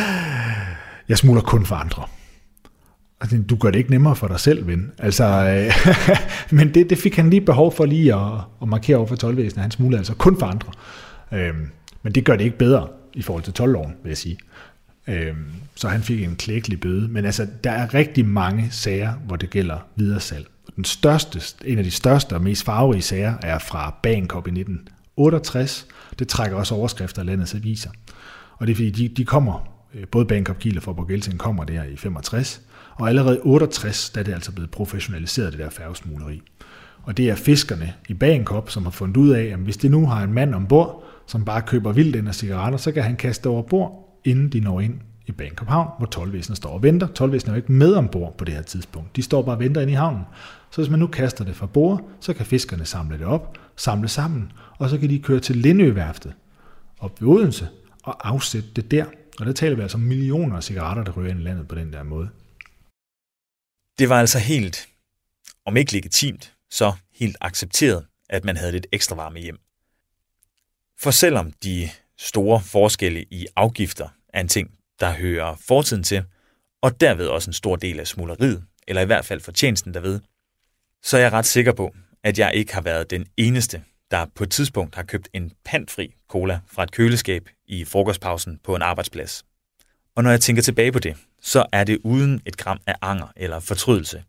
Jeg 1.09 1.19
smuler 1.19 1.41
kun 1.41 1.67
for 1.67 1.77
andre. 1.77 2.03
Altså, 3.21 3.43
du 3.51 3.57
gør 3.57 3.71
det 3.71 3.79
ikke 3.79 3.91
nemmere 3.91 4.17
for 4.17 4.29
dig 4.29 4.41
selv, 4.41 4.67
ven. 4.67 4.93
Altså, 4.99 5.25
øh, 5.25 5.95
men 6.59 6.75
det, 6.75 6.91
det 6.91 6.99
fik 6.99 7.17
han 7.17 7.31
lige 7.31 7.41
behov 7.41 7.73
for 7.73 7.85
lige 7.85 8.15
at, 8.15 8.33
at 8.63 8.69
markere 8.69 8.97
over 8.97 9.07
for 9.07 9.17
tolvvæsenet. 9.17 9.63
Han 9.63 9.71
smuler 9.71 9.99
altså 9.99 10.15
kun 10.15 10.39
for 10.39 10.47
andre. 10.47 10.73
Øhm, 11.33 11.69
men 12.03 12.13
det 12.13 12.25
gør 12.25 12.37
det 12.37 12.45
ikke 12.45 12.59
bedre 12.59 12.89
i 13.15 13.23
forhold 13.23 13.43
til 13.43 13.63
12-loven, 13.63 13.95
vil 14.03 14.11
jeg 14.11 14.19
sige. 14.19 14.39
Øhm, 15.09 15.45
så 15.75 15.89
han 15.89 16.03
fik 16.03 16.23
en 16.23 16.37
klækkelig 16.37 16.81
bøde. 16.81 17.09
Men 17.09 17.25
altså, 17.25 17.47
der 17.65 17.71
er 17.71 17.95
rigtig 17.95 18.27
mange 18.27 18.69
sager, 18.71 19.13
hvor 19.13 19.37
det 19.37 19.51
gælder 19.51 19.79
videresalg. 19.97 20.47
Den 20.77 20.85
største, 20.85 21.41
en 21.65 21.79
af 21.79 21.85
de 21.85 21.91
største 21.91 22.35
og 22.35 22.43
mest 22.43 22.65
farverige 22.65 23.03
sager 23.03 23.35
er 23.43 23.59
fra 23.59 23.95
Bangkok 24.03 24.47
i 24.47 24.51
1968. 24.51 25.87
Det 26.19 26.29
trækker 26.29 26.57
også 26.57 26.75
overskrifter 26.75 27.21
af 27.23 27.27
landets 27.27 27.55
aviser. 27.55 27.91
Og 28.59 28.67
det 28.67 28.73
er 28.73 28.77
fordi, 28.77 28.91
de, 28.91 29.09
de 29.09 29.25
kommer, 29.25 29.69
øh, 29.95 30.07
både 30.07 30.27
Bangkok 30.27 30.57
Kiel 30.61 30.77
og 30.77 30.83
Forborg 30.83 31.09
Gelsen 31.09 31.39
kommer 31.39 31.65
der 31.65 31.85
i 31.85 31.97
65, 31.97 32.61
og 32.95 33.09
allerede 33.09 33.41
68, 33.43 34.11
der 34.11 34.21
er 34.21 34.25
det 34.25 34.33
altså 34.33 34.53
blevet 34.53 34.71
professionaliseret, 34.71 35.53
det 35.53 35.61
der 35.61 35.71
færgesmugleri. 35.71 36.43
Og 37.03 37.17
det 37.17 37.31
er 37.31 37.35
fiskerne 37.35 37.93
i 38.09 38.15
Bangkok, 38.15 38.71
som 38.71 38.83
har 38.83 38.91
fundet 38.91 39.17
ud 39.17 39.31
af, 39.31 39.45
at 39.45 39.59
hvis 39.59 39.77
det 39.77 39.91
nu 39.91 40.07
har 40.07 40.25
en 40.25 40.33
mand 40.33 40.55
ombord, 40.55 41.05
som 41.27 41.45
bare 41.45 41.63
køber 41.63 41.93
vildt 41.93 42.17
ind 42.17 42.29
af 42.29 42.35
cigaretter, 42.35 42.79
så 42.79 42.93
kan 42.93 43.03
han 43.03 43.17
kaste 43.17 43.49
over 43.49 43.63
bord, 43.63 44.21
inden 44.25 44.53
de 44.53 44.61
når 44.61 44.81
ind 44.81 45.01
i 45.27 45.33
Bangkok 45.33 45.69
Havn, 45.69 45.89
hvor 45.99 46.07
tolvvæsenet 46.07 46.57
står 46.57 46.71
og 46.71 46.83
venter. 46.83 47.07
Tolvvæsenet 47.07 47.49
er 47.49 47.55
jo 47.55 47.57
ikke 47.57 47.73
med 47.73 47.95
ombord 47.95 48.39
på 48.39 48.45
det 48.45 48.55
her 48.55 48.63
tidspunkt. 48.63 49.17
De 49.17 49.23
står 49.23 49.43
bare 49.43 49.55
og 49.55 49.61
venter 49.61 49.81
ind 49.81 49.91
i 49.91 49.95
havnen. 49.95 50.23
Så 50.71 50.81
hvis 50.81 50.91
man 50.91 50.99
nu 50.99 51.07
kaster 51.07 51.45
det 51.45 51.57
fra 51.57 51.67
bord, 51.67 52.11
så 52.21 52.35
kan 52.35 52.47
fiskerne 52.47 52.85
samle 52.85 53.19
det 53.19 53.27
op, 53.27 53.59
samle 53.77 54.09
sammen, 54.09 54.53
og 54.79 54.91
så 54.91 54.99
kan 54.99 55.11
de 55.11 55.19
køre 55.19 55.41
til 55.41 55.57
Lindøværftet 55.57 56.35
op 56.99 57.21
ved 57.21 57.29
Odense 57.29 57.69
og 58.03 58.29
afsætte 58.29 58.69
det 58.77 58.91
der. 58.91 59.05
Og 59.41 59.47
der 59.47 59.53
taler 59.53 59.77
vi 59.77 59.83
altså 59.83 59.97
om 59.97 60.03
millioner 60.03 60.57
af 60.57 60.63
cigaretter, 60.63 61.05
der 61.05 61.13
ryger 61.13 61.31
ind 61.31 61.41
i 61.41 61.43
landet 61.43 61.69
på 61.69 61.75
den 61.75 61.93
der 61.93 62.03
måde. 62.03 62.29
Det 63.99 64.09
var 64.09 64.21
altså 64.21 64.39
helt, 64.39 64.89
om 65.67 65.77
ikke 65.77 65.93
legitimt, 65.93 66.55
så 66.71 66.93
helt 67.15 67.37
accepteret, 67.41 68.07
at 68.31 68.45
man 68.45 68.57
havde 68.57 68.73
lidt 68.73 68.87
ekstra 68.93 69.17
varme 69.17 69.39
hjem. 69.39 69.59
For 71.01 71.11
selvom 71.11 71.53
de 71.53 71.91
store 72.19 72.61
forskelle 72.61 73.25
i 73.31 73.47
afgifter 73.57 74.09
er 74.29 74.41
en 74.41 74.49
ting, 74.49 74.71
der 75.01 75.13
hører 75.13 75.57
fortiden 75.67 76.03
til, 76.03 76.25
og 76.83 77.01
derved 77.01 77.27
også 77.27 77.51
en 77.51 77.55
stor 77.55 77.77
del 77.77 78.01
af 78.01 78.07
smugleriet, 78.07 78.65
eller 78.89 79.03
i 79.03 79.07
hvert 79.07 79.25
fald 79.25 79.41
fortjenesten 79.41 79.95
derved, 79.95 80.21
så 81.03 81.17
er 81.17 81.21
jeg 81.21 81.33
ret 81.33 81.47
sikker 81.47 81.73
på, 81.73 81.95
at 82.23 82.39
jeg 82.39 82.55
ikke 82.55 82.75
har 82.75 82.81
været 82.81 83.11
den 83.11 83.27
eneste, 83.37 83.83
der 84.11 84.27
på 84.35 84.45
et 84.45 84.51
tidspunkt 84.51 84.95
har 84.95 85.03
købt 85.03 85.29
en 85.33 85.53
pantfri 85.65 86.15
cola 86.29 86.61
fra 86.67 86.83
et 86.83 86.93
køleskab 86.93 87.49
i 87.67 87.85
frokostpausen 87.85 88.61
på 88.65 88.77
en 88.77 88.83
arbejdsplads. 88.83 89.45
Og 90.17 90.23
når 90.23 90.31
jeg 90.31 90.41
tænker 90.41 90.63
tilbage 90.63 90.93
på 90.93 90.99
det, 90.99 91.17
så 91.43 91.67
er 91.73 91.85
det 91.85 91.99
uden 92.05 92.43
et 92.47 92.57
gram 92.57 92.81
af 92.87 92.95
anger 93.01 93.27
eller 93.37 93.61
fortrydelse. 93.61 94.25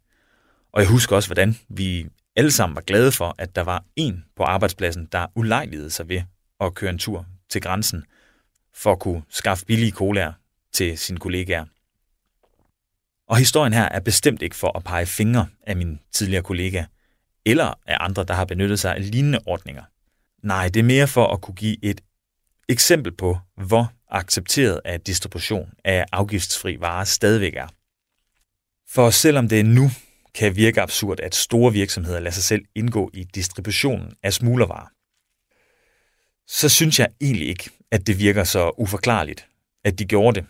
Og 0.73 0.82
jeg 0.82 0.89
husker 0.89 1.15
også, 1.15 1.30
hvordan 1.30 1.58
vi 1.69 2.08
alle 2.36 2.51
sammen 2.51 2.75
var 2.75 2.82
glade 2.82 3.12
for, 3.12 3.36
at 3.38 3.56
der 3.56 3.62
var 3.62 3.84
en 3.95 4.25
på 4.36 4.43
arbejdspladsen, 4.43 5.08
der 5.12 5.28
ulejligede 5.36 5.89
sig 5.89 6.10
ved 6.10 6.21
at 6.60 6.74
køre 6.74 6.89
en 6.89 6.98
tur 6.98 7.26
til 7.50 7.62
grænsen 7.62 8.06
for 8.74 8.91
at 8.91 9.00
kunne 9.00 9.24
skaffe 9.30 9.65
billige 9.65 9.91
colaer 9.91 10.34
til 10.74 10.98
sine 10.98 11.20
kollegaer. 11.20 11.65
Og 13.28 13.38
historien 13.38 13.74
her 13.74 13.84
er 13.84 14.00
bestemt 14.00 14.41
ikke 14.41 14.56
for 14.56 14.78
at 14.78 14.84
pege 14.84 15.06
fingre 15.06 15.48
af 15.68 15.76
min 15.76 16.00
tidligere 16.12 16.44
kollega, 16.44 16.84
eller 17.46 17.74
af 17.86 17.98
andre, 18.00 18.24
der 18.24 18.34
har 18.34 18.46
benyttet 18.46 18.80
sig 18.80 18.96
af 18.96 19.12
lignende 19.12 19.39
ordninger. 19.46 19.84
Nej, 20.44 20.70
det 20.70 20.80
er 20.80 20.84
mere 20.84 21.08
for 21.08 21.28
at 21.28 21.41
kunne 21.41 21.56
give 21.56 21.78
et 21.86 22.02
eksempel 22.70 23.15
på, 23.15 23.38
hvor 23.56 23.91
accepteret 24.10 24.82
af 24.86 25.02
distribution 25.02 25.74
af 25.84 26.06
afgiftsfri 26.12 26.80
varer 26.80 27.04
stadigvæk 27.04 27.56
er. 27.56 27.68
For 28.89 29.10
selvom 29.10 29.50
det 29.50 29.65
nu 29.65 29.89
kan 30.36 30.56
virke 30.56 30.82
absurd, 30.82 31.20
at 31.20 31.36
store 31.36 31.74
virksomheder 31.74 32.20
lader 32.20 32.32
sig 32.32 32.44
selv 32.44 32.65
indgå 32.76 33.10
i 33.13 33.24
distributionen 33.24 34.13
af 34.24 34.34
smuglervarer, 34.34 34.88
så 36.47 36.69
synes 36.69 36.99
jeg 36.99 37.10
egentlig 37.21 37.47
ikke, 37.47 37.69
at 37.91 38.08
det 38.08 38.19
virker 38.19 38.43
så 38.43 38.71
uforklarligt, 38.77 39.47
at 39.84 39.99
de 39.99 40.05
gjorde 40.05 40.41
det, 40.41 40.47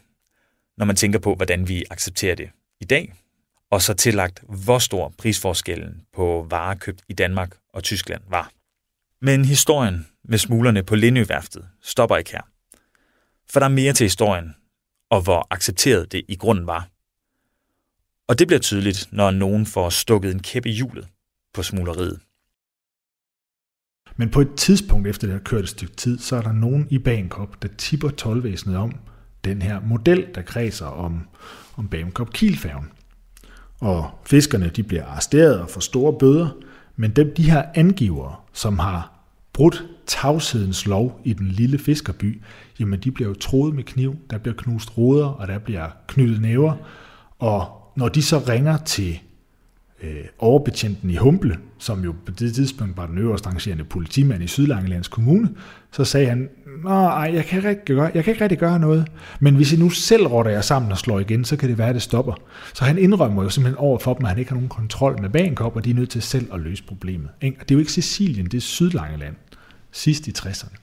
når 0.77 0.85
man 0.85 0.95
tænker 0.95 1.19
på, 1.19 1.35
hvordan 1.35 1.67
vi 1.67 1.83
accepterer 1.89 2.35
det 2.35 2.49
i 2.81 2.85
dag, 2.85 3.13
og 3.71 3.81
så 3.81 3.93
tillagt, 3.93 4.43
hvor 4.49 4.79
stor 4.79 5.13
prisforskellen 5.17 6.01
på 6.13 6.47
varer 6.49 6.75
købt 6.75 7.01
i 7.09 7.13
Danmark 7.13 7.57
og 7.73 7.83
Tyskland 7.83 8.21
var. 8.29 8.51
Men 9.21 9.45
historien 9.45 10.07
med 10.23 10.37
smuglerne 10.37 10.83
på 10.83 10.95
Lindøværftet 10.95 11.67
stopper 11.81 12.17
ikke 12.17 12.31
her. 12.31 12.41
For 13.49 13.59
der 13.59 13.65
er 13.65 13.69
mere 13.69 13.93
til 13.93 14.05
historien, 14.05 14.55
og 15.09 15.21
hvor 15.21 15.47
accepteret 15.49 16.11
det 16.11 16.25
i 16.27 16.35
grunden 16.35 16.67
var. 16.67 16.89
Og 18.27 18.39
det 18.39 18.47
bliver 18.47 18.59
tydeligt, 18.59 19.07
når 19.11 19.31
nogen 19.31 19.65
får 19.65 19.89
stukket 19.89 20.31
en 20.31 20.41
kæppe 20.41 20.69
i 20.69 20.71
hjulet 20.71 21.07
på 21.53 21.63
smugleriet. 21.63 22.19
Men 24.17 24.29
på 24.29 24.41
et 24.41 24.55
tidspunkt 24.55 25.07
efter 25.07 25.27
det 25.27 25.33
har 25.33 25.39
kørt 25.39 25.63
et 25.63 25.69
stykke 25.69 25.95
tid, 25.95 26.19
så 26.19 26.35
er 26.35 26.41
der 26.41 26.51
nogen 26.51 26.87
i 26.89 26.97
Bankop, 26.97 27.63
der 27.63 27.67
tipper 27.77 28.09
tolvvæsenet 28.09 28.77
om 28.77 28.91
den 29.45 29.61
her 29.61 29.79
model, 29.85 30.25
der 30.35 30.41
kredser 30.41 30.85
om, 30.85 31.27
om 31.75 31.87
Bankop 31.87 32.33
Kielfærgen. 32.33 32.91
Og 33.79 34.09
fiskerne 34.25 34.71
de 34.75 34.83
bliver 34.83 35.05
arresteret 35.05 35.59
og 35.59 35.69
får 35.69 35.81
store 35.81 36.13
bøder, 36.19 36.49
men 36.95 37.11
dem, 37.11 37.33
de 37.37 37.51
her 37.51 37.63
angivere, 37.75 38.35
som 38.53 38.79
har 38.79 39.11
brudt 39.53 39.85
tavshedens 40.07 40.85
lov 40.85 41.21
i 41.23 41.33
den 41.33 41.47
lille 41.47 41.77
fiskerby, 41.77 42.41
jamen 42.79 42.99
de 42.99 43.11
bliver 43.11 43.27
jo 43.27 43.35
troet 43.35 43.75
med 43.75 43.83
kniv, 43.83 44.15
der 44.29 44.37
bliver 44.37 44.55
knust 44.55 44.97
ruder, 44.97 45.25
og 45.25 45.47
der 45.47 45.59
bliver 45.59 45.89
knyttet 46.07 46.41
næver, 46.41 46.73
og 47.39 47.91
når 47.95 48.07
de 48.07 48.23
så 48.23 48.39
ringer 48.39 48.77
til 48.77 49.19
øh, 50.03 50.25
overbetjenten 50.39 51.09
i 51.09 51.15
Humble, 51.15 51.57
som 51.77 52.03
jo 52.03 52.15
på 52.25 52.31
det 52.31 52.55
tidspunkt 52.55 52.97
var 52.97 53.07
den 53.07 53.17
øverste 53.17 53.47
rangerende 53.49 53.83
politimand 53.83 54.43
i 54.43 54.47
Sydlangelands 54.47 55.07
Kommune, 55.07 55.49
så 55.91 56.05
sagde 56.05 56.27
han, 56.27 56.49
nej, 56.83 57.31
jeg 57.33 57.45
kan, 57.45 57.69
ikke 57.69 57.85
gøre, 57.85 58.11
jeg 58.13 58.23
kan 58.23 58.31
ikke 58.31 58.43
rigtig 58.43 58.59
gøre 58.59 58.79
noget, 58.79 59.07
men 59.39 59.55
hvis 59.55 59.73
I 59.73 59.75
nu 59.75 59.89
selv 59.89 60.27
rotter 60.27 60.51
jer 60.51 60.61
sammen 60.61 60.91
og 60.91 60.97
slår 60.97 61.19
igen, 61.19 61.45
så 61.45 61.57
kan 61.57 61.69
det 61.69 61.77
være, 61.77 61.89
at 61.89 61.95
det 61.95 62.01
stopper. 62.01 62.33
Så 62.73 62.85
han 62.85 62.97
indrømmer 62.97 63.43
jo 63.43 63.49
simpelthen 63.49 63.77
over 63.77 63.99
for 63.99 64.13
dem, 64.13 64.25
at 64.25 64.29
han 64.29 64.39
ikke 64.39 64.51
har 64.51 64.55
nogen 64.55 64.69
kontrol 64.69 65.21
med 65.21 65.29
Bagenkop, 65.29 65.75
og 65.75 65.85
de 65.85 65.89
er 65.89 65.93
nødt 65.93 66.09
til 66.09 66.21
selv 66.21 66.53
at 66.53 66.59
løse 66.59 66.83
problemet. 66.83 67.29
Ikke? 67.41 67.57
Og 67.59 67.69
det 67.69 67.75
er 67.75 67.75
jo 67.75 67.79
ikke 67.79 67.91
Sicilien, 67.91 68.45
det 68.45 68.57
er 68.57 68.61
Sydlangeland, 68.61 69.35
sidst 69.91 70.27
i 70.27 70.31
60'erne. 70.37 70.77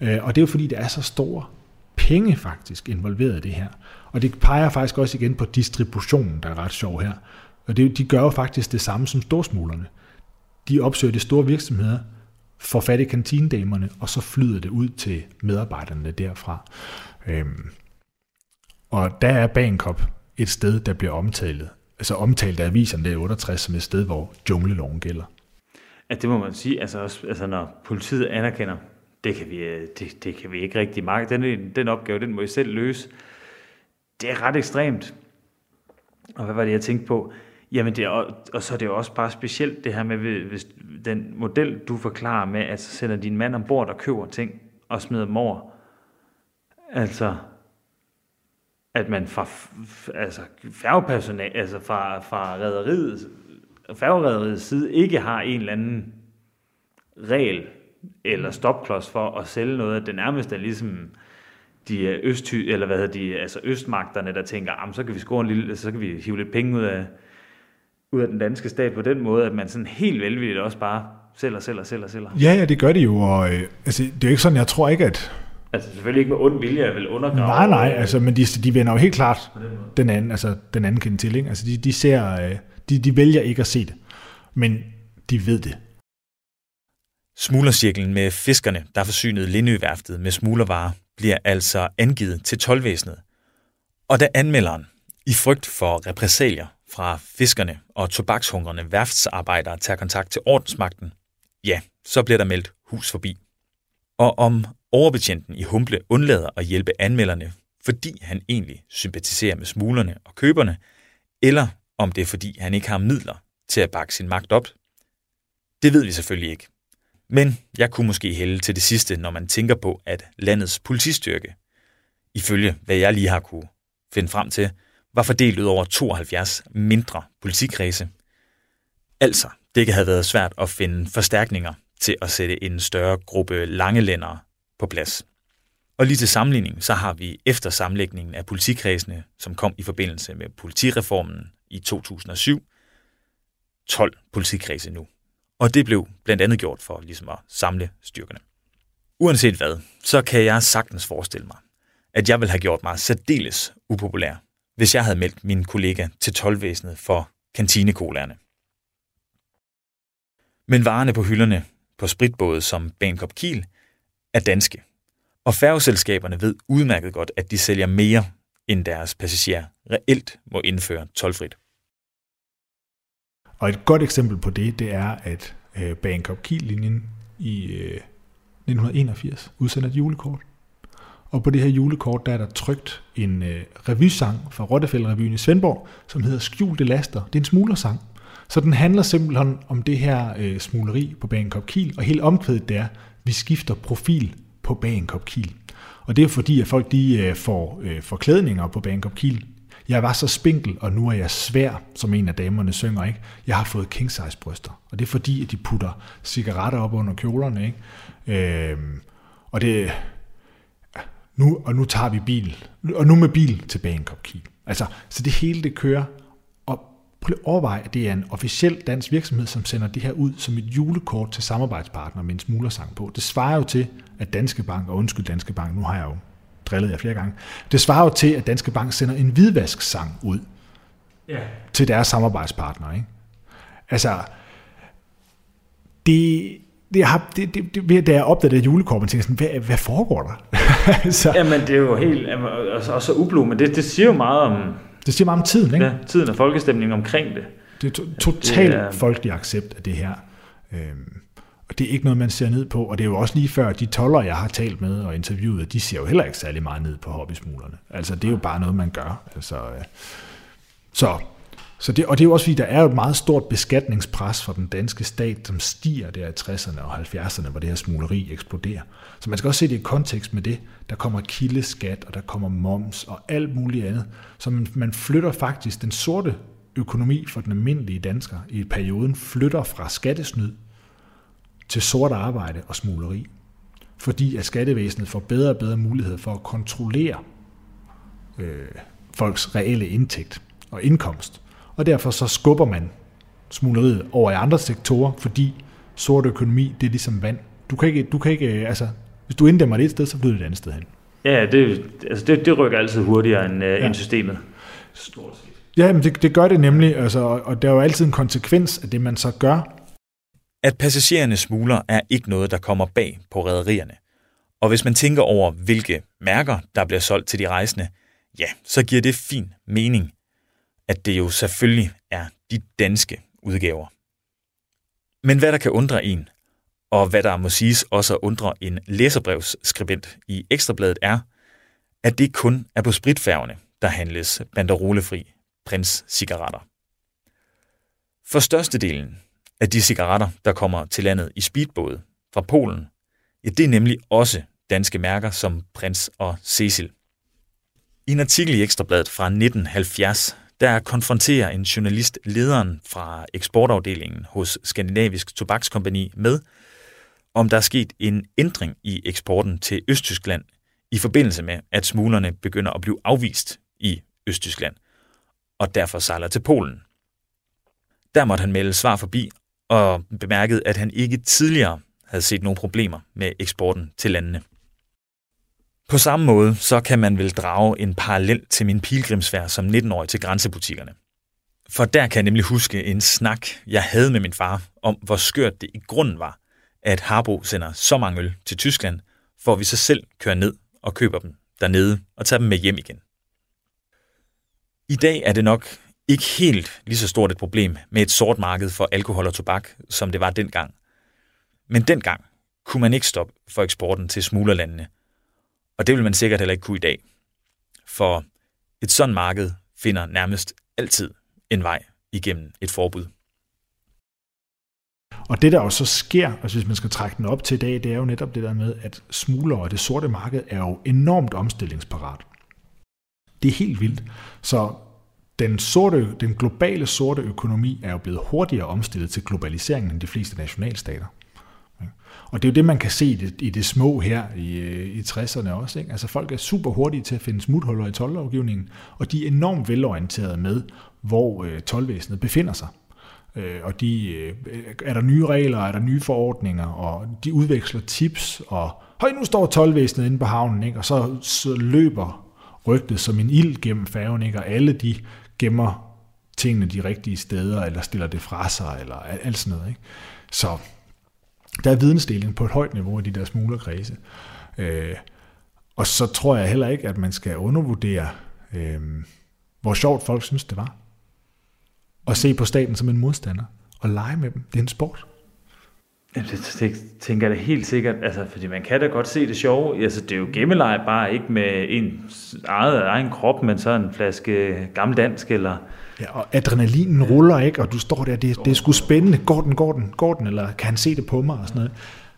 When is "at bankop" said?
175.08-175.98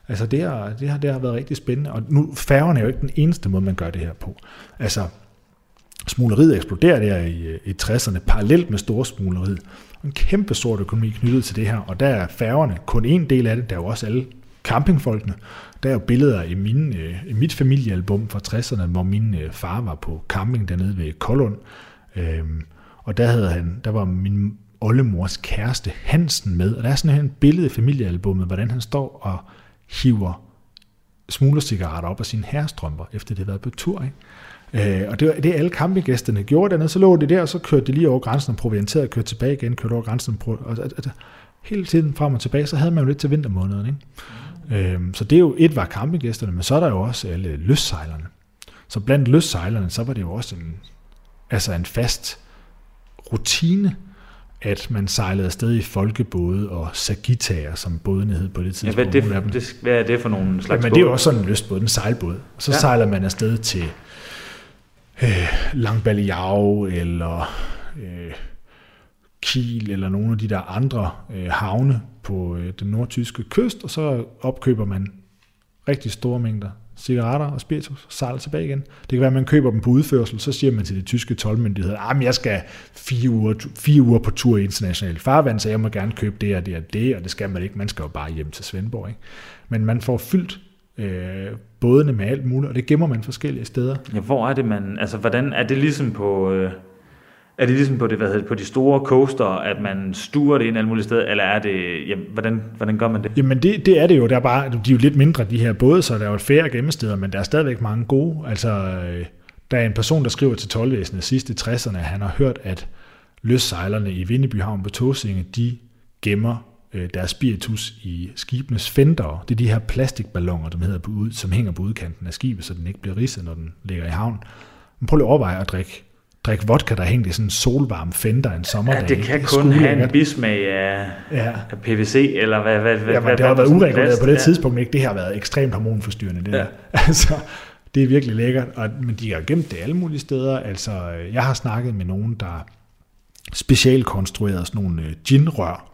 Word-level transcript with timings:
Altså, 0.08 0.26
det 0.26 0.42
har, 0.42 0.72
det 0.80 0.88
har, 0.88 0.98
det 0.98 1.12
har 1.12 1.18
været 1.18 1.34
rigtig 1.34 1.56
spændende, 1.56 1.92
og 1.92 2.02
nu, 2.08 2.34
færgerne 2.34 2.78
er 2.78 2.82
jo 2.82 2.88
ikke 2.88 3.00
den 3.00 3.10
eneste 3.16 3.48
måde, 3.48 3.64
man 3.64 3.74
gør 3.74 3.90
det 3.90 4.00
her 4.00 4.12
på. 4.12 4.36
Altså, 4.78 5.06
smugleriet 6.06 6.56
eksploderer 6.56 7.00
der 7.00 7.18
i, 7.18 7.58
i 7.64 7.74
60'erne, 7.82 8.18
parallelt 8.18 8.70
med 8.70 8.78
storsmugleriet. 8.78 9.60
En 10.04 10.12
kæmpe 10.12 10.54
sort 10.54 10.80
økonomi 10.80 11.10
knyttet 11.10 11.44
til 11.44 11.56
det 11.56 11.66
her, 11.66 11.76
og 11.76 12.00
der 12.00 12.06
er 12.06 12.26
færgerne 12.28 12.76
kun 12.86 13.04
en 13.04 13.30
del 13.30 13.46
af 13.46 13.56
det, 13.56 13.70
der 13.70 13.76
er 13.76 13.80
jo 13.80 13.86
også 13.86 14.06
alle 14.06 14.26
campingfolkene. 14.64 15.34
Der 15.82 15.88
er 15.88 15.92
jo 15.92 15.98
billeder 15.98 16.42
i, 16.42 16.54
min, 16.54 16.96
øh, 16.96 17.16
i 17.26 17.32
mit 17.32 17.54
familiealbum 17.54 18.28
fra 18.28 18.40
60'erne, 18.48 18.86
hvor 18.86 19.02
min 19.02 19.34
øh, 19.34 19.52
far 19.52 19.80
var 19.80 19.94
på 19.94 20.24
camping 20.28 20.68
dernede 20.68 20.98
ved 20.98 21.12
Kolund, 21.12 21.56
øhm, 22.16 22.62
og 23.04 23.16
der, 23.16 23.26
havde 23.26 23.50
han, 23.50 23.80
der 23.84 23.90
var 23.90 24.04
min 24.04 24.58
oldemors 24.80 25.36
kæreste 25.36 25.92
Hansen 26.04 26.56
med, 26.56 26.74
og 26.74 26.82
der 26.82 26.88
er 26.88 26.94
sådan 26.94 27.24
et 27.24 27.32
billede 27.32 27.66
i 27.66 27.70
familiealbummet, 27.70 28.46
hvordan 28.46 28.70
han 28.70 28.80
står 28.80 29.18
og 29.22 29.38
hiver 30.02 30.42
smuglercigaretter 31.28 32.08
op 32.08 32.20
af 32.20 32.26
sine 32.26 32.44
herrestrømper, 32.46 33.04
efter 33.12 33.34
det 33.34 33.44
har 33.44 33.52
været 33.52 33.60
på 33.60 33.70
tur. 33.70 34.02
Ikke? 34.02 35.02
Øh, 35.02 35.10
og 35.10 35.20
det, 35.20 35.28
var, 35.28 35.34
det 35.34 35.54
alle 35.54 35.70
campinggæsterne 35.70 36.42
gjorde 36.42 36.70
dernede, 36.70 36.88
så 36.88 36.98
lå 36.98 37.16
det 37.16 37.28
der, 37.28 37.40
og 37.40 37.48
så 37.48 37.58
kørte 37.58 37.86
de 37.86 37.92
lige 37.92 38.08
over 38.08 38.18
grænsen 38.18 38.50
og 38.50 38.56
provianterede, 38.56 39.08
kørte 39.08 39.28
tilbage 39.28 39.52
igen, 39.52 39.76
kørte 39.76 39.92
over 39.92 40.02
grænsen 40.02 40.38
og, 40.46 40.58
og, 40.64 40.76
og, 40.78 40.90
og 40.96 41.10
hele 41.62 41.84
tiden 41.84 42.14
frem 42.14 42.34
og 42.34 42.40
tilbage, 42.40 42.66
så 42.66 42.76
havde 42.76 42.90
man 42.90 43.04
jo 43.04 43.08
lidt 43.08 43.18
til 43.18 43.30
vintermåneden. 43.30 43.86
Ikke? 44.70 44.94
Øh, 44.94 45.00
så 45.14 45.24
det 45.24 45.36
er 45.36 45.40
jo, 45.40 45.54
et 45.58 45.76
var 45.76 45.86
campinggæsterne, 45.86 46.52
men 46.52 46.62
så 46.62 46.74
er 46.74 46.80
der 46.80 46.88
jo 46.88 47.00
også 47.00 47.28
alle 47.28 47.56
løssejlerne. 47.56 48.24
Så 48.88 49.00
blandt 49.00 49.28
løssejlerne, 49.28 49.90
så 49.90 50.04
var 50.04 50.12
det 50.12 50.20
jo 50.20 50.32
også 50.32 50.56
en, 50.56 50.74
altså 51.50 51.72
en 51.72 51.84
fast 51.84 52.38
rutine, 53.32 53.96
at 54.62 54.90
man 54.90 55.08
sejlede 55.08 55.46
afsted 55.46 55.74
i 55.74 55.82
folkebåde 55.82 56.70
og 56.70 56.88
sagitager, 56.92 57.74
som 57.74 57.98
bådene 57.98 58.34
hed 58.34 58.48
på 58.48 58.62
det 58.62 58.74
tidspunkt. 58.74 59.14
Ja, 59.14 59.20
hvad, 59.20 59.42
det, 59.42 59.52
det, 59.52 59.76
hvad 59.82 59.92
er 59.92 60.02
det 60.02 60.20
for 60.20 60.28
nogle 60.28 60.62
slags 60.62 60.84
ja, 60.84 60.88
men 60.88 60.94
det 60.94 61.00
er 61.00 61.04
jo 61.04 61.12
også 61.12 61.24
sådan 61.24 61.40
en 61.40 61.46
lystbåd, 61.46 61.80
en 61.80 61.88
sejlbåd. 61.88 62.36
Så 62.58 62.72
ja. 62.72 62.78
sejler 62.78 63.06
man 63.06 63.24
afsted 63.24 63.58
til 63.58 63.84
øh, 65.22 65.54
Langbaliau 65.72 66.86
eller 66.86 67.54
øh, 67.96 68.32
Kiel 69.42 69.90
eller 69.90 70.08
nogle 70.08 70.32
af 70.32 70.38
de 70.38 70.48
der 70.48 70.60
andre 70.60 71.10
øh, 71.34 71.46
havne 71.50 72.00
på 72.22 72.56
øh, 72.56 72.72
den 72.80 72.88
nordtyske 72.88 73.44
kyst, 73.50 73.84
og 73.84 73.90
så 73.90 74.24
opkøber 74.40 74.84
man 74.84 75.12
rigtig 75.88 76.12
store 76.12 76.40
mængder 76.40 76.70
cigaretter 76.96 77.46
og 77.46 77.60
spiritus, 77.60 78.06
sejler 78.08 78.38
tilbage 78.38 78.64
igen. 78.64 78.80
Det 78.80 79.08
kan 79.10 79.20
være, 79.20 79.26
at 79.26 79.32
man 79.32 79.44
køber 79.44 79.70
dem 79.70 79.80
på 79.80 79.90
udførsel, 79.90 80.40
så 80.40 80.52
siger 80.52 80.72
man 80.72 80.84
til 80.84 80.96
de 80.96 81.02
tyske 81.02 81.34
tolvmyndigheder, 81.34 81.98
at 81.98 82.16
ah, 82.16 82.24
jeg 82.24 82.34
skal 82.34 82.60
fire 82.94 83.30
uger, 83.30 83.54
fire 83.76 84.02
uger 84.02 84.18
på 84.18 84.30
tur 84.30 84.56
i 84.56 84.64
international 84.64 85.18
farvand, 85.18 85.60
så 85.60 85.68
jeg 85.68 85.80
må 85.80 85.88
gerne 85.88 86.12
købe 86.12 86.36
det 86.40 86.56
og 86.56 86.66
det 86.66 86.76
og 86.76 86.92
det, 86.92 87.16
og 87.16 87.22
det 87.22 87.30
skal 87.30 87.50
man 87.50 87.62
ikke. 87.62 87.78
Man 87.78 87.88
skal 87.88 88.02
jo 88.02 88.08
bare 88.08 88.32
hjem 88.32 88.50
til 88.50 88.64
Svendborg. 88.64 89.08
Ikke? 89.08 89.20
Men 89.68 89.84
man 89.84 90.00
får 90.00 90.18
fyldt 90.18 90.60
øh, 90.98 91.46
bådene 91.80 92.12
med 92.12 92.26
alt 92.26 92.44
muligt, 92.44 92.68
og 92.68 92.74
det 92.74 92.86
gemmer 92.86 93.06
man 93.06 93.22
forskellige 93.22 93.64
steder. 93.64 93.96
Ja, 94.14 94.20
hvor 94.20 94.48
er 94.48 94.54
det 94.54 94.64
man, 94.64 94.98
altså 94.98 95.16
hvordan, 95.16 95.52
er 95.52 95.66
det 95.66 95.78
ligesom 95.78 96.10
på, 96.12 96.52
øh, 96.52 96.72
er 97.58 97.66
det 97.66 97.74
ligesom 97.74 97.98
på, 97.98 98.06
det, 98.06 98.18
hvad 98.18 98.26
hedder 98.26 98.40
det, 98.40 98.48
på 98.48 98.54
de 98.54 98.64
store 98.64 99.00
coaster, 99.00 99.44
at 99.44 99.80
man 99.80 100.14
stuer 100.14 100.58
det 100.58 100.64
ind 100.64 100.78
alle 100.78 100.88
mulige 100.88 101.04
steder, 101.04 101.24
eller 101.24 101.44
er 101.44 101.58
det, 101.58 102.08
ja, 102.08 102.14
hvordan, 102.32 102.62
hvordan 102.76 102.98
gør 102.98 103.08
man 103.08 103.22
det? 103.22 103.32
Jamen 103.36 103.58
det, 103.58 103.86
det 103.86 104.00
er 104.00 104.06
det 104.06 104.18
jo, 104.18 104.26
der 104.26 104.36
er 104.36 104.40
bare, 104.40 104.70
de 104.70 104.76
er 104.76 104.92
jo 104.92 104.96
lidt 104.96 105.16
mindre 105.16 105.44
de 105.44 105.58
her 105.58 105.72
både, 105.72 106.02
så 106.02 106.18
der 106.18 106.26
er 106.26 106.30
jo 106.30 106.38
færre 106.38 106.70
gemmesteder, 106.70 107.16
men 107.16 107.32
der 107.32 107.38
er 107.38 107.42
stadigvæk 107.42 107.80
mange 107.80 108.04
gode. 108.04 108.48
Altså, 108.48 108.68
øh, 108.68 109.26
der 109.70 109.78
er 109.78 109.86
en 109.86 109.92
person, 109.92 110.22
der 110.22 110.28
skriver 110.30 110.54
til 110.54 110.68
tolvvæsenet 110.68 111.24
sidst 111.24 111.50
i 111.50 111.52
60'erne, 111.52 111.98
at 111.98 112.04
han 112.04 112.20
har 112.20 112.34
hørt, 112.38 112.58
at 112.62 112.88
løssejlerne 113.42 114.12
i 114.12 114.24
Vindebyhavn 114.24 114.82
på 114.82 114.90
Tåsinge, 114.90 115.46
de 115.56 115.78
gemmer 116.22 116.56
øh, 116.94 117.08
deres 117.14 117.30
spiritus 117.30 117.94
i 118.02 118.30
skibenes 118.34 118.90
fender. 118.90 119.44
Det 119.48 119.54
er 119.54 119.58
de 119.58 119.68
her 119.68 119.78
plastikballoner, 119.78 120.70
som, 120.72 120.82
hedder 120.82 120.98
på 120.98 121.10
ud, 121.10 121.32
som 121.32 121.52
hænger 121.52 121.72
på 121.72 121.82
udkanten 121.82 122.26
af 122.26 122.34
skibet, 122.34 122.64
så 122.64 122.74
den 122.74 122.86
ikke 122.86 123.00
bliver 123.00 123.16
ridset, 123.16 123.44
når 123.44 123.54
den 123.54 123.72
ligger 123.82 124.06
i 124.06 124.10
havn. 124.10 124.38
Men 125.00 125.06
prøv 125.06 125.16
lige 125.16 125.26
at 125.26 125.28
overveje 125.28 125.60
at 125.60 125.68
drikke 125.68 126.04
drikke 126.44 126.66
vodka, 126.66 126.94
der 126.94 127.04
hængte 127.04 127.30
i 127.30 127.32
sådan 127.32 127.46
en 127.46 127.50
solvarm 127.50 128.12
fender 128.12 128.52
en 128.52 128.64
sommerdag. 128.64 129.02
Ja, 129.10 129.14
det 129.14 129.24
kan 129.24 129.42
kun 129.42 129.72
have 129.72 130.02
en 130.02 130.08
bismag 130.08 130.72
af, 130.72 131.06
ja. 131.32 131.52
af 131.70 131.78
PVC, 131.82 132.34
eller 132.36 132.62
hvad? 132.62 132.78
hvad, 132.78 132.96
hvad 132.96 133.14
ja, 133.14 133.20
men 133.20 133.30
det 133.30 133.46
har 133.46 133.54
været 133.54 133.68
ureguleret 133.68 134.18
på 134.20 134.26
det 134.26 134.32
ja. 134.32 134.38
tidspunkt, 134.38 134.78
ikke? 134.78 134.92
Det 134.92 135.02
har 135.02 135.14
været 135.14 135.36
ekstremt 135.36 135.74
hormonforstyrrende, 135.74 136.44
det 136.44 136.52
ja. 136.52 136.58
der. 136.58 136.66
Altså, 137.06 137.34
det 137.94 138.02
er 138.02 138.06
virkelig 138.06 138.36
lækkert, 138.36 138.68
og, 138.76 138.88
men 139.02 139.14
de 139.14 139.32
har 139.32 139.40
gemt 139.40 139.70
det 139.70 139.78
alle 139.82 139.96
mulige 139.96 140.18
steder. 140.20 140.58
Altså, 140.58 140.92
jeg 141.32 141.42
har 141.42 141.54
snakket 141.54 141.94
med 141.94 142.04
nogen, 142.04 142.34
der 142.40 142.66
specialkonstruerede 143.52 144.66
sådan 144.66 144.82
nogle 144.82 145.02
øh, 145.02 145.12
ginrør, 145.24 145.90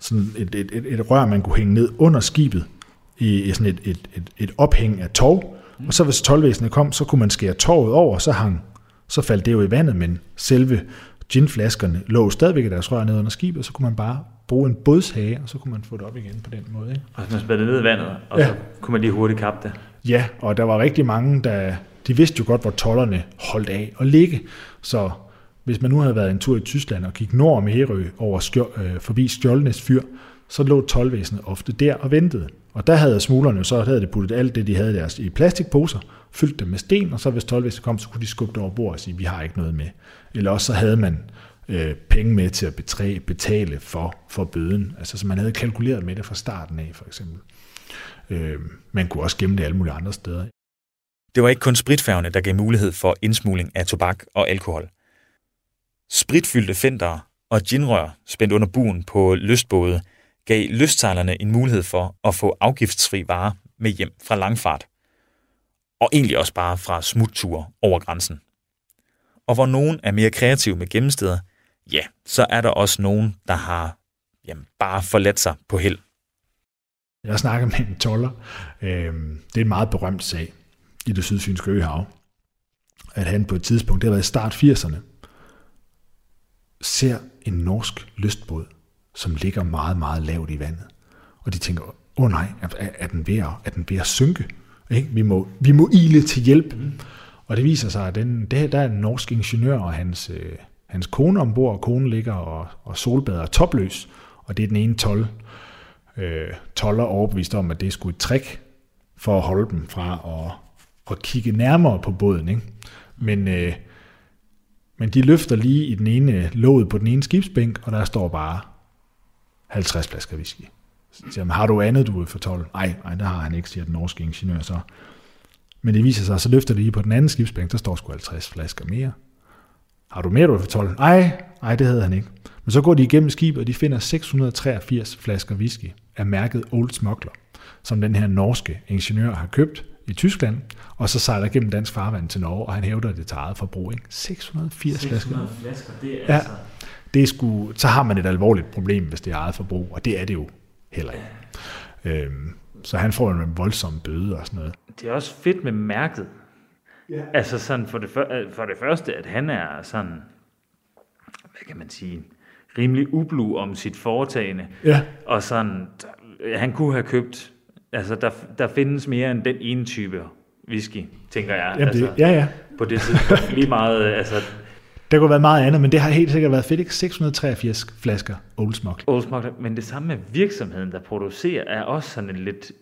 sådan 0.00 0.26
et, 0.36 0.54
et, 0.54 0.70
et, 0.72 0.92
et 0.92 1.10
rør, 1.10 1.26
man 1.26 1.42
kunne 1.42 1.56
hænge 1.56 1.74
ned 1.74 1.88
under 1.98 2.20
skibet, 2.20 2.64
i, 3.18 3.52
sådan 3.52 3.66
et, 3.66 3.80
et, 3.84 3.98
et, 4.14 4.30
et 4.38 4.50
ophæng 4.58 5.00
af 5.00 5.10
tov, 5.10 5.56
og 5.86 5.94
så 5.94 6.04
hvis 6.04 6.22
tolvvæsenet 6.22 6.70
kom, 6.70 6.92
så 6.92 7.04
kunne 7.04 7.18
man 7.18 7.30
skære 7.30 7.54
torvet 7.54 7.94
over, 7.94 8.18
så 8.18 8.32
hang 8.32 8.60
så 9.08 9.22
faldt 9.22 9.46
det 9.46 9.52
jo 9.52 9.62
i 9.62 9.70
vandet, 9.70 9.96
men 9.96 10.18
selve 10.36 10.80
ginflaskerne 11.28 12.02
lå 12.06 12.30
stadigvæk 12.30 12.64
i 12.64 12.68
deres 12.68 12.92
rør 12.92 13.04
ned 13.04 13.18
under 13.18 13.30
skibet, 13.30 13.64
så 13.64 13.72
kunne 13.72 13.84
man 13.84 13.96
bare 13.96 14.24
bruge 14.48 14.70
en 14.70 14.76
bådshage, 14.84 15.40
og 15.42 15.48
så 15.48 15.58
kunne 15.58 15.72
man 15.72 15.82
få 15.82 15.96
det 15.96 16.06
op 16.06 16.16
igen 16.16 16.40
på 16.44 16.50
den 16.50 16.64
måde. 16.68 16.90
Ikke? 16.90 17.02
Og 17.14 17.22
så 17.28 17.32
man 17.32 17.40
spændte 17.40 17.66
ned 17.66 17.80
i 17.80 17.84
vandet, 17.84 18.06
og 18.30 18.38
ja. 18.38 18.46
så 18.46 18.54
kunne 18.80 18.92
man 18.92 19.00
lige 19.00 19.12
hurtigt 19.12 19.40
kappe 19.40 19.68
det. 19.68 19.80
Ja, 20.08 20.24
og 20.38 20.56
der 20.56 20.62
var 20.62 20.78
rigtig 20.78 21.06
mange, 21.06 21.42
der 21.42 21.74
de 22.06 22.16
vidste 22.16 22.38
jo 22.38 22.44
godt, 22.46 22.62
hvor 22.62 22.70
tollerne 22.70 23.22
holdt 23.38 23.68
af 23.68 23.92
at 24.00 24.06
ligge. 24.06 24.40
Så 24.82 25.10
hvis 25.64 25.82
man 25.82 25.90
nu 25.90 25.98
havde 25.98 26.16
været 26.16 26.30
en 26.30 26.38
tur 26.38 26.56
i 26.56 26.60
Tyskland 26.60 27.04
og 27.06 27.12
gik 27.12 27.34
nord 27.34 27.56
om 27.56 27.66
Herø 27.66 28.04
over 28.18 28.38
skjol, 28.38 28.70
øh, 28.76 29.00
forbi 29.00 29.28
Skjoldnes 29.28 29.82
fyr, 29.82 30.02
så 30.48 30.62
lå 30.62 30.86
tolvvæsenet 30.86 31.42
ofte 31.44 31.72
der 31.72 31.94
og 31.94 32.10
ventede. 32.10 32.48
Og 32.72 32.86
der 32.86 32.94
havde 32.94 33.20
smuglerne 33.20 33.64
så 33.64 33.82
havde 33.82 34.00
de 34.00 34.06
puttet 34.06 34.36
alt 34.36 34.54
det, 34.54 34.66
de 34.66 34.76
havde 34.76 34.94
deres 34.94 35.18
i 35.18 35.30
plastikposer, 35.30 35.98
fyldt 36.32 36.60
dem 36.60 36.68
med 36.68 36.78
sten, 36.78 37.12
og 37.12 37.20
så 37.20 37.30
hvis 37.30 37.44
tolvvæsenet 37.44 37.84
kom, 37.84 37.98
så 37.98 38.08
kunne 38.08 38.20
de 38.20 38.26
skubbe 38.26 38.52
det 38.52 38.62
over 38.62 38.74
bord 38.74 38.92
og 38.92 39.00
sige, 39.00 39.16
vi 39.16 39.24
har 39.24 39.42
ikke 39.42 39.58
noget 39.58 39.74
med. 39.74 39.88
Eller 40.34 40.50
også 40.50 40.66
så 40.66 40.72
havde 40.72 40.96
man 40.96 41.18
øh, 41.68 41.94
penge 41.94 42.34
med 42.34 42.50
til 42.50 42.66
at 42.66 42.74
betræ, 42.76 43.18
betale 43.26 43.80
for, 43.80 44.18
for 44.28 44.44
bøden. 44.44 44.94
Altså 44.98 45.18
så 45.18 45.26
man 45.26 45.38
havde 45.38 45.52
kalkuleret 45.52 46.04
med 46.04 46.16
det 46.16 46.24
fra 46.24 46.34
starten 46.34 46.78
af, 46.78 46.90
for 46.94 47.04
eksempel. 47.06 47.38
Øh, 48.30 48.60
man 48.92 49.08
kunne 49.08 49.22
også 49.22 49.36
gemme 49.36 49.56
det 49.56 49.64
alle 49.64 49.76
mulige 49.76 49.92
andre 49.92 50.12
steder. 50.12 50.46
Det 51.34 51.42
var 51.42 51.48
ikke 51.48 51.60
kun 51.60 51.76
spritfærgerne, 51.76 52.28
der 52.28 52.40
gav 52.40 52.54
mulighed 52.54 52.92
for 52.92 53.16
indsmugling 53.22 53.72
af 53.74 53.86
tobak 53.86 54.24
og 54.34 54.48
alkohol. 54.50 54.88
Spritfyldte 56.10 56.74
fenter 56.74 57.28
og 57.50 57.60
ginrør 57.60 58.16
spændt 58.26 58.52
under 58.52 58.66
buen 58.66 59.04
på 59.04 59.34
lystbåde 59.34 60.00
gav 60.48 60.68
lystsejlerne 60.70 61.42
en 61.42 61.52
mulighed 61.52 61.82
for 61.82 62.16
at 62.24 62.34
få 62.34 62.56
afgiftsfri 62.60 63.24
varer 63.28 63.52
med 63.78 63.90
hjem 63.90 64.12
fra 64.22 64.36
langfart. 64.36 64.86
Og 66.00 66.08
egentlig 66.12 66.38
også 66.38 66.54
bare 66.54 66.78
fra 66.78 67.02
smutture 67.02 67.66
over 67.82 67.98
grænsen. 67.98 68.40
Og 69.46 69.54
hvor 69.54 69.66
nogen 69.66 70.00
er 70.02 70.12
mere 70.12 70.30
kreative 70.30 70.76
med 70.76 70.86
gemmesteder, 70.86 71.38
ja, 71.92 72.00
så 72.26 72.46
er 72.50 72.60
der 72.60 72.68
også 72.68 73.02
nogen, 73.02 73.36
der 73.48 73.54
har 73.54 73.98
jamen, 74.48 74.66
bare 74.78 75.02
forladt 75.02 75.40
sig 75.40 75.54
på 75.68 75.78
held. 75.78 75.98
Jeg 77.24 77.38
snakker 77.38 77.66
med 77.66 77.78
en 77.78 77.98
toller. 77.98 78.30
Øhm, 78.82 79.42
det 79.54 79.60
er 79.60 79.64
en 79.64 79.68
meget 79.68 79.90
berømt 79.90 80.24
sag 80.24 80.52
i 81.06 81.12
det 81.12 81.24
sydfynske 81.24 81.70
øhav, 81.70 82.06
at 83.14 83.26
han 83.26 83.44
på 83.44 83.54
et 83.54 83.62
tidspunkt, 83.62 84.02
det 84.02 84.08
har 84.08 84.12
været 84.12 84.24
i 84.24 84.26
start 84.26 84.54
80'erne, 84.54 84.96
ser 86.80 87.18
en 87.42 87.54
norsk 87.54 88.12
lystbåd 88.16 88.77
som 89.18 89.34
ligger 89.34 89.62
meget, 89.62 89.98
meget 89.98 90.22
lavt 90.22 90.50
i 90.50 90.58
vandet. 90.58 90.84
Og 91.38 91.52
de 91.52 91.58
tænker, 91.58 91.82
åh 91.84 92.24
oh, 92.24 92.30
nej, 92.30 92.46
er, 92.62 92.68
er, 92.98 93.06
den 93.06 93.26
ved 93.26 93.38
at, 93.38 93.50
er 93.64 93.70
den 93.70 93.86
ved 93.88 93.96
at 93.96 94.06
synke? 94.06 94.48
Ikke? 94.90 95.08
Vi, 95.12 95.22
må, 95.22 95.48
vi 95.60 95.72
må 95.72 95.90
ile 95.92 96.22
til 96.22 96.42
hjælp. 96.42 96.74
Mm. 96.76 96.92
Og 97.46 97.56
det 97.56 97.64
viser 97.64 97.88
sig, 97.88 98.08
at 98.08 98.14
den, 98.14 98.46
det, 98.46 98.72
der 98.72 98.80
er 98.80 98.88
en 98.88 99.00
norsk 99.00 99.32
ingeniør 99.32 99.78
og 99.78 99.92
hans, 99.92 100.30
øh, 100.30 100.52
hans 100.86 101.06
kone 101.06 101.40
ombord, 101.40 101.74
og 101.74 101.80
konen 101.80 102.10
ligger 102.10 102.32
og, 102.32 102.66
og 102.84 102.96
solbader 102.96 103.46
topløs. 103.46 104.08
Og 104.44 104.56
det 104.56 104.62
er 104.62 104.66
den 104.68 104.76
ene 104.76 104.94
12, 104.94 105.26
øh, 106.16 106.48
toller 106.76 107.04
overbevist 107.04 107.54
om, 107.54 107.70
at 107.70 107.80
det 107.80 107.92
skulle 107.92 108.14
et 108.14 108.18
trick 108.18 108.60
for 109.16 109.36
at 109.36 109.42
holde 109.42 109.70
dem 109.70 109.86
fra 109.86 110.20
at, 110.24 110.52
at 111.10 111.22
kigge 111.22 111.52
nærmere 111.52 112.00
på 112.02 112.10
båden. 112.10 112.48
Ikke? 112.48 112.62
Men, 113.16 113.48
øh, 113.48 113.72
men 114.98 115.08
de 115.08 115.22
løfter 115.22 115.56
lige 115.56 115.86
i 115.86 115.94
den 115.94 116.06
ene 116.06 116.50
låget 116.52 116.88
på 116.88 116.98
den 116.98 117.06
ene 117.06 117.22
skibsbænk, 117.22 117.80
og 117.82 117.92
der 117.92 118.04
står 118.04 118.28
bare 118.28 118.60
50 119.68 120.08
flasker 120.08 120.36
whisky. 120.36 120.62
Så 121.12 121.22
siger 121.30 121.44
han, 121.44 121.50
har 121.50 121.66
du 121.66 121.80
andet, 121.80 122.06
du 122.06 122.18
vil 122.18 122.26
for 122.26 122.38
12? 122.38 122.66
Nej, 122.74 122.94
nej, 123.04 123.14
det 123.14 123.26
har 123.26 123.38
han 123.38 123.54
ikke, 123.54 123.70
siger 123.70 123.84
den 123.84 123.92
norske 123.92 124.24
ingeniør 124.24 124.60
så. 124.60 124.78
Men 125.82 125.94
det 125.94 126.04
viser 126.04 126.24
sig, 126.24 126.40
så 126.40 126.48
løfter 126.48 126.74
det 126.74 126.82
lige 126.82 126.92
på 126.92 127.02
den 127.02 127.12
anden 127.12 127.28
skibsbænk, 127.28 127.72
der 127.72 127.78
står 127.78 127.96
sgu 127.96 128.12
50 128.12 128.48
flasker 128.48 128.84
mere. 128.84 129.12
Har 130.10 130.22
du 130.22 130.30
mere, 130.30 130.46
du 130.46 130.52
vil 130.52 130.60
for 130.60 130.68
12? 130.68 130.96
Nej, 130.98 131.42
nej, 131.62 131.76
det 131.76 131.86
havde 131.86 132.02
han 132.02 132.12
ikke. 132.12 132.28
Men 132.64 132.72
så 132.72 132.80
går 132.80 132.94
de 132.94 133.02
igennem 133.02 133.30
skibet, 133.30 133.60
og 133.60 133.66
de 133.66 133.74
finder 133.74 133.98
683 133.98 135.16
flasker 135.16 135.54
whisky 135.54 135.90
af 136.16 136.26
mærket 136.26 136.64
Old 136.72 136.90
Smuggler, 136.90 137.32
som 137.82 138.00
den 138.00 138.14
her 138.14 138.26
norske 138.26 138.80
ingeniør 138.88 139.34
har 139.34 139.46
købt 139.46 139.84
i 140.06 140.12
Tyskland, 140.12 140.56
og 140.96 141.08
så 141.08 141.18
sejler 141.18 141.48
gennem 141.48 141.70
dansk 141.70 141.92
farvand 141.92 142.28
til 142.28 142.40
Norge, 142.40 142.66
og 142.66 142.74
han 142.74 142.84
hævder 142.84 143.12
det 143.12 143.26
til 143.26 143.34
eget 143.34 143.58
forbrug. 143.58 143.92
Ikke? 143.92 144.04
680 144.08 145.00
600 145.00 145.48
flasker. 145.48 145.62
flasker, 145.62 145.92
det 146.02 146.14
er 146.14 146.34
ja. 146.34 146.38
altså 146.38 146.50
det 147.14 147.22
er 147.22 147.26
sgu, 147.26 147.72
så 147.74 147.88
har 147.88 148.02
man 148.02 148.18
et 148.18 148.26
alvorligt 148.26 148.70
problem, 148.70 149.04
hvis 149.04 149.20
det 149.20 149.32
er 149.32 149.36
eget 149.36 149.54
forbrug, 149.54 149.88
og 149.90 150.04
det 150.04 150.20
er 150.20 150.24
det 150.24 150.34
jo 150.34 150.48
heller 150.92 151.12
ikke. 151.12 151.26
Øhm, 152.04 152.54
så 152.82 152.98
han 152.98 153.12
får 153.12 153.30
en 153.30 153.52
voldsom 153.56 154.00
bøde 154.04 154.36
og 154.36 154.46
sådan 154.46 154.58
noget. 154.58 154.74
Det 155.00 155.08
er 155.08 155.12
også 155.12 155.34
fedt 155.34 155.64
med 155.64 155.72
mærket. 155.72 156.26
Ja. 157.10 157.22
Altså 157.34 157.58
sådan 157.58 157.86
for 157.86 157.98
det, 157.98 158.10
for 158.52 158.64
det 158.64 158.76
første, 158.80 159.14
at 159.14 159.26
han 159.26 159.50
er 159.50 159.82
sådan, 159.82 160.22
hvad 161.42 161.62
kan 161.66 161.78
man 161.78 161.90
sige, 161.90 162.22
rimelig 162.78 163.14
ublu 163.14 163.56
om 163.56 163.74
sit 163.74 163.96
foretagende. 163.96 164.66
Ja. 164.84 165.02
Og 165.26 165.42
sådan, 165.42 165.86
han 166.56 166.72
kunne 166.72 166.92
have 166.92 167.02
købt, 167.02 167.52
altså 167.92 168.14
der, 168.14 168.30
der 168.58 168.68
findes 168.68 169.08
mere 169.08 169.30
end 169.30 169.42
den 169.42 169.56
ene 169.60 169.84
type 169.84 170.22
whisky, 170.68 171.04
tænker 171.30 171.54
jeg. 171.54 171.74
Jamen, 171.78 171.88
altså, 171.88 172.06
det, 172.06 172.18
ja, 172.18 172.28
ja. 172.28 172.48
På 172.78 172.84
det 172.84 173.00
tidspunkt. 173.00 173.52
Lige 173.52 173.68
meget, 173.68 174.04
altså 174.20 174.34
der 175.10 175.18
kunne 175.18 175.30
være 175.30 175.40
meget 175.40 175.66
andet, 175.66 175.80
men 175.80 175.92
det 175.92 176.00
har 176.00 176.10
helt 176.10 176.30
sikkert 176.30 176.52
været 176.52 176.64
fedt, 176.64 176.80
ikke? 176.80 176.94
683 176.94 177.86
flasker 178.02 178.34
Old 178.56 178.74
Smuggler. 178.74 179.04
Old 179.06 179.22
Smuggler, 179.22 179.52
men 179.60 179.76
det 179.76 179.84
samme 179.84 180.08
med 180.08 180.16
virksomheden, 180.32 180.92
der 180.92 181.00
producerer, 181.00 181.64
er 181.66 181.82
også 181.82 182.10
sådan 182.10 182.30
en 182.30 182.36
lidt 182.36 182.72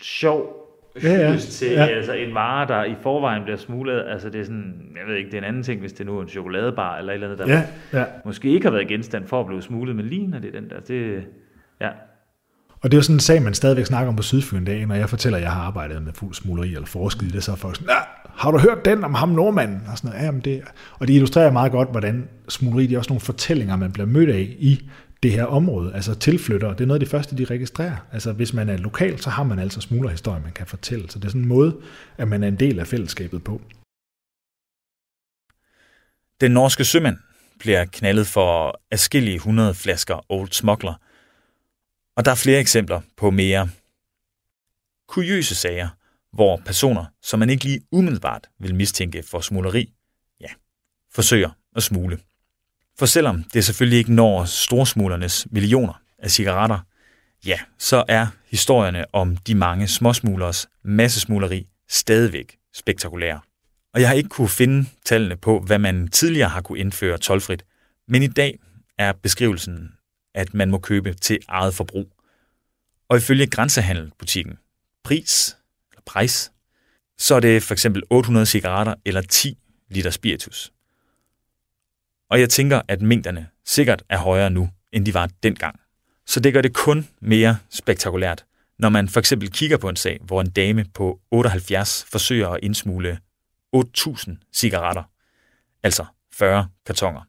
sjov 0.00 0.68
ja, 1.02 1.30
ja. 1.30 1.36
til 1.36 1.70
ja. 1.70 1.86
altså 1.86 2.12
en 2.12 2.34
vare, 2.34 2.68
der 2.68 2.84
i 2.84 2.94
forvejen 3.02 3.42
bliver 3.42 3.56
smuglet. 3.56 4.04
Altså 4.08 4.30
det 4.30 4.40
er 4.40 4.44
sådan, 4.44 4.92
jeg 5.00 5.06
ved 5.06 5.16
ikke, 5.16 5.30
det 5.30 5.34
er 5.34 5.38
en 5.38 5.48
anden 5.48 5.62
ting, 5.62 5.80
hvis 5.80 5.92
det 5.92 6.06
nu 6.06 6.18
er 6.18 6.22
en 6.22 6.28
chokoladebar 6.28 6.98
eller 6.98 7.12
et 7.12 7.14
eller 7.14 7.26
andet, 7.32 7.46
der 7.46 7.54
ja, 7.54 7.98
ja. 7.98 8.04
måske 8.24 8.48
ikke 8.48 8.66
har 8.66 8.72
været 8.72 8.88
genstand 8.88 9.26
for 9.26 9.40
at 9.40 9.46
blive 9.46 9.62
smuglet, 9.62 9.96
men 9.96 10.06
lige 10.06 10.26
når 10.26 10.38
det 10.38 10.54
er 10.54 10.60
den 10.60 10.70
der, 10.70 10.80
det, 10.80 11.26
ja. 11.80 11.90
Og 12.80 12.90
det 12.90 12.96
er 12.96 12.98
jo 12.98 13.02
sådan 13.02 13.16
en 13.16 13.20
sag, 13.20 13.42
man 13.42 13.54
stadigvæk 13.54 13.86
snakker 13.86 14.08
om 14.08 14.16
på 14.16 14.22
Sydfyn 14.22 14.64
dag, 14.64 14.86
når 14.86 14.94
jeg 14.94 15.08
fortæller, 15.08 15.38
at 15.38 15.44
jeg 15.44 15.52
har 15.52 15.60
arbejdet 15.60 16.02
med 16.02 16.12
fuld 16.12 16.34
smuleri 16.34 16.74
eller 16.74 16.86
forsket 16.86 17.22
i 17.22 17.30
det, 17.30 17.44
så 17.44 17.52
er 17.52 17.56
folk 17.56 17.76
sådan, 17.76 17.94
har 18.34 18.50
du 18.50 18.58
hørt 18.58 18.84
den 18.84 19.04
om 19.04 19.14
ham 19.14 19.28
nordmanden? 19.28 19.82
Og, 19.88 19.98
sådan 19.98 20.10
noget. 20.10 20.24
Ja, 20.24 20.30
men 20.30 20.40
det, 20.40 20.62
og 20.98 21.08
det 21.08 21.14
illustrerer 21.14 21.52
meget 21.52 21.72
godt, 21.72 21.90
hvordan 21.90 22.28
smuleri, 22.48 22.86
det 22.86 22.94
er 22.94 22.98
også 22.98 23.10
nogle 23.10 23.20
fortællinger, 23.20 23.76
man 23.76 23.92
bliver 23.92 24.06
mødt 24.06 24.30
af 24.30 24.56
i 24.58 24.88
det 25.22 25.32
her 25.32 25.44
område. 25.44 25.94
Altså 25.94 26.14
tilflyttere, 26.14 26.72
det 26.72 26.80
er 26.80 26.86
noget 26.86 27.00
af 27.00 27.06
det 27.06 27.08
første, 27.08 27.36
de 27.36 27.44
registrerer. 27.44 27.96
Altså 28.12 28.32
hvis 28.32 28.52
man 28.52 28.68
er 28.68 28.76
lokal, 28.76 29.20
så 29.20 29.30
har 29.30 29.42
man 29.42 29.58
altså 29.58 29.80
smuglerhistorier, 29.80 30.42
man 30.42 30.52
kan 30.52 30.66
fortælle. 30.66 31.10
Så 31.10 31.18
det 31.18 31.24
er 31.24 31.28
sådan 31.28 31.42
en 31.42 31.48
måde, 31.48 31.76
at 32.18 32.28
man 32.28 32.42
er 32.42 32.48
en 32.48 32.56
del 32.56 32.78
af 32.78 32.86
fællesskabet 32.86 33.44
på. 33.44 33.60
Den 36.40 36.50
norske 36.50 36.84
sømand 36.84 37.16
bliver 37.58 37.84
knaldet 37.84 38.26
for 38.26 38.80
afskillige 38.90 39.36
100 39.36 39.74
flasker 39.74 40.24
Old 40.28 40.48
Smuggler– 40.52 40.94
og 42.18 42.24
der 42.24 42.30
er 42.30 42.34
flere 42.34 42.60
eksempler 42.60 43.00
på 43.16 43.30
mere 43.30 43.68
kuriøse 45.08 45.54
sager, 45.54 45.88
hvor 46.32 46.62
personer, 46.66 47.04
som 47.22 47.38
man 47.38 47.50
ikke 47.50 47.64
lige 47.64 47.80
umiddelbart 47.92 48.48
vil 48.60 48.74
mistænke 48.74 49.22
for 49.22 49.40
smugleri, 49.40 49.92
ja, 50.40 50.48
forsøger 51.12 51.50
at 51.76 51.82
smule. 51.82 52.18
For 52.98 53.06
selvom 53.06 53.44
det 53.44 53.64
selvfølgelig 53.64 53.98
ikke 53.98 54.12
når 54.12 54.44
storsmuglernes 54.44 55.46
millioner 55.50 56.00
af 56.18 56.30
cigaretter, 56.30 56.78
ja, 57.46 57.58
så 57.78 58.04
er 58.08 58.26
historierne 58.50 59.14
om 59.14 59.36
de 59.36 59.54
mange 59.54 59.88
småsmuglers 59.88 60.68
massesmugleri 60.84 61.66
stadigvæk 61.88 62.56
spektakulære. 62.74 63.40
Og 63.94 64.00
jeg 64.00 64.08
har 64.08 64.14
ikke 64.14 64.28
kunne 64.28 64.48
finde 64.48 64.88
tallene 65.04 65.36
på, 65.36 65.60
hvad 65.60 65.78
man 65.78 66.08
tidligere 66.08 66.48
har 66.48 66.60
kunne 66.60 66.78
indføre 66.78 67.18
tolfrit, 67.18 67.64
men 68.08 68.22
i 68.22 68.26
dag 68.26 68.58
er 68.98 69.12
beskrivelsen, 69.12 69.97
at 70.34 70.54
man 70.54 70.70
må 70.70 70.78
købe 70.78 71.14
til 71.14 71.38
eget 71.48 71.74
forbrug. 71.74 72.12
Og 73.08 73.16
ifølge 73.16 73.46
grænsehandelbutikken 73.46 74.58
pris, 75.04 75.56
eller 75.90 76.02
pris, 76.06 76.52
så 77.18 77.34
er 77.34 77.40
det 77.40 77.62
for 77.62 77.74
eksempel 77.74 78.02
800 78.10 78.46
cigaretter 78.46 78.94
eller 79.04 79.20
10 79.20 79.58
liter 79.88 80.10
spiritus. 80.10 80.72
Og 82.30 82.40
jeg 82.40 82.50
tænker, 82.50 82.82
at 82.88 83.02
mængderne 83.02 83.48
sikkert 83.64 84.02
er 84.08 84.18
højere 84.18 84.50
nu, 84.50 84.70
end 84.92 85.06
de 85.06 85.14
var 85.14 85.30
dengang. 85.42 85.80
Så 86.26 86.40
det 86.40 86.52
gør 86.52 86.62
det 86.62 86.74
kun 86.74 87.08
mere 87.20 87.58
spektakulært, 87.70 88.44
når 88.78 88.88
man 88.88 89.08
for 89.08 89.20
eksempel 89.20 89.50
kigger 89.50 89.76
på 89.76 89.88
en 89.88 89.96
sag, 89.96 90.18
hvor 90.22 90.40
en 90.40 90.50
dame 90.50 90.84
på 90.94 91.20
78 91.30 92.06
forsøger 92.10 92.48
at 92.48 92.60
indsmule 92.62 93.18
8.000 93.76 94.30
cigaretter, 94.52 95.02
altså 95.82 96.04
40 96.32 96.68
kartonger. 96.86 97.22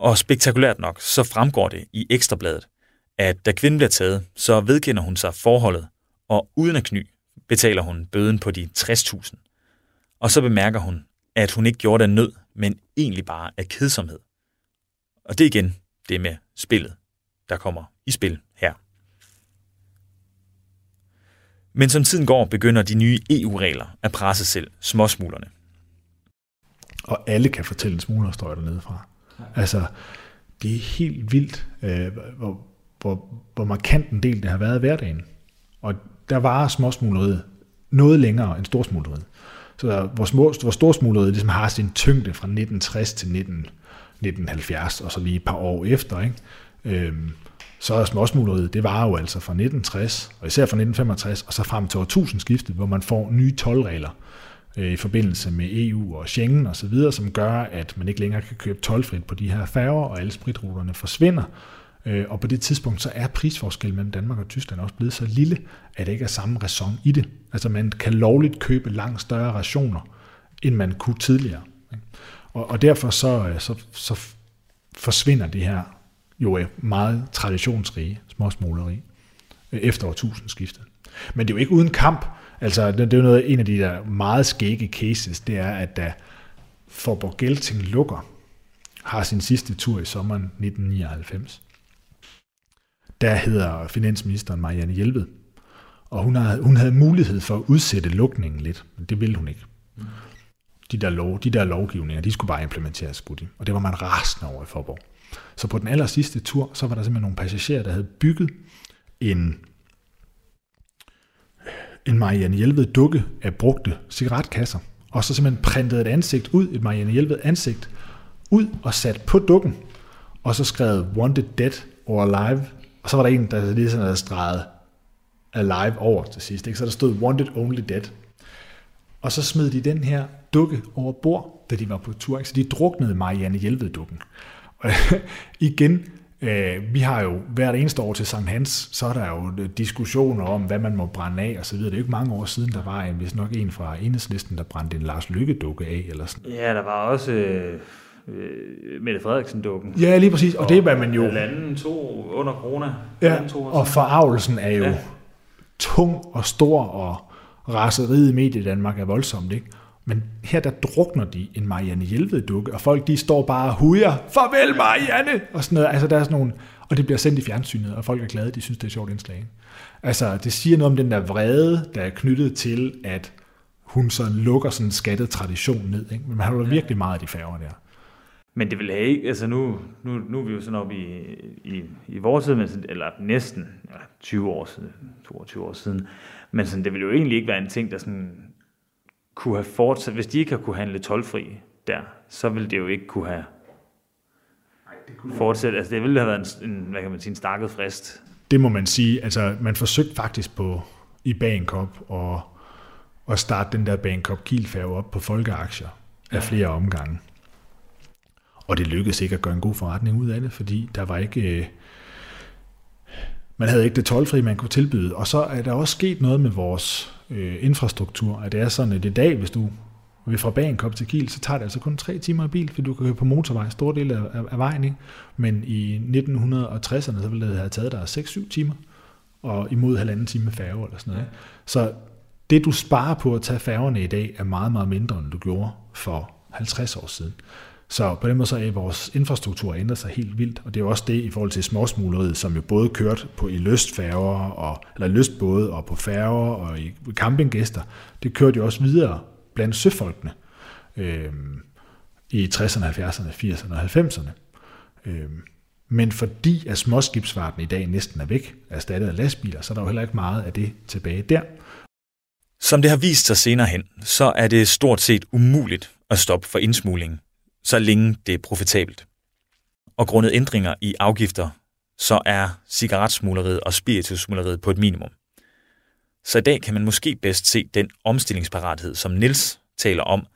Og 0.00 0.18
spektakulært 0.18 0.78
nok, 0.78 1.00
så 1.00 1.24
fremgår 1.24 1.68
det 1.68 1.84
i 1.92 2.06
Ekstrabladet, 2.10 2.68
at 3.18 3.46
da 3.46 3.52
kvinden 3.52 3.78
bliver 3.78 3.88
taget, 3.88 4.26
så 4.36 4.60
vedkender 4.60 5.02
hun 5.02 5.16
sig 5.16 5.34
forholdet, 5.34 5.88
og 6.28 6.50
uden 6.56 6.76
at 6.76 6.84
kny 6.84 7.06
betaler 7.48 7.82
hun 7.82 8.06
bøden 8.06 8.38
på 8.38 8.50
de 8.50 8.68
60.000. 8.78 9.34
Og 10.20 10.30
så 10.30 10.40
bemærker 10.40 10.80
hun, 10.80 11.04
at 11.36 11.50
hun 11.50 11.66
ikke 11.66 11.78
gjorde 11.78 12.02
det 12.02 12.10
af 12.10 12.14
nød, 12.14 12.32
men 12.54 12.80
egentlig 12.96 13.24
bare 13.24 13.50
af 13.56 13.68
kedsomhed. 13.68 14.18
Og 15.24 15.38
det 15.38 15.44
er 15.44 15.48
igen 15.48 15.76
det 16.08 16.20
med 16.20 16.36
spillet, 16.56 16.94
der 17.48 17.56
kommer 17.56 17.84
i 18.06 18.10
spil 18.10 18.40
her. 18.54 18.74
Men 21.72 21.88
som 21.88 22.04
tiden 22.04 22.26
går, 22.26 22.44
begynder 22.44 22.82
de 22.82 22.94
nye 22.94 23.20
EU-regler 23.30 23.96
at 24.02 24.12
presse 24.12 24.44
selv 24.44 24.70
småsmuglerne. 24.80 25.46
Og 27.04 27.30
alle 27.30 27.48
kan 27.48 27.64
fortælle 27.64 27.94
en 27.94 28.00
smuglerstøj 28.00 28.54
dernede 28.54 28.80
fra. 28.80 29.09
Altså, 29.54 29.82
det 30.62 30.74
er 30.74 30.78
helt 30.78 31.32
vildt, 31.32 31.66
øh, 31.82 32.06
hvor, 32.38 32.60
hvor, 33.00 33.42
hvor 33.54 33.64
markant 33.64 34.10
en 34.10 34.22
del 34.22 34.42
det 34.42 34.50
har 34.50 34.58
været 34.58 34.76
i 34.76 34.80
hverdagen. 34.80 35.22
Og 35.82 35.94
der 36.28 36.36
var 36.36 36.68
småsmugleriet 36.68 37.42
noget 37.90 38.20
længere 38.20 38.58
end 38.58 38.66
storsmugleriet. 38.66 39.24
Så 39.76 40.08
hvor, 40.14 40.24
små, 40.24 40.54
hvor 40.62 40.70
storsmugleriet 40.70 41.32
ligesom 41.32 41.48
har 41.48 41.68
sin 41.68 41.90
tyngde 41.94 42.34
fra 42.34 42.46
1960 42.46 43.12
til 43.12 43.28
19, 43.28 43.58
1970, 43.58 45.00
og 45.00 45.12
så 45.12 45.20
lige 45.20 45.36
et 45.36 45.44
par 45.44 45.54
år 45.54 45.84
efter, 45.84 46.20
ikke? 46.20 46.36
Øhm, 46.84 47.30
så 47.78 47.94
er 47.94 48.04
småsmugleriet, 48.04 48.74
det 48.74 48.82
var 48.82 49.06
jo 49.06 49.16
altså 49.16 49.40
fra 49.40 49.52
1960, 49.52 50.30
og 50.40 50.46
især 50.46 50.62
fra 50.62 50.76
1965, 50.76 51.42
og 51.42 51.52
så 51.52 51.62
frem 51.62 51.88
til 51.88 52.00
årtusindskiftet, 52.00 52.74
hvor 52.74 52.86
man 52.86 53.02
får 53.02 53.28
nye 53.30 53.56
tolvregler 53.56 54.16
Øh, 54.76 54.92
i 54.92 54.96
forbindelse 54.96 55.50
med 55.50 55.68
EU 55.70 56.16
og 56.16 56.28
Schengen 56.28 56.66
og 56.66 56.76
så 56.76 56.86
videre, 56.86 57.12
som 57.12 57.30
gør, 57.30 57.52
at 57.52 57.96
man 57.96 58.08
ikke 58.08 58.20
længere 58.20 58.42
kan 58.42 58.56
købe 58.56 58.80
tolvfrit 58.80 59.24
på 59.24 59.34
de 59.34 59.50
her 59.50 59.66
færger, 59.66 60.04
og 60.04 60.20
alle 60.20 60.32
spritruterne 60.32 60.94
forsvinder. 60.94 61.42
Øh, 62.06 62.24
og 62.28 62.40
på 62.40 62.46
det 62.46 62.60
tidspunkt, 62.60 63.02
så 63.02 63.10
er 63.14 63.26
prisforskellen 63.26 63.96
mellem 63.96 64.12
Danmark 64.12 64.38
og 64.38 64.48
Tyskland 64.48 64.80
også 64.80 64.94
blevet 64.94 65.12
så 65.12 65.26
lille, 65.26 65.58
at 65.96 66.06
det 66.06 66.12
ikke 66.12 66.22
er 66.22 66.28
samme 66.28 66.58
ræson 66.58 66.98
i 67.04 67.12
det. 67.12 67.28
Altså 67.52 67.68
man 67.68 67.90
kan 67.90 68.14
lovligt 68.14 68.58
købe 68.58 68.90
langt 68.90 69.20
større 69.20 69.52
rationer, 69.52 70.08
end 70.62 70.74
man 70.74 70.92
kunne 70.92 71.18
tidligere. 71.18 71.60
Og, 72.52 72.70
og 72.70 72.82
derfor 72.82 73.10
så, 73.10 73.48
øh, 73.48 73.60
så, 73.60 73.74
så 73.92 74.20
forsvinder 74.96 75.46
det 75.46 75.60
her 75.60 75.82
jo 76.38 76.52
er 76.54 76.64
meget 76.78 77.24
traditionsrige 77.32 78.20
småsmåleri 78.28 79.02
efter 79.72 80.06
årtusindskiftet. 80.06 80.82
Men 81.34 81.48
det 81.48 81.52
er 81.52 81.56
jo 81.56 81.60
ikke 81.60 81.72
uden 81.72 81.90
kamp. 81.90 82.26
Altså, 82.60 82.92
det 82.92 83.12
er 83.12 83.16
jo 83.16 83.22
noget, 83.22 83.52
en 83.52 83.58
af 83.58 83.64
de 83.64 83.78
der 83.78 84.04
meget 84.04 84.46
skægge 84.46 84.86
cases, 84.86 85.40
det 85.40 85.58
er, 85.58 85.70
at 85.70 85.96
da 85.96 86.12
Forborg 86.88 87.36
Gelting 87.36 87.82
lukker, 87.82 88.26
har 89.04 89.22
sin 89.22 89.40
sidste 89.40 89.74
tur 89.74 90.00
i 90.00 90.04
sommeren 90.04 90.42
1999. 90.42 91.62
Der 93.20 93.34
hedder 93.34 93.88
finansministeren 93.88 94.60
Marianne 94.60 94.92
Hjelved, 94.92 95.26
og 96.10 96.22
hun 96.22 96.36
havde, 96.36 96.62
hun 96.62 96.76
havde 96.76 96.92
mulighed 96.92 97.40
for 97.40 97.56
at 97.56 97.62
udsætte 97.66 98.08
lukningen 98.08 98.60
lidt, 98.60 98.84
men 98.96 99.04
det 99.04 99.20
ville 99.20 99.36
hun 99.36 99.48
ikke. 99.48 99.60
De 100.92 100.96
der, 100.96 101.10
lov, 101.10 101.40
de 101.40 101.50
der 101.50 101.64
lovgivninger, 101.64 102.22
de 102.22 102.32
skulle 102.32 102.48
bare 102.48 102.62
implementeres, 102.62 103.16
skulle 103.16 103.40
de. 103.40 103.48
Og 103.58 103.66
det 103.66 103.74
var 103.74 103.80
man 103.80 104.02
rasende 104.02 104.54
over 104.54 104.62
i 104.62 104.66
Forborg. 104.66 104.98
Så 105.56 105.68
på 105.68 105.78
den 105.78 105.88
aller 105.88 106.06
sidste 106.06 106.40
tur, 106.40 106.70
så 106.74 106.86
var 106.86 106.94
der 106.94 107.02
simpelthen 107.02 107.22
nogle 107.22 107.36
passagerer, 107.36 107.82
der 107.82 107.90
havde 107.90 108.04
bygget 108.04 108.50
en, 109.20 109.58
en 112.06 112.18
Marianne 112.18 112.56
Hjelved 112.56 112.86
dukke 112.86 113.24
af 113.42 113.54
brugte 113.54 113.96
cigaretkasser, 114.10 114.78
og 115.10 115.24
så 115.24 115.34
simpelthen 115.34 115.62
printet 115.62 116.00
et 116.00 116.06
ansigt 116.06 116.48
ud, 116.52 116.68
et 116.72 116.82
Marianne 116.82 117.12
Hjelved 117.12 117.38
ansigt, 117.42 117.90
ud 118.50 118.66
og 118.82 118.94
sat 118.94 119.22
på 119.22 119.38
dukken, 119.38 119.76
og 120.42 120.54
så 120.54 120.64
skrevet 120.64 121.06
Wanted 121.16 121.44
Dead 121.58 121.72
or 122.06 122.22
Alive, 122.22 122.66
og 123.02 123.10
så 123.10 123.16
var 123.16 123.22
der 123.22 123.30
en, 123.30 123.46
der 123.50 123.74
lige 123.74 123.90
sådan 123.90 124.04
havde 124.04 124.16
streget 124.16 124.64
Alive 125.52 125.98
over 125.98 126.24
til 126.24 126.42
sidst, 126.42 126.66
ikke? 126.66 126.78
så 126.78 126.84
der 126.84 126.90
stod 126.90 127.14
Wanted 127.14 127.46
Only 127.56 127.80
Dead. 127.88 128.02
Og 129.22 129.32
så 129.32 129.42
smed 129.42 129.70
de 129.70 129.80
den 129.80 130.04
her 130.04 130.24
dukke 130.54 130.82
over 130.94 131.12
bord, 131.12 131.66
da 131.70 131.76
de 131.76 131.88
var 131.88 131.96
på 131.96 132.12
tur, 132.12 132.38
ikke? 132.38 132.48
så 132.48 132.54
de 132.54 132.64
druknede 132.64 133.14
Marianne 133.14 133.58
Hjelved-dukken. 133.58 134.18
Og 134.78 134.90
igen, 135.60 136.04
øh, 136.42 136.94
vi 136.94 137.00
har 137.00 137.22
jo 137.22 137.40
hvert 137.54 137.74
eneste 137.74 138.02
år 138.02 138.12
til 138.12 138.26
Sankt 138.26 138.48
Hans, 138.48 138.88
så 138.92 139.06
er 139.06 139.12
der 139.12 139.28
jo 139.28 139.66
diskussioner 139.66 140.44
om, 140.44 140.62
hvad 140.62 140.78
man 140.78 140.96
må 140.96 141.06
brænde 141.06 141.42
af 141.42 141.56
og 141.58 141.66
så 141.66 141.76
videre. 141.76 141.90
Det 141.90 141.96
er 141.96 141.98
jo 141.98 142.02
ikke 142.02 142.10
mange 142.10 142.34
år 142.34 142.44
siden, 142.44 142.72
der 142.72 142.84
var 142.84 143.02
en, 143.02 143.14
hvis 143.14 143.34
nok 143.34 143.48
en 143.56 143.70
fra 143.70 143.96
enhedslisten, 144.02 144.58
der 144.58 144.62
brændte 144.62 144.96
en 144.96 145.02
Lars 145.02 145.30
Lykke-dukke 145.30 145.84
af. 145.86 146.06
Eller 146.08 146.26
sådan. 146.26 146.52
Ja, 146.52 146.74
der 146.74 146.82
var 146.82 147.08
også 147.08 147.32
øh, 147.32 147.74
øh 148.28 149.02
Mette 149.02 149.20
Frederiksen-dukken. 149.20 149.94
Ja, 150.00 150.18
lige 150.18 150.30
præcis. 150.30 150.54
Og, 150.54 150.62
og 150.62 150.68
det 150.68 150.78
er, 150.78 150.82
hvad 150.82 150.96
man 150.96 151.12
jo... 151.12 151.26
Landen 151.30 151.76
to 151.76 152.26
under 152.34 152.52
corona. 152.52 152.94
Ja, 153.22 153.38
to 153.48 153.62
og 153.62 153.86
forarvelsen 153.86 154.58
er 154.58 154.70
jo 154.70 154.84
ja. 154.84 154.94
tung 155.78 156.26
og 156.32 156.44
stor, 156.44 156.82
og 156.82 157.16
raseriet 157.68 158.30
i 158.30 158.34
medie 158.34 158.64
Danmark 158.64 159.00
er 159.00 159.04
voldsomt, 159.04 159.52
ikke? 159.52 159.66
Men 160.04 160.24
her 160.44 160.60
der 160.60 160.70
drukner 160.70 161.24
de 161.24 161.48
en 161.54 161.68
Marianne 161.68 162.04
Hjelved 162.04 162.42
dukke, 162.42 162.74
og 162.74 162.80
folk 162.80 163.06
de 163.06 163.16
står 163.16 163.46
bare 163.46 163.68
og 163.68 163.76
hujer, 163.76 164.16
farvel 164.28 164.76
Marianne, 164.76 165.40
og 165.52 165.64
sådan 165.64 165.76
noget. 165.76 165.88
Altså 165.88 166.06
der 166.06 166.18
er 166.18 166.22
sådan 166.22 166.38
nogle, 166.38 166.52
og 166.90 166.96
det 166.96 167.06
bliver 167.06 167.18
sendt 167.18 167.38
i 167.38 167.42
fjernsynet, 167.42 167.94
og 167.94 168.04
folk 168.04 168.22
er 168.22 168.26
glade, 168.26 168.50
de 168.50 168.60
synes 168.60 168.78
det 168.78 168.84
er 168.84 168.88
et 168.88 168.92
sjovt 168.92 169.10
indslag. 169.10 169.44
Altså 170.02 170.38
det 170.44 170.52
siger 170.52 170.78
noget 170.78 170.90
om 170.90 170.96
den 170.96 171.10
der 171.10 171.20
vrede, 171.20 171.90
der 171.94 172.02
er 172.02 172.10
knyttet 172.10 172.54
til, 172.54 172.94
at 173.04 173.32
hun 173.82 174.10
så 174.10 174.22
lukker 174.34 174.70
sådan 174.70 174.86
en 174.86 174.90
skattet 174.90 175.30
tradition 175.30 175.82
ned. 175.90 176.12
Ikke? 176.12 176.24
Men 176.28 176.36
man 176.36 176.46
har 176.46 176.54
jo 176.54 176.62
ja. 176.62 176.68
virkelig 176.68 176.98
meget 176.98 177.14
af 177.14 177.20
de 177.20 177.26
færger 177.26 177.58
der. 177.58 177.80
Men 178.54 178.70
det 178.70 178.78
vil 178.78 178.90
have 178.90 179.02
ikke, 179.02 179.28
altså 179.28 179.46
nu, 179.46 179.78
nu, 180.02 180.18
nu 180.28 180.40
er 180.40 180.44
vi 180.44 180.52
jo 180.52 180.60
sådan 180.60 180.74
oppe 180.74 180.94
i, 180.94 181.34
i, 181.64 181.82
i 182.08 182.18
vores 182.18 182.44
tid, 182.44 182.84
eller 182.88 183.06
næsten 183.20 183.68
ja, 183.90 183.96
20 184.20 184.48
år 184.48 184.64
siden, 184.64 184.92
22 185.24 185.64
år 185.64 185.72
siden, 185.72 186.06
men 186.52 186.66
sådan, 186.66 186.84
det 186.84 186.92
vil 186.92 187.00
jo 187.00 187.10
egentlig 187.10 187.36
ikke 187.36 187.48
være 187.48 187.58
en 187.58 187.68
ting, 187.68 187.90
der 187.90 187.98
sådan 187.98 188.49
kunne 189.40 189.56
have 189.56 189.64
fortsat, 189.64 190.14
hvis 190.14 190.26
de 190.26 190.38
ikke 190.38 190.50
har 190.50 190.58
kunne 190.58 190.76
handle 190.76 190.98
tolvfri 190.98 191.60
der, 191.86 192.00
så 192.28 192.48
ville 192.48 192.70
det 192.70 192.78
jo 192.78 192.86
ikke 192.86 193.06
kunne 193.06 193.28
have 193.28 193.44
fortsat. 195.34 195.74
Altså 195.74 195.94
det 195.94 196.02
ville 196.02 196.20
have 196.20 196.30
været 196.30 196.58
en, 196.62 196.70
en 196.70 196.76
hvad 196.80 197.02
kan 197.02 197.10
man 197.10 197.20
sige, 197.20 197.30
en 197.30 197.36
stakket 197.36 197.70
frist. 197.70 198.22
Det 198.50 198.60
må 198.60 198.68
man 198.68 198.86
sige. 198.86 199.24
Altså 199.24 199.56
man 199.60 199.76
forsøgte 199.76 200.14
faktisk 200.14 200.56
på 200.56 200.82
i 201.24 201.34
Bankop 201.34 201.98
og 202.08 202.40
at 203.28 203.38
starte 203.38 203.78
den 203.78 203.86
der 203.86 203.96
Bankop 203.96 204.44
Kielfærge 204.44 204.94
op 204.96 205.10
på 205.10 205.18
folkeaktier 205.18 205.88
af 206.30 206.34
ja. 206.34 206.40
flere 206.40 206.66
omgange. 206.66 207.18
Og 208.66 208.76
det 208.76 208.86
lykkedes 208.86 209.20
ikke 209.20 209.34
at 209.34 209.42
gøre 209.42 209.54
en 209.54 209.60
god 209.60 209.74
forretning 209.74 210.20
ud 210.20 210.30
af 210.30 210.40
det, 210.40 210.52
fordi 210.52 210.90
der 210.94 211.02
var 211.02 211.16
ikke... 211.16 211.70
Man 213.60 213.68
havde 213.68 213.84
ikke 213.84 213.96
det 213.96 214.04
tolvfri, 214.04 214.40
man 214.40 214.56
kunne 214.56 214.68
tilbyde. 214.68 215.16
Og 215.16 215.26
så 215.26 215.42
er 215.42 215.62
der 215.62 215.72
også 215.72 215.92
sket 215.92 216.20
noget 216.20 216.40
med 216.40 216.50
vores 216.50 217.12
øh, 217.30 217.56
infrastruktur, 217.60 218.40
at 218.40 218.52
det 218.52 218.60
er 218.60 218.68
sådan, 218.68 218.92
at 218.92 219.04
i 219.04 219.08
dag, 219.08 219.36
hvis 219.36 219.50
du 219.50 219.70
vil 220.26 220.38
fra 220.38 220.50
Bagenkop 220.50 220.96
til 220.96 221.06
Kiel, 221.06 221.28
så 221.28 221.40
tager 221.40 221.58
det 221.58 221.64
altså 221.64 221.80
kun 221.80 221.96
tre 221.96 222.18
timer 222.18 222.44
i 222.44 222.48
bil, 222.48 222.68
fordi 222.68 222.82
du 222.82 222.94
kan 222.94 223.06
køre 223.06 223.14
på 223.14 223.24
motorvej, 223.24 223.70
stor 223.70 223.92
del 223.92 224.12
af, 224.12 224.20
af, 224.32 224.42
af 224.50 224.58
vejen. 224.58 224.84
Ikke? 224.84 224.96
Men 225.36 225.64
i 225.66 225.98
1960'erne, 225.98 227.22
så 227.22 227.28
ville 227.28 227.48
det 227.48 227.56
have 227.56 227.68
taget 227.68 227.92
dig 227.92 228.02
6-7 228.02 228.48
timer, 228.48 228.74
og 229.42 229.68
imod 229.70 229.96
halvanden 229.96 230.26
time 230.26 230.44
med 230.44 230.52
færge 230.52 230.84
eller 230.84 230.98
sådan 230.98 231.12
noget. 231.12 231.26
Ja. 231.26 231.36
Så 231.66 231.92
det, 232.50 232.64
du 232.64 232.72
sparer 232.72 233.14
på 233.14 233.34
at 233.34 233.42
tage 233.42 233.60
færgerne 233.60 234.02
i 234.02 234.06
dag, 234.06 234.34
er 234.38 234.44
meget, 234.44 234.72
meget 234.72 234.88
mindre, 234.88 235.18
end 235.18 235.30
du 235.30 235.38
gjorde 235.38 235.70
for 235.94 236.30
50 236.50 236.96
år 236.96 237.06
siden. 237.06 237.34
Så 237.90 238.14
på 238.14 238.28
den 238.28 238.36
måde 238.36 238.48
så 238.48 238.56
er 238.56 238.70
vores 238.70 239.10
infrastruktur 239.14 239.74
ændret 239.74 239.98
sig 239.98 240.10
helt 240.10 240.38
vildt, 240.38 240.62
og 240.64 240.74
det 240.74 240.80
er 240.80 240.84
jo 240.84 240.90
også 240.90 241.04
det 241.06 241.14
i 241.14 241.30
forhold 241.30 241.50
til 241.50 241.64
småsmugleriet, 241.64 242.36
som 242.36 242.54
jo 242.54 242.62
både 242.62 242.88
kørte 242.88 243.26
på 243.36 243.48
i 243.48 243.56
lystfærger, 243.56 244.50
og, 244.50 244.82
eller 244.94 245.08
lystbåde 245.08 245.72
og 245.72 245.86
på 245.86 245.96
færger 245.96 246.54
og 246.54 246.78
i 246.78 246.92
campinggæster, 247.12 247.82
det 248.22 248.34
kørte 248.34 248.56
jo 248.56 248.64
også 248.64 248.82
videre 248.82 249.20
blandt 249.54 249.76
søfolkene 249.76 250.32
øh, 250.96 251.32
i 252.30 252.48
60'erne, 252.54 252.84
70'erne, 252.84 253.30
80'erne 253.30 253.74
og 253.74 253.84
90'erne. 253.84 254.30
Øh, 255.06 255.30
men 255.88 256.12
fordi 256.12 256.66
at 256.66 256.78
småskibsfarten 256.78 257.62
i 257.62 257.66
dag 257.66 257.86
næsten 257.86 258.20
er 258.20 258.24
væk, 258.24 258.54
erstattet 258.70 259.08
af 259.08 259.16
lastbiler, 259.16 259.60
så 259.60 259.72
er 259.72 259.74
der 259.74 259.82
jo 259.82 259.88
heller 259.88 260.02
ikke 260.02 260.14
meget 260.14 260.42
af 260.42 260.52
det 260.52 260.72
tilbage 260.86 261.22
der. 261.22 261.40
Som 262.60 262.82
det 262.82 262.90
har 262.90 262.98
vist 262.98 263.26
sig 263.26 263.36
senere 263.36 263.66
hen, 263.66 263.82
så 264.02 264.32
er 264.36 264.48
det 264.48 264.68
stort 264.68 265.00
set 265.00 265.24
umuligt 265.32 265.90
at 266.10 266.18
stoppe 266.18 266.46
for 266.46 266.58
indsmuglingen 266.58 267.20
så 267.64 267.78
længe 267.78 268.16
det 268.26 268.34
er 268.34 268.38
profitabelt. 268.38 269.06
Og 269.96 270.08
grundet 270.08 270.30
ændringer 270.34 270.74
i 270.80 270.94
afgifter, 271.00 271.50
så 271.98 272.20
er 272.26 272.48
cigaretsmugleriet 272.68 273.60
og 273.60 273.74
spiritussmugleriet 273.74 274.60
på 274.60 274.70
et 274.70 274.78
minimum. 274.78 275.10
Så 276.24 276.38
i 276.38 276.40
dag 276.40 276.62
kan 276.62 276.74
man 276.74 276.84
måske 276.84 277.16
bedst 277.16 277.46
se 277.46 277.64
den 277.74 277.90
omstillingsparathed, 278.04 278.94
som 278.94 279.12
Nils 279.12 279.60
taler 279.78 280.02
om, 280.02 280.26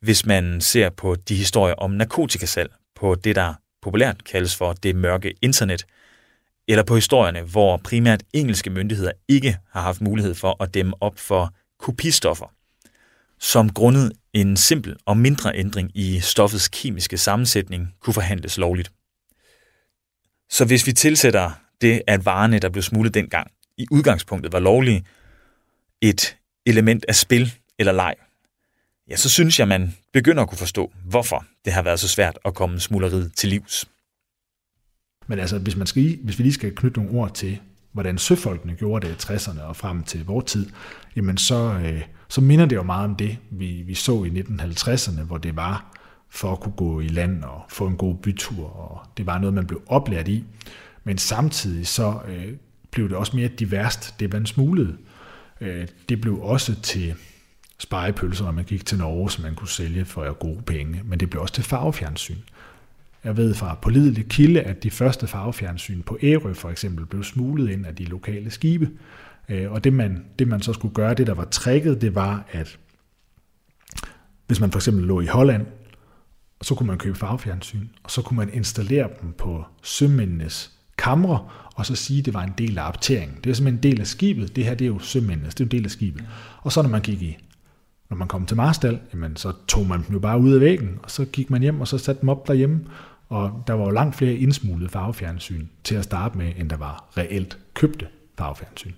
hvis 0.00 0.26
man 0.26 0.60
ser 0.60 0.90
på 0.90 1.14
de 1.14 1.34
historier 1.34 1.74
om 1.74 1.90
narkotikasalg 1.90 2.72
på 2.94 3.14
det, 3.14 3.36
der 3.36 3.54
populært 3.82 4.24
kaldes 4.24 4.56
for 4.56 4.72
det 4.72 4.96
mørke 4.96 5.34
internet, 5.42 5.86
eller 6.68 6.84
på 6.84 6.94
historierne, 6.94 7.42
hvor 7.42 7.76
primært 7.76 8.22
engelske 8.32 8.70
myndigheder 8.70 9.12
ikke 9.28 9.58
har 9.70 9.80
haft 9.80 10.00
mulighed 10.00 10.34
for 10.34 10.62
at 10.62 10.74
dæmme 10.74 10.94
op 11.00 11.18
for 11.18 11.54
kopistoffer, 11.78 12.52
som 13.40 13.72
grundet 13.72 14.12
en 14.32 14.56
simpel 14.56 14.96
og 15.06 15.16
mindre 15.16 15.56
ændring 15.56 15.90
i 15.94 16.20
stoffets 16.20 16.68
kemiske 16.68 17.18
sammensætning 17.18 17.94
kunne 18.00 18.14
forhandles 18.14 18.58
lovligt. 18.58 18.92
Så 20.50 20.64
hvis 20.64 20.86
vi 20.86 20.92
tilsætter 20.92 21.50
det, 21.80 22.02
at 22.06 22.24
varerne, 22.24 22.58
der 22.58 22.68
blev 22.68 22.82
smuglet 22.82 23.14
dengang, 23.14 23.50
i 23.76 23.86
udgangspunktet 23.90 24.52
var 24.52 24.58
lovlige, 24.58 25.04
et 26.00 26.36
element 26.66 27.04
af 27.08 27.14
spil 27.14 27.52
eller 27.78 27.92
leg, 27.92 28.14
ja, 29.08 29.16
så 29.16 29.30
synes 29.30 29.58
jeg, 29.58 29.68
man 29.68 29.94
begynder 30.12 30.42
at 30.42 30.48
kunne 30.48 30.58
forstå, 30.58 30.92
hvorfor 31.04 31.44
det 31.64 31.72
har 31.72 31.82
været 31.82 32.00
så 32.00 32.08
svært 32.08 32.38
at 32.44 32.54
komme 32.54 32.80
smugleriet 32.80 33.32
til 33.36 33.48
livs. 33.48 33.84
Men 35.26 35.38
altså, 35.38 35.58
hvis, 35.58 35.76
man 35.76 35.86
skal, 35.86 36.18
hvis 36.22 36.38
vi 36.38 36.42
lige 36.42 36.54
skal 36.54 36.74
knytte 36.74 37.00
nogle 37.00 37.18
ord 37.18 37.34
til, 37.34 37.58
hvordan 37.92 38.18
søfolkene 38.18 38.74
gjorde 38.74 39.06
det 39.06 39.12
i 39.12 39.32
60'erne 39.32 39.60
og 39.60 39.76
frem 39.76 40.02
til 40.02 40.24
vores 40.24 40.52
tid, 40.52 40.70
jamen 41.16 41.38
så, 41.38 41.80
øh, 41.84 42.02
så 42.32 42.40
minder 42.40 42.66
det 42.66 42.76
jo 42.76 42.82
meget 42.82 43.04
om 43.04 43.16
det, 43.16 43.38
vi, 43.50 43.82
vi 43.86 43.94
så 43.94 44.24
i 44.24 44.28
1950'erne, 44.28 45.22
hvor 45.22 45.38
det 45.38 45.56
var 45.56 45.98
for 46.30 46.52
at 46.52 46.60
kunne 46.60 46.74
gå 46.76 47.00
i 47.00 47.08
land 47.08 47.44
og 47.44 47.64
få 47.68 47.86
en 47.86 47.96
god 47.96 48.14
bytur, 48.14 48.66
og 48.66 49.06
det 49.16 49.26
var 49.26 49.38
noget, 49.38 49.54
man 49.54 49.66
blev 49.66 49.82
oplært 49.86 50.28
i. 50.28 50.44
Men 51.04 51.18
samtidig 51.18 51.86
så 51.86 52.18
øh, 52.28 52.52
blev 52.90 53.08
det 53.08 53.16
også 53.16 53.36
mere 53.36 53.48
diverst, 53.48 54.20
det 54.20 54.32
man 54.32 54.46
smuglede. 54.46 54.96
Øh, 55.60 55.88
det 56.08 56.20
blev 56.20 56.40
også 56.40 56.80
til 56.80 57.14
spejepølser, 57.78 58.44
når 58.44 58.52
man 58.52 58.64
gik 58.64 58.86
til 58.86 58.98
Norge, 58.98 59.30
som 59.30 59.44
man 59.44 59.54
kunne 59.54 59.68
sælge 59.68 60.04
for 60.04 60.32
gode 60.32 60.62
penge, 60.62 61.00
men 61.04 61.20
det 61.20 61.30
blev 61.30 61.42
også 61.42 61.54
til 61.54 61.64
farvefjernsyn. 61.64 62.38
Jeg 63.24 63.36
ved 63.36 63.54
fra 63.54 63.78
pålidelig 63.82 64.28
kilde, 64.28 64.60
at 64.60 64.82
de 64.82 64.90
første 64.90 65.26
farvefjernsyn 65.26 66.02
på 66.02 66.18
Ærø 66.22 66.52
for 66.52 66.70
eksempel 66.70 67.06
blev 67.06 67.24
smuglet 67.24 67.70
ind 67.70 67.86
af 67.86 67.96
de 67.96 68.04
lokale 68.04 68.50
skibe. 68.50 68.90
Øh, 69.52 69.72
og 69.72 69.84
det 69.84 69.92
man, 69.92 70.24
det 70.38 70.48
man 70.48 70.62
så 70.62 70.72
skulle 70.72 70.94
gøre, 70.94 71.14
det 71.14 71.26
der 71.26 71.34
var 71.34 71.44
tricket, 71.44 72.00
det 72.00 72.14
var, 72.14 72.44
at 72.50 72.78
hvis 74.46 74.60
man 74.60 74.70
for 74.70 74.78
eksempel 74.78 75.04
lå 75.04 75.20
i 75.20 75.26
Holland, 75.26 75.66
så 76.62 76.74
kunne 76.74 76.86
man 76.86 76.98
købe 76.98 77.18
farvefjernsyn, 77.18 77.88
og 78.02 78.10
så 78.10 78.22
kunne 78.22 78.36
man 78.36 78.50
installere 78.52 79.08
dem 79.22 79.32
på 79.32 79.64
sømændenes 79.82 80.72
kamre, 80.98 81.48
og 81.74 81.86
så 81.86 81.94
sige, 81.94 82.18
at 82.18 82.24
det 82.24 82.34
var 82.34 82.42
en 82.42 82.54
del 82.58 82.78
af 82.78 82.82
apteringen. 82.82 83.38
Det 83.44 83.50
er 83.50 83.54
simpelthen 83.54 83.78
en 83.78 83.82
del 83.82 84.00
af 84.00 84.06
skibet. 84.06 84.56
Det 84.56 84.64
her 84.64 84.74
det 84.74 84.84
er 84.84 84.88
jo 84.88 84.98
sømændenes, 84.98 85.54
det 85.54 85.60
er 85.60 85.66
en 85.66 85.70
del 85.70 85.84
af 85.84 85.90
skibet. 85.90 86.24
Og 86.62 86.72
så 86.72 86.82
når 86.82 86.88
man 86.88 87.00
gik 87.00 87.22
i 87.22 87.38
når 88.10 88.16
man 88.16 88.28
kom 88.28 88.46
til 88.46 88.56
Marstal, 88.56 89.00
jamen, 89.12 89.36
så 89.36 89.52
tog 89.68 89.86
man 89.86 90.02
dem 90.02 90.12
jo 90.12 90.18
bare 90.18 90.38
ud 90.38 90.54
af 90.54 90.60
væggen, 90.60 90.98
og 91.02 91.10
så 91.10 91.24
gik 91.24 91.50
man 91.50 91.62
hjem, 91.62 91.80
og 91.80 91.88
så 91.88 91.98
satte 91.98 92.20
dem 92.20 92.28
op 92.28 92.48
derhjemme, 92.48 92.80
og 93.28 93.64
der 93.66 93.72
var 93.72 93.84
jo 93.84 93.90
langt 93.90 94.16
flere 94.16 94.34
indsmuglede 94.34 94.90
farvefjernsyn 94.90 95.66
til 95.84 95.94
at 95.94 96.04
starte 96.04 96.38
med, 96.38 96.52
end 96.56 96.70
der 96.70 96.76
var 96.76 97.08
reelt 97.16 97.58
købte 97.74 98.06
farvefjernsyn. 98.38 98.92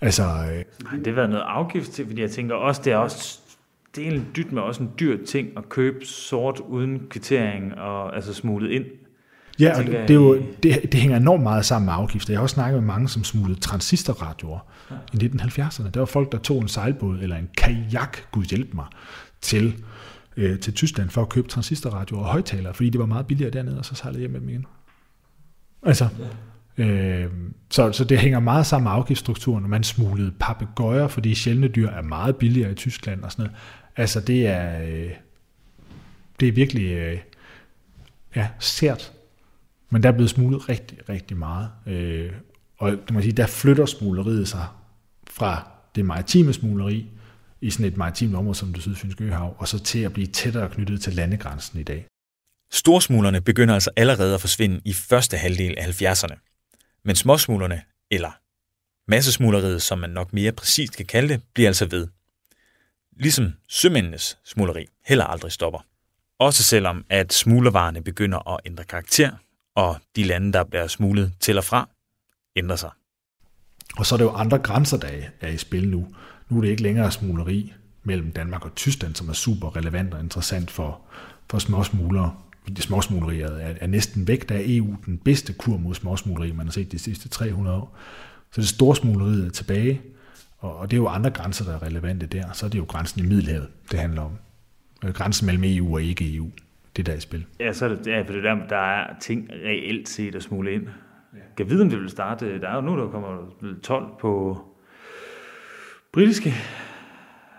Altså, 0.00 0.22
øh, 0.22 1.04
det 1.04 1.16
var 1.16 1.26
noget 1.26 1.44
afgift 1.46 1.90
til, 1.90 2.06
fordi 2.06 2.20
jeg 2.20 2.30
tænker 2.30 2.54
også, 2.54 2.82
det 2.84 2.92
er 2.92 2.96
også 2.96 3.40
det 3.96 4.08
er 4.08 4.10
en 4.12 4.26
dyt 4.36 4.52
med 4.52 4.62
også 4.62 4.82
en 4.82 4.90
dyr 5.00 5.24
ting 5.26 5.48
at 5.56 5.68
købe 5.68 6.04
sort 6.04 6.60
uden 6.60 7.02
kvittering 7.10 7.74
og 7.74 8.14
altså 8.14 8.34
smuglet 8.34 8.70
ind. 8.70 8.84
Ja, 9.60 9.78
og 9.78 9.84
det, 9.84 9.92
det, 9.92 10.10
er 10.10 10.14
jo, 10.14 10.42
det, 10.62 10.92
det 10.92 10.94
hænger 10.94 11.16
enormt 11.16 11.42
meget 11.42 11.64
sammen 11.64 11.86
med 11.86 11.94
afgifter. 11.96 12.32
Jeg 12.32 12.38
har 12.38 12.42
også 12.42 12.54
snakket 12.54 12.82
med 12.82 12.86
mange, 12.86 13.08
som 13.08 13.24
smuglede 13.24 13.60
transistorradioer 13.60 14.58
ja. 14.90 14.94
i 15.12 15.16
1970'erne. 15.16 15.90
Der 15.90 16.00
var 16.00 16.06
folk, 16.06 16.32
der 16.32 16.38
tog 16.38 16.62
en 16.62 16.68
sejlbåd 16.68 17.18
eller 17.18 17.36
en 17.36 17.48
kajak, 17.56 18.16
gud 18.32 18.44
hjælp 18.44 18.74
mig, 18.74 18.86
til, 19.40 19.84
øh, 20.36 20.58
til 20.58 20.74
Tyskland 20.74 21.10
for 21.10 21.22
at 21.22 21.28
købe 21.28 21.48
transistorradioer 21.48 22.20
og 22.20 22.28
højtalere, 22.28 22.74
fordi 22.74 22.90
det 22.90 22.98
var 22.98 23.06
meget 23.06 23.26
billigere 23.26 23.50
dernede, 23.50 23.78
og 23.78 23.84
så 23.84 23.94
sejlede 23.94 24.20
hjem 24.20 24.30
med 24.30 24.40
dem 24.40 24.48
igen. 24.48 24.66
Altså, 25.82 26.04
ja 26.04 26.24
øh, 26.80 27.30
så, 27.70 27.92
så 27.92 28.04
det 28.04 28.18
hænger 28.18 28.40
meget 28.40 28.66
sammen 28.66 28.84
med 28.84 28.92
afgiftsstrukturen, 28.92 29.62
når 29.62 29.68
man 29.68 29.84
smuglede 29.84 30.32
papegøjer, 30.40 31.08
fordi 31.08 31.34
sjældne 31.34 31.68
dyr 31.68 31.88
er 31.88 32.02
meget 32.02 32.36
billigere 32.36 32.70
i 32.72 32.74
Tyskland 32.74 33.22
og 33.22 33.32
sådan 33.32 33.42
noget. 33.42 33.58
Altså, 33.96 34.20
det 34.20 34.46
er, 34.46 34.82
øh, 34.82 35.10
det 36.40 36.48
er 36.48 36.52
virkelig 36.52 36.92
øh, 36.92 37.18
ja, 38.36 38.48
sært 38.58 39.12
men 39.90 40.02
der 40.02 40.08
er 40.08 40.12
blevet 40.12 40.30
smuglet 40.30 40.68
rigtig, 40.68 40.98
rigtig 41.08 41.36
meget. 41.36 41.70
Øh, 41.86 42.32
og 42.78 42.90
det 42.90 43.10
må 43.10 43.20
sige, 43.20 43.32
der 43.32 43.46
flytter 43.46 43.86
smugleriet 43.86 44.48
sig 44.48 44.66
fra 45.30 45.70
det 45.94 46.04
maritime 46.04 46.52
smugleri 46.52 47.06
i 47.60 47.70
sådan 47.70 47.86
et 47.86 47.96
maritimt 47.96 48.34
område 48.34 48.54
som 48.54 48.72
det 48.72 48.82
sydfynske 48.82 49.24
øhav, 49.24 49.54
og 49.58 49.68
så 49.68 49.78
til 49.78 49.98
at 49.98 50.12
blive 50.12 50.26
tættere 50.26 50.68
knyttet 50.68 51.02
til 51.02 51.12
landegrænsen 51.12 51.80
i 51.80 51.82
dag. 51.82 52.06
Storsmuglerne 52.72 53.40
begynder 53.40 53.74
altså 53.74 53.90
allerede 53.96 54.34
at 54.34 54.40
forsvinde 54.40 54.80
i 54.84 54.92
første 54.92 55.36
halvdel 55.36 55.74
af 55.78 56.02
70'erne. 56.02 56.49
Men 57.02 57.16
småsmuglerne, 57.16 57.82
eller 58.10 58.30
massesmugleriet, 59.10 59.82
som 59.82 59.98
man 59.98 60.10
nok 60.10 60.32
mere 60.32 60.52
præcist 60.52 60.96
kan 60.96 61.06
kalde 61.06 61.28
det, 61.28 61.42
bliver 61.54 61.68
altså 61.68 61.86
ved. 61.86 62.08
Ligesom 63.16 63.52
sømændenes 63.68 64.38
smugleri 64.44 64.86
heller 65.06 65.24
aldrig 65.24 65.52
stopper. 65.52 65.86
Også 66.38 66.62
selvom 66.62 67.04
at 67.08 67.32
smuglervarerne 67.32 68.02
begynder 68.02 68.48
at 68.48 68.60
ændre 68.66 68.84
karakter, 68.84 69.30
og 69.74 69.98
de 70.16 70.24
lande, 70.24 70.52
der 70.52 70.64
bliver 70.64 70.86
smuglet 70.86 71.32
til 71.40 71.58
og 71.58 71.64
fra, 71.64 71.88
ændrer 72.56 72.76
sig. 72.76 72.90
Og 73.96 74.06
så 74.06 74.14
er 74.14 74.16
det 74.16 74.24
jo 74.24 74.32
andre 74.32 74.58
grænser, 74.58 74.96
der 74.96 75.08
er 75.40 75.48
i 75.48 75.56
spil 75.56 75.88
nu. 75.88 76.08
Nu 76.48 76.56
er 76.56 76.62
det 76.62 76.68
ikke 76.68 76.82
længere 76.82 77.12
smugleri 77.12 77.72
mellem 78.02 78.32
Danmark 78.32 78.64
og 78.64 78.74
Tyskland, 78.74 79.14
som 79.14 79.28
er 79.28 79.32
super 79.32 79.76
relevant 79.76 80.14
og 80.14 80.20
interessant 80.20 80.70
for, 80.70 81.00
for 81.50 81.58
småsmuglere. 81.58 82.36
Småsmugleriet 82.78 83.64
er, 83.64 83.74
er 83.80 83.86
næsten 83.86 84.28
væk. 84.28 84.48
Der 84.48 84.54
er 84.54 84.62
EU 84.64 84.96
den 85.06 85.18
bedste 85.18 85.52
kur 85.52 85.76
mod 85.76 85.94
småsmugleri, 85.94 86.52
man 86.52 86.66
har 86.66 86.72
set 86.72 86.92
de 86.92 86.98
sidste 86.98 87.28
300 87.28 87.76
år. 87.76 87.96
Så 88.52 88.60
det 88.60 88.68
store 88.68 88.96
smugleriet 88.96 89.46
er 89.46 89.50
tilbage, 89.50 90.00
og, 90.58 90.76
og 90.76 90.90
det 90.90 90.96
er 90.96 91.00
jo 91.00 91.08
andre 91.08 91.30
grænser, 91.30 91.64
der 91.64 91.74
er 91.74 91.82
relevante 91.82 92.26
der. 92.26 92.52
Så 92.52 92.66
er 92.66 92.70
det 92.70 92.78
jo 92.78 92.84
grænsen 92.84 93.24
i 93.24 93.28
Middelhavet, 93.28 93.68
det 93.90 93.98
handler 93.98 94.22
om. 94.22 94.32
Øh, 95.04 95.10
grænsen 95.10 95.46
mellem 95.46 95.64
EU 95.66 95.94
og 95.94 96.02
ikke 96.02 96.34
EU 96.34 96.50
det 96.96 97.06
der 97.06 97.14
i 97.14 97.20
spil. 97.20 97.46
Ja, 97.60 97.72
så 97.72 97.84
er 97.84 97.88
det, 97.88 98.06
ja, 98.06 98.22
for 98.22 98.32
det 98.32 98.44
der, 98.44 98.66
der 98.68 98.76
er 98.76 99.18
ting 99.20 99.50
reelt 99.50 100.08
set 100.08 100.34
at 100.34 100.42
smule 100.42 100.72
ind. 100.72 100.86
Ja. 101.34 101.38
Kan 101.56 101.70
vide, 101.70 101.82
om 101.82 101.90
det 101.90 102.00
vil 102.00 102.10
starte. 102.10 102.60
Der 102.60 102.68
er 102.68 102.74
jo 102.74 102.80
nu, 102.80 102.98
der 102.98 103.10
kommer 103.10 103.54
12 103.82 104.04
på 104.20 104.58
britiske 106.12 106.54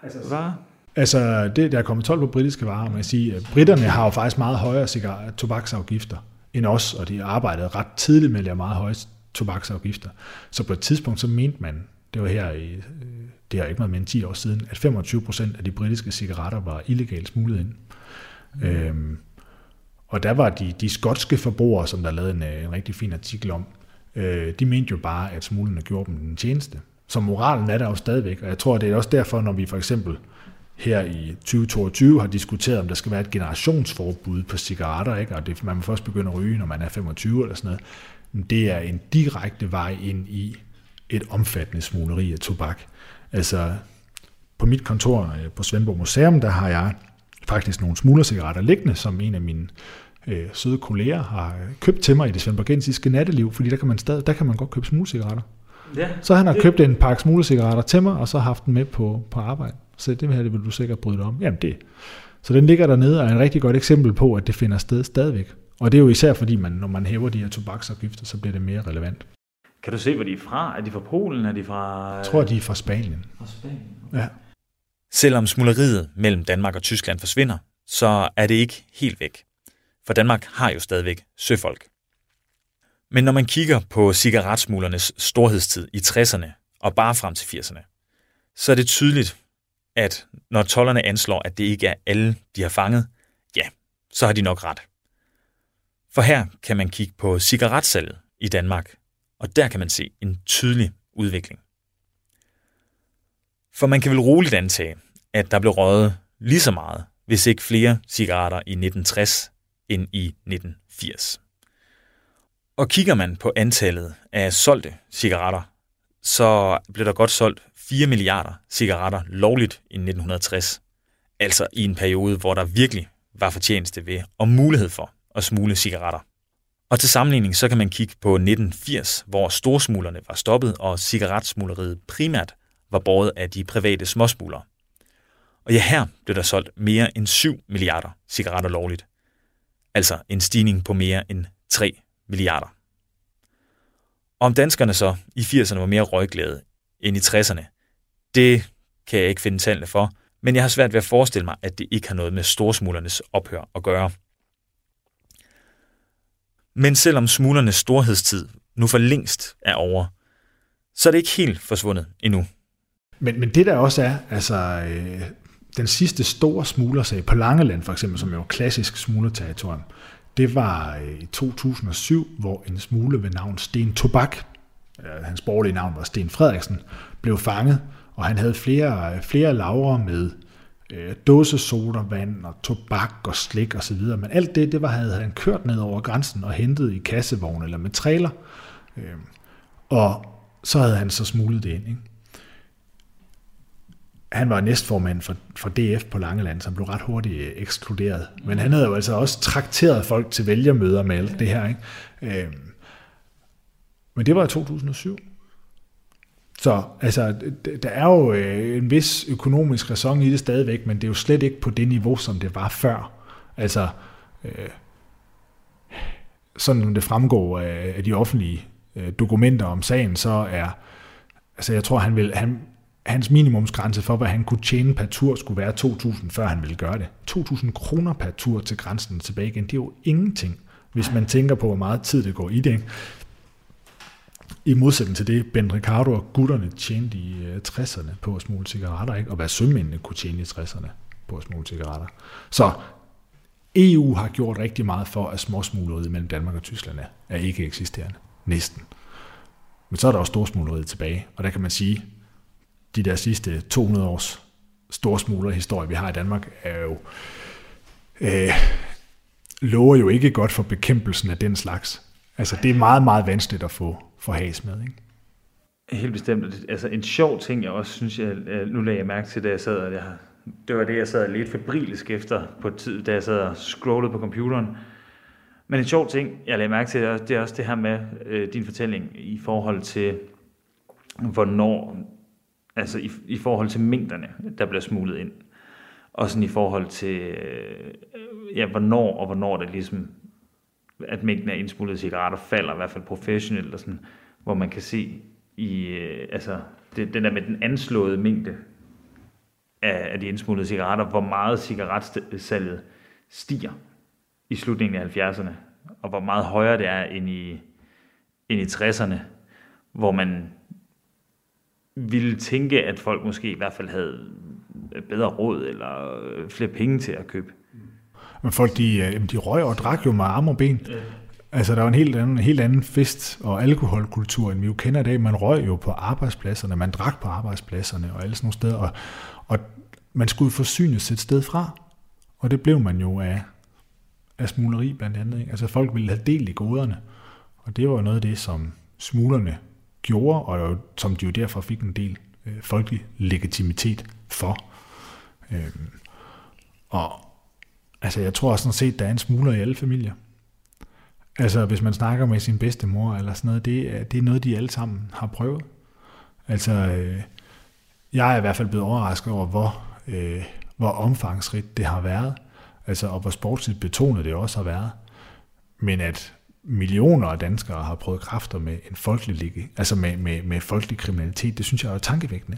altså, 0.04 0.20
varer. 0.30 0.54
Altså, 0.96 1.52
det, 1.56 1.72
der 1.72 1.78
er 1.78 1.82
kommet 1.82 2.06
12 2.06 2.20
på 2.20 2.28
britiske 2.28 2.66
varer, 2.66 2.90
man 2.90 3.04
sige, 3.04 3.36
at 3.36 3.44
britterne 3.54 3.82
har 3.82 4.04
jo 4.04 4.10
faktisk 4.10 4.38
meget 4.38 4.58
højere 4.58 4.88
cigar, 4.88 5.32
tobaksafgifter 5.38 6.18
end 6.54 6.66
os, 6.66 6.94
og 6.94 7.08
de 7.08 7.24
arbejdede 7.24 7.68
ret 7.68 7.88
tidligt 7.98 8.32
med 8.32 8.40
at 8.40 8.44
lave 8.46 8.56
meget 8.56 8.76
høje 8.76 8.96
tobaksafgifter. 9.34 10.10
Så 10.52 10.64
på 10.64 10.74
et 10.74 10.80
tidspunkt, 10.80 11.20
så 11.20 11.28
mente 11.28 11.58
man, 11.60 11.84
det 12.14 12.22
var 12.22 12.28
her 12.28 12.52
i, 12.52 12.82
det 13.52 13.60
er 13.60 13.66
ikke 13.66 13.80
meget 13.80 13.90
mere 13.90 13.98
end 13.98 14.08
10 14.08 14.24
år 14.24 14.34
siden, 14.34 14.62
at 14.70 14.78
25 14.78 15.22
procent 15.22 15.58
af 15.58 15.64
de 15.64 15.72
britiske 15.72 16.12
cigaretter 16.12 16.60
var 16.60 16.84
illegalt 16.88 17.28
smuglet 17.28 17.60
ind. 17.60 17.74
Mm. 18.56 18.64
Øhm, 18.64 19.18
og 20.08 20.24
der 20.24 20.32
var 20.32 20.50
de, 20.50 20.74
de 20.82 20.90
skotske 20.90 21.38
forbrugere, 21.38 21.88
som 21.88 22.04
der 22.04 22.12
lavede 22.12 22.32
en, 22.32 22.44
øh, 22.44 22.64
en 22.64 22.72
rigtig 22.72 22.96
fin 22.96 23.14
artikel 23.14 23.52
om, 23.52 23.66
øh, 24.16 24.54
de 24.60 24.66
mente 24.66 24.92
jo 24.92 24.98
bare, 24.98 25.32
at 25.32 25.44
smuglerne 25.44 25.82
gjorde 25.82 26.12
dem 26.12 26.20
den 26.20 26.36
tjeneste. 26.36 26.80
Så 27.08 27.20
moralen 27.20 27.70
er 27.70 27.78
der 27.78 27.90
jo 27.90 27.96
stadigvæk, 27.96 28.42
og 28.42 28.48
jeg 28.48 28.58
tror, 28.58 28.78
det 28.78 28.90
er 28.90 28.96
også 28.96 29.10
derfor, 29.10 29.42
når 29.42 29.52
vi 29.52 29.66
for 29.66 29.78
eksempel 29.78 30.18
her 30.82 31.02
i 31.02 31.36
2022 31.40 32.20
har 32.20 32.28
diskuteret, 32.28 32.80
om 32.80 32.88
der 32.88 32.96
skal 32.96 33.12
være 33.12 33.22
et 33.22 33.32
generationsforbud 33.32 34.44
på 34.44 34.58
cigaretter, 34.58 35.16
ikke? 35.16 35.36
og 35.36 35.48
det, 35.48 35.64
man 35.64 35.76
må 35.76 35.82
først 35.82 36.04
begynde 36.04 36.32
at 36.32 36.38
ryge, 36.38 36.58
når 36.58 36.66
man 36.66 36.82
er 36.82 36.90
25 36.90 37.44
eller 37.44 37.56
sådan 37.56 37.68
noget. 37.68 37.82
Men 38.32 38.44
det 38.44 38.72
er 38.72 38.80
en 38.80 39.02
direkte 39.14 39.72
vej 39.72 39.98
ind 40.02 40.28
i 40.30 40.56
et 41.10 41.24
omfattende 41.30 41.82
smugleri 41.82 42.34
af 42.34 42.40
tobak. 42.40 42.82
Altså, 43.32 43.74
på 44.58 44.66
mit 44.66 44.84
kontor 44.84 45.36
øh, 45.44 45.52
på 45.52 45.64
Svendborg 45.64 45.98
Museum, 45.98 46.42
der 46.42 46.50
har 46.50 46.70
jeg 46.70 46.94
faktisk 47.48 47.82
nogle 47.82 47.98
smuglercigaretter 47.98 48.62
liggende, 48.62 48.96
som 48.96 49.22
en 49.22 49.36
af 49.36 49.42
mine 49.42 49.68
øh, 50.28 50.48
søde 50.54 50.78
kolleger 50.78 51.24
har 51.24 51.56
købt 51.80 52.02
til 52.02 52.16
mig 52.16 52.30
i 52.30 52.32
det 52.32 52.42
svendborgensiske 52.42 53.10
natteliv, 53.10 53.52
fordi 53.52 53.70
der 53.70 53.78
kan 53.78 53.88
man, 53.88 53.98
stadig, 53.98 54.28
der 54.28 54.34
kan 54.34 54.46
man 54.46 54.56
godt 54.56 54.70
købe 54.70 54.86
smuglercigaretter. 54.86 55.42
Ja, 55.96 56.08
Så 56.22 56.36
han 56.36 56.48
har 56.48 56.56
købt 56.62 56.80
en 56.80 56.96
pakke 56.96 57.22
smuglercigaretter 57.22 57.82
til 57.82 58.04
mig, 58.04 58.14
og 58.14 58.28
så 58.28 58.40
haft 58.40 58.66
den 58.66 58.74
med 58.74 58.86
på, 58.86 59.24
på 59.32 59.40
arbejde. 59.40 59.76
Så 60.02 60.14
det 60.14 60.34
her 60.34 60.44
det 60.44 60.54
vil 60.54 60.62
du 60.66 60.72
sikkert 60.72 61.00
bryde 61.00 61.18
dig 61.18 61.26
om. 61.26 61.38
Jamen 61.42 61.60
det. 61.62 61.78
Så 62.42 62.54
den 62.54 62.68
ligger 62.68 62.88
dernede 62.88 63.22
og 63.22 63.28
er 63.28 63.34
et 63.34 63.40
rigtig 63.40 63.62
godt 63.62 63.76
eksempel 63.76 64.14
på, 64.14 64.34
at 64.34 64.48
det 64.48 64.56
finder 64.56 64.78
sted 64.78 65.04
stadigvæk. 65.04 65.54
Og 65.80 65.92
det 65.92 65.98
er 65.98 66.02
jo 66.02 66.10
især 66.10 66.34
fordi, 66.34 66.56
man, 66.56 66.72
når 66.72 66.88
man 66.88 67.06
hæver 67.06 67.30
de 67.30 67.40
her 67.40 67.50
tobaksafgifter, 67.50 68.26
så 68.26 68.38
bliver 68.38 68.52
det 68.52 68.62
mere 68.62 68.82
relevant. 68.82 69.26
Kan 69.84 69.94
du 69.94 70.00
se, 70.00 70.16
hvor 70.16 70.24
de 70.24 70.34
er 70.34 70.38
fra? 70.38 70.78
Er 70.78 70.82
de 70.82 70.92
fra 70.92 71.00
Polen? 71.00 71.46
Er 71.46 71.52
de 71.52 71.64
fra... 71.64 72.14
Jeg 72.16 72.26
tror, 72.26 72.44
de 72.44 72.58
er 72.58 72.62
fra 72.62 72.76
Spanien. 72.76 73.26
fra 73.38 73.46
Spanien? 73.46 73.98
Ja. 74.14 74.28
Selvom 75.12 75.48
smugleriet 75.48 76.10
mellem 76.16 76.46
Danmark 76.46 76.76
og 76.76 76.82
Tyskland 76.82 77.20
forsvinder, 77.20 77.58
så 77.88 78.30
er 78.36 78.48
det 78.48 78.56
ikke 78.56 78.86
helt 78.94 79.20
væk. 79.20 79.44
For 80.08 80.14
Danmark 80.14 80.46
har 80.46 80.72
jo 80.72 80.80
stadigvæk 80.80 81.24
søfolk. 81.38 81.86
Men 83.12 83.24
når 83.24 83.32
man 83.32 83.46
kigger 83.46 83.80
på 83.90 84.14
cigaretsmuglernes 84.14 85.14
storhedstid 85.18 85.88
i 85.94 85.98
60'erne 85.98 86.78
og 86.80 86.96
bare 86.96 87.16
frem 87.16 87.36
til 87.36 87.58
80'erne, 87.58 87.80
så 88.56 88.72
er 88.72 88.76
det 88.76 88.88
tydeligt, 88.88 89.38
at 89.96 90.28
når 90.50 90.64
tollerne 90.64 91.06
anslår, 91.06 91.42
at 91.46 91.58
det 91.58 91.64
ikke 91.64 91.88
er 91.88 91.94
alle, 92.06 92.36
de 92.56 92.62
har 92.62 92.70
fanget, 92.70 93.08
ja, 93.56 93.70
så 94.14 94.26
har 94.26 94.34
de 94.34 94.42
nok 94.42 94.64
ret. 94.64 94.82
For 96.12 96.22
her 96.22 96.46
kan 96.64 96.78
man 96.78 96.90
kigge 96.90 97.14
på 97.18 97.40
cigaretsalget 97.40 98.18
i 98.40 98.48
Danmark, 98.48 98.96
og 99.40 99.56
der 99.56 99.68
kan 99.68 99.80
man 99.80 99.90
se 99.90 100.12
en 100.22 100.42
tydelig 100.46 100.92
udvikling. 101.14 101.60
For 103.74 103.88
man 103.88 104.02
kan 104.02 104.12
vel 104.12 104.20
roligt 104.20 104.54
antage, 104.54 104.96
at 105.34 105.52
der 105.52 105.60
blev 105.60 105.72
røget 105.72 106.18
lige 106.40 106.60
så 106.60 106.72
meget, 106.72 107.06
hvis 107.26 107.48
ikke 107.48 107.64
flere 107.64 108.00
cigaretter 108.08 108.58
i 108.58 108.72
1960 108.72 109.52
end 109.90 110.08
i 110.12 110.26
1980. 110.26 111.42
Og 112.78 112.90
kigger 112.90 113.16
man 113.16 113.38
på 113.38 113.54
antallet 113.56 114.16
af 114.32 114.54
solgte 114.54 114.98
cigaretter, 115.12 115.62
så 116.22 116.80
blev 116.94 117.06
der 117.06 117.14
godt 117.14 117.32
solgt 117.32 117.64
4 117.92 118.08
milliarder 118.08 118.54
cigaretter 118.70 119.22
lovligt 119.28 119.74
i 119.74 119.96
1960. 119.96 120.82
Altså 121.40 121.68
i 121.74 121.84
en 121.84 121.96
periode, 121.96 122.38
hvor 122.38 122.54
der 122.54 122.66
virkelig 122.66 123.08
var 123.34 123.50
fortjeneste 123.50 124.06
ved 124.06 124.22
og 124.38 124.48
mulighed 124.48 124.90
for 124.90 125.14
at 125.36 125.44
smule 125.44 125.76
cigaretter. 125.76 126.20
Og 126.90 127.00
til 127.00 127.10
sammenligning 127.10 127.56
så 127.56 127.68
kan 127.68 127.78
man 127.78 127.90
kigge 127.90 128.16
på 128.22 128.36
1980, 128.36 129.24
hvor 129.28 129.50
storsmuglerne 129.50 130.20
var 130.28 130.36
stoppet, 130.36 130.78
og 130.80 131.00
cigaretsmugleriet 131.00 132.00
primært 132.08 132.56
var 132.92 133.00
båret 133.00 133.32
af 133.36 133.50
de 133.50 133.64
private 133.64 134.06
småsmuglere. 134.06 134.62
Og 135.66 135.74
ja, 135.74 135.82
her 135.90 136.06
blev 136.26 136.36
der 136.36 136.42
solgt 136.42 136.70
mere 136.78 137.18
end 137.18 137.28
7 137.28 137.64
milliarder 137.70 138.10
cigaretter 138.30 138.70
lovligt. 138.70 139.06
Altså 139.96 140.18
en 140.30 140.42
stigning 140.42 140.86
på 140.86 140.94
mere 140.94 141.32
end 141.32 141.46
3 141.70 142.02
milliarder. 142.28 142.76
Og 144.40 144.46
om 144.46 144.54
danskerne 144.54 144.94
så 144.94 145.16
i 145.36 145.42
80'erne 145.42 145.78
var 145.78 145.86
mere 145.86 146.02
røgglade 146.02 146.62
end 147.00 147.18
i 147.18 147.20
60'erne, 147.20 147.81
det 148.36 148.72
kan 149.08 149.20
jeg 149.20 149.30
ikke 149.30 149.42
finde 149.42 149.58
tallene 149.58 149.88
for, 149.88 150.12
men 150.44 150.56
jeg 150.56 150.64
har 150.64 150.70
svært 150.70 150.94
ved 150.94 150.98
at 150.98 151.04
forestille 151.04 151.46
mig, 151.46 151.56
at 151.62 151.78
det 151.78 151.88
ikke 151.92 152.08
har 152.08 152.16
noget 152.16 152.34
med 152.34 152.44
storsmuglernes 152.44 153.22
ophør 153.34 153.70
at 153.76 153.84
gøre. 153.84 154.12
Men 156.76 156.96
selvom 156.96 157.28
smuglernes 157.28 157.76
storhedstid 157.76 158.48
nu 158.76 158.88
for 158.88 158.98
længst 158.98 159.56
er 159.62 159.74
over, 159.74 160.06
så 160.96 161.10
er 161.10 161.12
det 161.12 161.18
ikke 161.18 161.32
helt 161.38 161.60
forsvundet 161.60 162.06
endnu. 162.20 162.46
Men, 163.20 163.40
men 163.40 163.50
det 163.50 163.66
der 163.66 163.76
også 163.76 164.04
er, 164.04 164.18
altså 164.30 164.56
øh, 164.88 165.22
den 165.78 165.88
sidste 165.88 166.24
store 166.24 166.66
smuglersag 166.66 167.26
på 167.26 167.36
Langeland 167.36 167.84
for 167.84 167.92
eksempel, 167.92 168.20
som 168.20 168.34
jo 168.34 168.40
er 168.40 168.44
klassisk 168.44 168.98
smuglerterritorium, 168.98 169.82
det 170.38 170.56
var 170.56 170.98
øh, 170.98 171.20
i 171.20 171.26
2007, 171.26 172.28
hvor 172.40 172.64
en 172.68 172.80
smugler 172.80 173.20
ved 173.20 173.30
navn 173.30 173.58
Sten 173.58 173.94
Tobak, 173.94 174.38
øh, 175.00 175.24
hans 175.24 175.42
borgerlige 175.42 175.74
navn 175.74 175.96
var 175.96 176.04
Sten 176.04 176.30
Frederiksen, 176.30 176.80
blev 177.22 177.38
fanget, 177.38 177.82
og 178.22 178.28
han 178.28 178.38
havde 178.38 178.54
flere, 178.54 179.22
flere 179.22 179.54
lavere 179.54 180.00
med 180.00 180.32
øh, 180.94 181.16
dåsesodavand 181.28 182.46
og 182.46 182.56
tobak 182.64 183.14
og 183.28 183.36
slik 183.36 183.76
osv. 183.76 184.02
Men 184.02 184.28
alt 184.32 184.56
det, 184.56 184.72
det 184.72 184.82
var, 184.82 184.88
havde 184.88 185.14
han 185.14 185.32
kørt 185.32 185.66
ned 185.66 185.78
over 185.78 186.02
grænsen 186.02 186.44
og 186.44 186.54
hentet 186.54 186.94
i 186.94 186.98
kassevogn 186.98 187.64
eller 187.64 187.78
med 187.78 187.90
trailer. 187.90 188.30
Øh, 188.98 189.14
og 189.90 190.26
så 190.64 190.80
havde 190.80 190.96
han 190.96 191.10
så 191.10 191.26
smuglet 191.26 191.64
det 191.64 191.70
ind. 191.70 191.88
Ikke? 191.88 192.00
Han 194.32 194.50
var 194.50 194.62
næstformand 194.62 195.22
for, 195.22 195.36
for 195.56 195.70
DF 195.70 196.06
på 196.06 196.18
Langeland, 196.18 196.62
som 196.62 196.76
blev 196.76 196.86
ret 196.86 197.02
hurtigt 197.02 197.42
øh, 197.42 197.52
ekskluderet. 197.56 198.28
Men 198.46 198.60
han 198.60 198.72
havde 198.72 198.86
jo 198.86 198.94
altså 198.94 199.14
også 199.14 199.42
trakteret 199.42 200.06
folk 200.06 200.32
til 200.32 200.48
vælgermøder 200.48 201.04
med 201.04 201.18
alt 201.18 201.40
det 201.40 201.48
her. 201.48 201.68
Ikke? 201.68 202.44
Øh, 202.44 202.54
men 204.16 204.26
det 204.26 204.36
var 204.36 204.44
i 204.44 204.48
2007. 204.48 205.18
Så 206.62 206.84
altså, 207.02 207.36
der 207.84 207.90
er 207.90 208.06
jo 208.06 208.34
øh, 208.34 208.78
en 208.78 208.92
vis 208.92 209.26
økonomisk 209.30 209.92
ræson 209.92 210.22
i 210.22 210.32
det 210.32 210.40
stadigvæk, 210.40 210.88
men 210.88 210.98
det 210.98 211.04
er 211.04 211.08
jo 211.08 211.14
slet 211.14 211.44
ikke 211.44 211.62
på 211.62 211.70
det 211.70 211.88
niveau, 211.88 212.16
som 212.16 212.40
det 212.40 212.56
var 212.56 212.70
før. 212.70 213.12
Altså, 213.58 213.88
øh, 214.44 214.70
sådan 216.58 216.96
det 216.96 217.04
fremgår 217.04 217.60
af, 217.60 217.94
af 217.98 218.04
de 218.04 218.14
offentlige 218.14 218.66
øh, 218.96 219.14
dokumenter 219.20 219.66
om 219.66 219.82
sagen, 219.82 220.16
så 220.16 220.30
er, 220.30 220.70
altså 221.58 221.74
jeg 221.74 221.84
tror, 221.84 222.00
han 222.00 222.16
vil, 222.16 222.36
han, 222.36 222.60
hans 223.06 223.32
minimumsgrænse 223.32 224.02
for, 224.02 224.18
hvad 224.18 224.28
han 224.28 224.44
kunne 224.44 224.62
tjene 224.62 224.94
per 224.94 225.06
tur, 225.06 225.36
skulle 225.36 225.62
være 225.62 225.74
2.000, 225.80 226.30
før 226.30 226.48
han 226.48 226.62
ville 226.62 226.76
gøre 226.76 226.98
det. 226.98 227.08
2.000 227.32 227.72
kroner 227.72 228.14
per 228.14 228.32
tur 228.32 228.60
til 228.60 228.78
grænsen 228.78 229.20
tilbage 229.20 229.48
igen, 229.48 229.64
det 229.64 229.74
er 229.74 229.78
jo 229.78 229.94
ingenting, 230.04 230.60
hvis 230.94 231.14
man 231.14 231.26
tænker 231.26 231.56
på, 231.56 231.68
hvor 231.68 231.76
meget 231.76 232.02
tid 232.02 232.24
det 232.24 232.36
går 232.36 232.50
i 232.50 232.60
det. 232.60 232.72
Ikke? 232.72 232.84
I 234.66 234.74
modsætning 234.74 235.18
til 235.18 235.28
det, 235.28 235.52
Ben 235.54 235.74
Ricardo 235.74 236.14
og 236.14 236.34
gutterne 236.34 236.72
tjente 236.72 237.18
i 237.18 237.46
øh, 237.46 237.62
60'erne 237.68 238.12
på 238.22 238.36
at 238.36 238.42
smule 238.42 238.68
cigaretter, 238.68 239.16
ikke? 239.16 239.30
og 239.30 239.36
hvad 239.36 239.48
sømændene 239.48 239.98
kunne 239.98 240.16
tjene 240.16 240.40
i 240.42 240.44
60'erne 240.44 240.88
på 241.28 241.38
at 241.38 241.44
smule 241.44 241.68
cigaretter. 241.68 242.08
Så 242.50 242.72
EU 243.76 244.14
har 244.14 244.28
gjort 244.28 244.58
rigtig 244.58 244.86
meget 244.86 245.08
for, 245.08 245.30
at 245.30 245.40
småsmugleriet 245.40 246.12
mellem 246.12 246.28
Danmark 246.28 246.56
og 246.56 246.64
Tyskland 246.64 247.00
er, 247.00 247.06
er 247.30 247.38
ikke 247.38 247.66
eksisterende. 247.66 248.16
Næsten. 248.46 248.82
Men 249.90 249.98
så 249.98 250.08
er 250.08 250.12
der 250.12 250.20
også 250.20 250.30
storsmugleriet 250.30 250.88
tilbage, 250.88 251.28
og 251.36 251.44
der 251.44 251.50
kan 251.50 251.62
man 251.62 251.72
sige, 251.72 252.04
de 252.96 253.04
der 253.04 253.16
sidste 253.16 253.62
200 253.62 254.08
års 254.08 254.42
storsmuglerhistorie, 254.90 255.90
vi 255.90 255.96
har 255.96 256.10
i 256.10 256.14
Danmark, 256.14 256.52
er 256.64 256.82
jo, 256.82 256.98
øh, 258.22 258.50
lover 259.62 259.96
jo 259.96 260.10
ikke 260.10 260.32
godt 260.32 260.52
for 260.52 260.64
bekæmpelsen 260.64 261.30
af 261.30 261.38
den 261.38 261.56
slags. 261.56 262.02
Altså, 262.38 262.58
det 262.64 262.72
er 262.72 262.76
meget, 262.76 263.04
meget 263.04 263.28
vanskeligt 263.28 263.64
at 263.64 263.72
få, 263.72 264.04
for 264.22 264.32
has 264.32 264.66
med, 264.66 264.82
ikke? 264.82 264.94
Helt 265.92 266.14
bestemt. 266.14 266.66
Altså 266.70 266.88
en 266.88 267.04
sjov 267.04 267.40
ting, 267.40 267.64
jeg 267.64 267.72
også 267.72 267.92
synes, 267.92 268.20
jeg, 268.20 268.36
nu 268.66 268.82
lagde 268.82 269.00
jeg 269.00 269.08
mærke 269.08 269.28
til, 269.28 269.44
da 269.44 269.50
jeg 269.50 269.60
sad, 269.60 269.80
at 269.80 269.94
jeg, 269.94 270.04
det 270.68 270.76
var 270.76 270.84
det, 270.84 270.98
jeg 270.98 271.08
sad 271.08 271.32
lidt 271.32 271.50
febrilsk 271.50 272.12
efter 272.12 272.48
på 272.62 272.70
tid, 272.70 273.04
da 273.04 273.14
jeg 273.14 273.24
sad 273.24 273.40
og 273.40 273.58
scrollede 273.58 274.12
på 274.12 274.20
computeren. 274.20 274.68
Men 275.68 275.80
en 275.80 275.86
sjov 275.86 276.08
ting, 276.08 276.40
jeg 276.48 276.58
lagde 276.58 276.70
mærke 276.70 276.90
til, 276.90 277.02
det 277.02 277.32
er 277.32 277.42
også 277.42 277.56
det 277.58 277.66
her 277.66 277.76
med 277.76 278.00
øh, 278.26 278.54
din 278.54 278.66
fortælling 278.66 279.12
i 279.14 279.38
forhold 279.38 279.82
til, 279.82 280.20
hvornår, 281.20 281.98
altså 282.76 283.00
i, 283.00 283.12
i 283.28 283.38
forhold 283.38 283.70
til 283.70 283.82
mængderne, 283.82 284.28
der 284.58 284.66
bliver 284.66 284.82
smuglet 284.82 285.18
ind. 285.18 285.32
Og 286.14 286.30
sådan 286.30 286.44
i 286.44 286.48
forhold 286.48 286.86
til, 286.86 287.20
øh, 287.20 287.94
ja, 288.56 288.66
hvornår 288.66 289.18
og 289.18 289.26
hvornår 289.26 289.58
det 289.58 289.72
ligesom 289.72 290.08
at 291.08 291.24
mængden 291.24 291.50
af 291.50 291.58
indsmuglede 291.58 291.98
cigaretter 291.98 292.38
falder, 292.38 292.74
i 292.74 292.76
hvert 292.76 292.92
fald 292.92 293.04
professionelt, 293.04 293.74
og 293.74 293.80
sådan, 293.80 294.00
hvor 294.44 294.54
man 294.54 294.70
kan 294.70 294.82
se 294.82 295.22
i, 295.58 295.88
øh, 295.88 296.28
altså, 296.32 296.62
det, 296.96 297.14
den 297.14 297.24
der 297.24 297.32
med 297.32 297.42
den 297.42 297.64
anslåede 297.64 298.18
mængde 298.18 298.58
af, 299.82 300.14
af 300.14 300.20
de 300.20 300.28
indsmuglede 300.28 300.68
cigaretter, 300.68 301.06
hvor 301.06 301.22
meget 301.22 301.60
cigaretsalget 301.60 302.84
stiger 303.30 303.72
i 304.50 304.56
slutningen 304.56 305.02
af 305.02 305.18
70'erne, 305.18 305.52
og 306.02 306.10
hvor 306.10 306.20
meget 306.20 306.46
højere 306.46 306.78
det 306.78 306.88
er 306.88 307.04
end 307.04 307.30
i, 307.30 307.62
end 308.50 308.62
i 308.62 308.64
60'erne, 308.64 309.16
hvor 309.92 310.12
man 310.12 310.54
ville 311.96 312.36
tænke, 312.36 312.84
at 312.84 313.00
folk 313.00 313.26
måske 313.26 313.52
i 313.52 313.58
hvert 313.58 313.74
fald 313.74 313.90
havde 313.90 314.30
bedre 315.10 315.28
råd 315.28 315.66
eller 315.66 316.20
flere 316.50 316.70
penge 316.70 317.00
til 317.00 317.12
at 317.12 317.28
købe 317.28 317.54
men 318.42 318.52
folk, 318.52 318.78
de, 318.78 318.98
øh, 318.98 319.30
de 319.32 319.38
røg 319.38 319.64
og 319.64 319.78
drak 319.78 320.06
jo 320.06 320.12
med 320.12 320.26
arme 320.26 320.52
og 320.52 320.58
ben. 320.58 320.82
Ja. 320.88 320.94
Altså, 321.52 321.76
der 321.76 321.82
var 321.82 321.88
en 321.88 321.96
helt 321.96 322.16
anden, 322.16 322.38
helt 322.38 322.60
anden 322.60 322.84
fest- 322.84 323.40
og 323.44 323.64
alkoholkultur, 323.64 324.52
end 324.52 324.60
vi 324.60 324.66
jo 324.66 324.74
kender 324.74 325.00
i 325.00 325.04
dag. 325.04 325.22
Man 325.22 325.36
røg 325.36 325.68
jo 325.68 325.76
på 325.76 325.92
arbejdspladserne, 325.92 326.76
man 326.76 326.92
drak 326.92 327.22
på 327.22 327.28
arbejdspladserne 327.28 328.14
og 328.14 328.24
alle 328.24 328.36
sådan 328.36 328.46
nogle 328.46 328.54
steder. 328.54 328.76
Og, 328.76 328.90
og 329.48 329.60
man 330.14 330.28
skulle 330.28 330.52
forsynes 330.52 331.12
et 331.12 331.20
sted 331.20 331.42
fra. 331.42 331.80
Og 332.40 332.52
det 332.52 332.62
blev 332.62 332.80
man 332.80 333.02
jo 333.02 333.20
af, 333.20 333.42
af 334.38 334.50
smugleri 334.50 334.94
blandt 334.94 335.18
andet. 335.18 335.40
Ikke? 335.40 335.52
Altså, 335.52 335.68
folk 335.68 335.94
ville 335.94 336.10
have 336.10 336.22
del 336.26 336.50
i 336.50 336.54
goderne. 336.56 336.98
Og 337.58 337.78
det 337.78 337.90
var 337.90 338.02
noget 338.02 338.16
af 338.16 338.22
det, 338.22 338.38
som 338.38 338.74
smuglerne 338.98 339.58
gjorde, 340.02 340.42
og 340.46 340.78
som 340.98 341.16
de 341.16 341.26
jo 341.26 341.32
derfor 341.32 341.62
fik 341.62 341.82
en 341.82 341.92
del 341.92 342.18
øh, 342.46 342.62
folkelig 342.62 343.06
legitimitet 343.18 344.06
for. 344.28 344.58
Øhm, 345.52 345.90
og 346.90 347.31
Altså, 348.02 348.22
jeg 348.22 348.34
tror 348.34 348.56
sådan 348.56 348.74
set, 348.74 349.00
der 349.00 349.06
er 349.06 349.12
en 349.12 349.18
smugler 349.18 349.54
i 349.54 349.60
alle 349.60 349.76
familier. 349.76 350.14
Altså, 351.40 351.66
hvis 351.66 351.82
man 351.82 351.94
snakker 351.94 352.26
med 352.26 352.40
sin 352.40 352.60
bedstemor 352.60 353.16
eller 353.16 353.34
sådan 353.34 353.48
noget, 353.48 353.66
det 353.66 353.96
er, 353.96 354.04
det 354.04 354.18
er 354.18 354.22
noget, 354.22 354.44
de 354.44 354.58
alle 354.58 354.70
sammen 354.70 355.12
har 355.14 355.28
prøvet. 355.28 355.64
Altså, 356.48 356.72
øh, 356.72 357.22
jeg 358.14 358.34
er 358.34 358.38
i 358.38 358.42
hvert 358.42 358.56
fald 358.56 358.68
blevet 358.68 358.86
overrasket 358.86 359.34
over, 359.34 359.46
hvor, 359.46 359.84
øh, 360.08 360.44
hvor 360.78 360.90
omfangsrigt 360.90 361.78
det 361.78 361.86
har 361.86 362.02
været. 362.02 362.34
Altså, 362.88 363.08
og 363.08 363.20
hvor 363.20 363.30
sportsligt 363.30 363.80
betonet 363.80 364.26
det 364.26 364.34
også 364.34 364.58
har 364.58 364.64
været. 364.64 364.92
Men 365.80 366.02
at 366.02 366.34
millioner 366.64 367.28
af 367.28 367.40
danskere 367.40 367.84
har 367.84 367.96
prøvet 367.96 368.22
kræfter 368.22 368.60
med 368.60 368.78
en 368.90 368.96
folkelig, 368.96 369.70
altså 369.78 369.96
med, 369.96 370.18
med, 370.18 370.44
med 370.44 370.62
folkelig 370.62 370.98
kriminalitet, 370.98 371.58
det 371.58 371.66
synes 371.66 371.84
jeg 371.84 371.94
er 371.94 371.98
tankevækkende. 371.98 372.58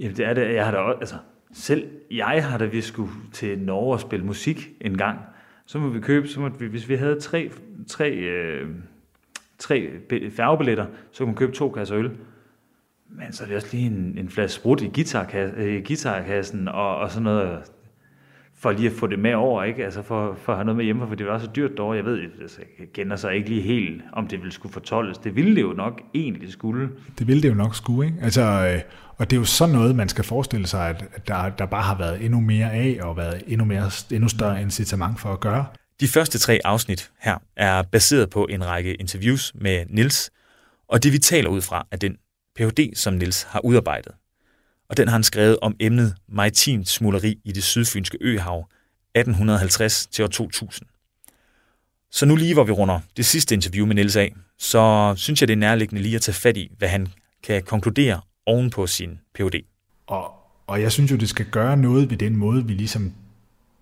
Jamen 0.00 0.16
det 0.16 0.26
er 0.26 0.34
det. 0.34 0.54
Jeg 0.54 0.64
har 0.64 0.72
da 0.72 0.78
også, 0.78 0.98
altså, 1.00 1.14
selv 1.52 1.88
jeg 2.10 2.44
har 2.48 2.58
da 2.58 2.64
vi 2.64 2.80
skulle 2.80 3.12
til 3.32 3.58
Norge 3.58 3.92
og 3.92 4.00
spille 4.00 4.26
musik 4.26 4.70
en 4.80 4.98
gang. 4.98 5.18
Så 5.66 5.78
må 5.78 5.88
vi 5.88 6.00
købe, 6.00 6.28
så 6.28 6.40
måtte 6.40 6.58
vi, 6.58 6.66
hvis 6.66 6.88
vi 6.88 6.94
havde 6.94 7.20
tre, 7.20 7.50
tre, 7.86 8.10
øh, 8.10 8.68
tre 9.58 9.90
færgebilletter, 10.36 10.86
så 11.12 11.18
kunne 11.18 11.26
man 11.26 11.36
købe 11.36 11.52
to 11.52 11.70
kasser 11.70 11.96
øl. 11.96 12.10
Men 13.08 13.32
så 13.32 13.42
er 13.42 13.46
det 13.46 13.56
også 13.56 13.68
lige 13.72 13.86
en, 13.86 14.18
en 14.18 14.28
flaske 14.28 14.54
sprut 14.54 14.82
i 14.82 14.90
guitarkassen, 14.94 15.62
i 15.62 15.64
øh, 15.64 15.84
guitarkassen 15.86 16.68
og, 16.68 16.96
og 16.96 17.10
sådan 17.10 17.22
noget 17.22 17.72
for 18.62 18.72
lige 18.72 18.90
at 18.90 18.96
få 18.96 19.06
det 19.06 19.18
med 19.18 19.34
over, 19.34 19.64
ikke? 19.64 19.84
Altså 19.84 20.02
for, 20.02 20.38
for 20.42 20.52
at 20.52 20.58
have 20.58 20.64
noget 20.64 20.76
med 20.76 20.84
hjemme, 20.84 21.08
for 21.08 21.14
det 21.14 21.26
var 21.26 21.38
så 21.38 21.48
dyrt 21.56 21.70
derovre. 21.76 21.96
Jeg 21.96 22.04
ved, 22.04 22.20
altså, 22.42 22.58
jeg 22.78 22.86
kender 22.94 23.16
sig 23.16 23.34
ikke 23.34 23.48
lige 23.48 23.62
helt, 23.62 24.02
om 24.12 24.26
det 24.26 24.38
ville 24.38 24.52
skulle 24.52 24.72
fortolles. 24.72 25.18
Det 25.18 25.36
ville 25.36 25.56
det 25.56 25.62
jo 25.62 25.72
nok 25.72 26.00
egentlig 26.14 26.52
skulle. 26.52 26.88
Det 27.18 27.26
ville 27.26 27.42
det 27.42 27.48
jo 27.48 27.54
nok 27.54 27.74
skulle, 27.74 28.08
ikke? 28.08 28.18
Altså, 28.22 28.42
øh, 28.42 28.80
og 29.18 29.30
det 29.30 29.36
er 29.36 29.40
jo 29.40 29.44
sådan 29.44 29.74
noget, 29.74 29.96
man 29.96 30.08
skal 30.08 30.24
forestille 30.24 30.66
sig, 30.66 30.88
at 30.88 31.28
der, 31.28 31.48
der 31.48 31.66
bare 31.66 31.82
har 31.82 31.98
været 31.98 32.24
endnu 32.24 32.40
mere 32.40 32.72
af, 32.72 32.98
og 33.02 33.16
været 33.16 33.42
endnu, 33.46 33.64
mere, 33.64 33.90
endnu 34.12 34.28
større 34.28 34.62
incitament 34.62 35.20
for 35.20 35.28
at 35.28 35.40
gøre. 35.40 35.66
De 36.00 36.08
første 36.08 36.38
tre 36.38 36.60
afsnit 36.64 37.10
her 37.20 37.38
er 37.56 37.82
baseret 37.82 38.30
på 38.30 38.46
en 38.50 38.66
række 38.66 38.94
interviews 38.94 39.52
med 39.54 39.84
Nils, 39.88 40.30
og 40.88 41.02
det 41.02 41.12
vi 41.12 41.18
taler 41.18 41.48
ud 41.48 41.60
fra 41.60 41.86
er 41.90 41.96
den 41.96 42.16
Ph.D., 42.56 42.90
som 42.94 43.14
Nils 43.14 43.42
har 43.42 43.64
udarbejdet 43.64 44.12
og 44.92 44.96
den 44.96 45.08
har 45.08 45.12
han 45.12 45.22
skrevet 45.22 45.58
om 45.62 45.76
emnet 45.80 46.14
maritimt 46.28 46.88
smuleri 46.88 47.38
i 47.44 47.52
det 47.52 47.62
sydfynske 47.62 48.18
øhav 48.20 48.58
1850 48.58 50.06
til 50.06 50.24
år 50.24 50.28
2000. 50.28 50.88
Så 52.10 52.26
nu 52.26 52.36
lige 52.36 52.54
hvor 52.54 52.64
vi 52.64 52.72
runder 52.72 53.00
det 53.16 53.26
sidste 53.26 53.54
interview 53.54 53.86
med 53.86 53.94
Niels 53.94 54.16
af, 54.16 54.34
så 54.58 55.14
synes 55.16 55.42
jeg 55.42 55.48
det 55.48 55.54
er 55.54 55.58
nærliggende 55.58 56.02
lige 56.02 56.16
at 56.16 56.22
tage 56.22 56.34
fat 56.34 56.56
i, 56.56 56.70
hvad 56.78 56.88
han 56.88 57.08
kan 57.42 57.62
konkludere 57.62 58.20
oven 58.46 58.70
på 58.70 58.86
sin 58.86 59.18
Ph.D. 59.34 59.64
Og, 60.06 60.34
og 60.66 60.82
jeg 60.82 60.92
synes 60.92 61.10
jo, 61.10 61.16
det 61.16 61.28
skal 61.28 61.46
gøre 61.46 61.76
noget 61.76 62.10
ved 62.10 62.16
den 62.16 62.36
måde, 62.36 62.66
vi 62.66 62.72
ligesom 62.72 63.12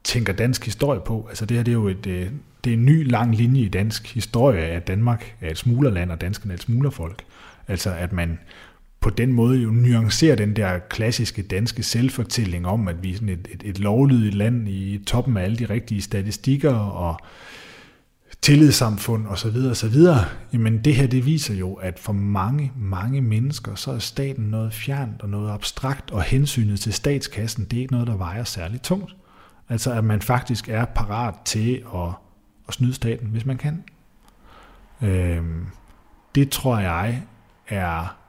tænker 0.04 0.32
dansk 0.32 0.64
historie 0.64 1.00
på. 1.06 1.26
Altså 1.28 1.46
det 1.46 1.56
her 1.56 1.64
det 1.64 1.72
er 1.72 1.76
jo 1.76 1.88
et, 1.88 2.06
øh, 2.06 2.30
det 2.64 2.70
er 2.70 2.74
en 2.74 2.86
ny 2.86 3.10
lang 3.10 3.36
linje 3.36 3.60
i 3.60 3.68
dansk 3.68 4.14
historie, 4.14 4.62
at 4.62 4.86
Danmark 4.86 5.36
er 5.40 5.50
et 5.50 5.58
smuglerland, 5.58 6.10
og 6.10 6.20
danskerne 6.20 6.52
er 6.52 6.56
et 6.56 6.62
smuglerfolk. 6.62 7.24
Altså 7.68 7.90
at 7.90 8.12
man 8.12 8.38
på 9.00 9.10
den 9.10 9.32
måde 9.32 9.58
jo 9.62 9.70
nuancerer 9.70 10.36
den 10.36 10.56
der 10.56 10.78
klassiske 10.78 11.42
danske 11.42 11.82
selvfortælling 11.82 12.66
om, 12.66 12.88
at 12.88 13.02
vi 13.02 13.10
er 13.10 13.14
sådan 13.14 13.28
et, 13.28 13.48
et, 13.50 13.62
et 13.64 13.78
lovlydigt 13.78 14.34
land 14.34 14.68
i 14.68 15.00
toppen 15.06 15.36
af 15.36 15.42
alle 15.42 15.56
de 15.56 15.64
rigtige 15.64 16.02
statistikker 16.02 16.74
og 16.74 17.20
tillidssamfund 18.42 19.26
osv. 19.26 19.56
osv. 19.70 19.96
Jamen 20.52 20.84
det 20.84 20.94
her, 20.94 21.06
det 21.06 21.26
viser 21.26 21.54
jo, 21.54 21.74
at 21.74 21.98
for 21.98 22.12
mange, 22.12 22.72
mange 22.76 23.20
mennesker, 23.20 23.74
så 23.74 23.90
er 23.90 23.98
staten 23.98 24.44
noget 24.44 24.74
fjernt 24.74 25.22
og 25.22 25.28
noget 25.28 25.50
abstrakt, 25.50 26.10
og 26.10 26.22
hensynet 26.22 26.80
til 26.80 26.92
statskassen, 26.92 27.64
det 27.64 27.76
er 27.76 27.80
ikke 27.80 27.92
noget, 27.92 28.06
der 28.08 28.16
vejer 28.16 28.44
særligt 28.44 28.82
tungt. 28.82 29.16
Altså 29.68 29.92
at 29.92 30.04
man 30.04 30.22
faktisk 30.22 30.68
er 30.68 30.84
parat 30.84 31.34
til 31.44 31.82
at, 31.94 32.12
at 32.68 32.74
snyde 32.74 32.94
staten, 32.94 33.28
hvis 33.28 33.46
man 33.46 33.56
kan. 33.56 33.84
Øhm, 35.02 35.66
det 36.34 36.50
tror 36.50 36.78
jeg 36.78 37.22
er 37.68 38.19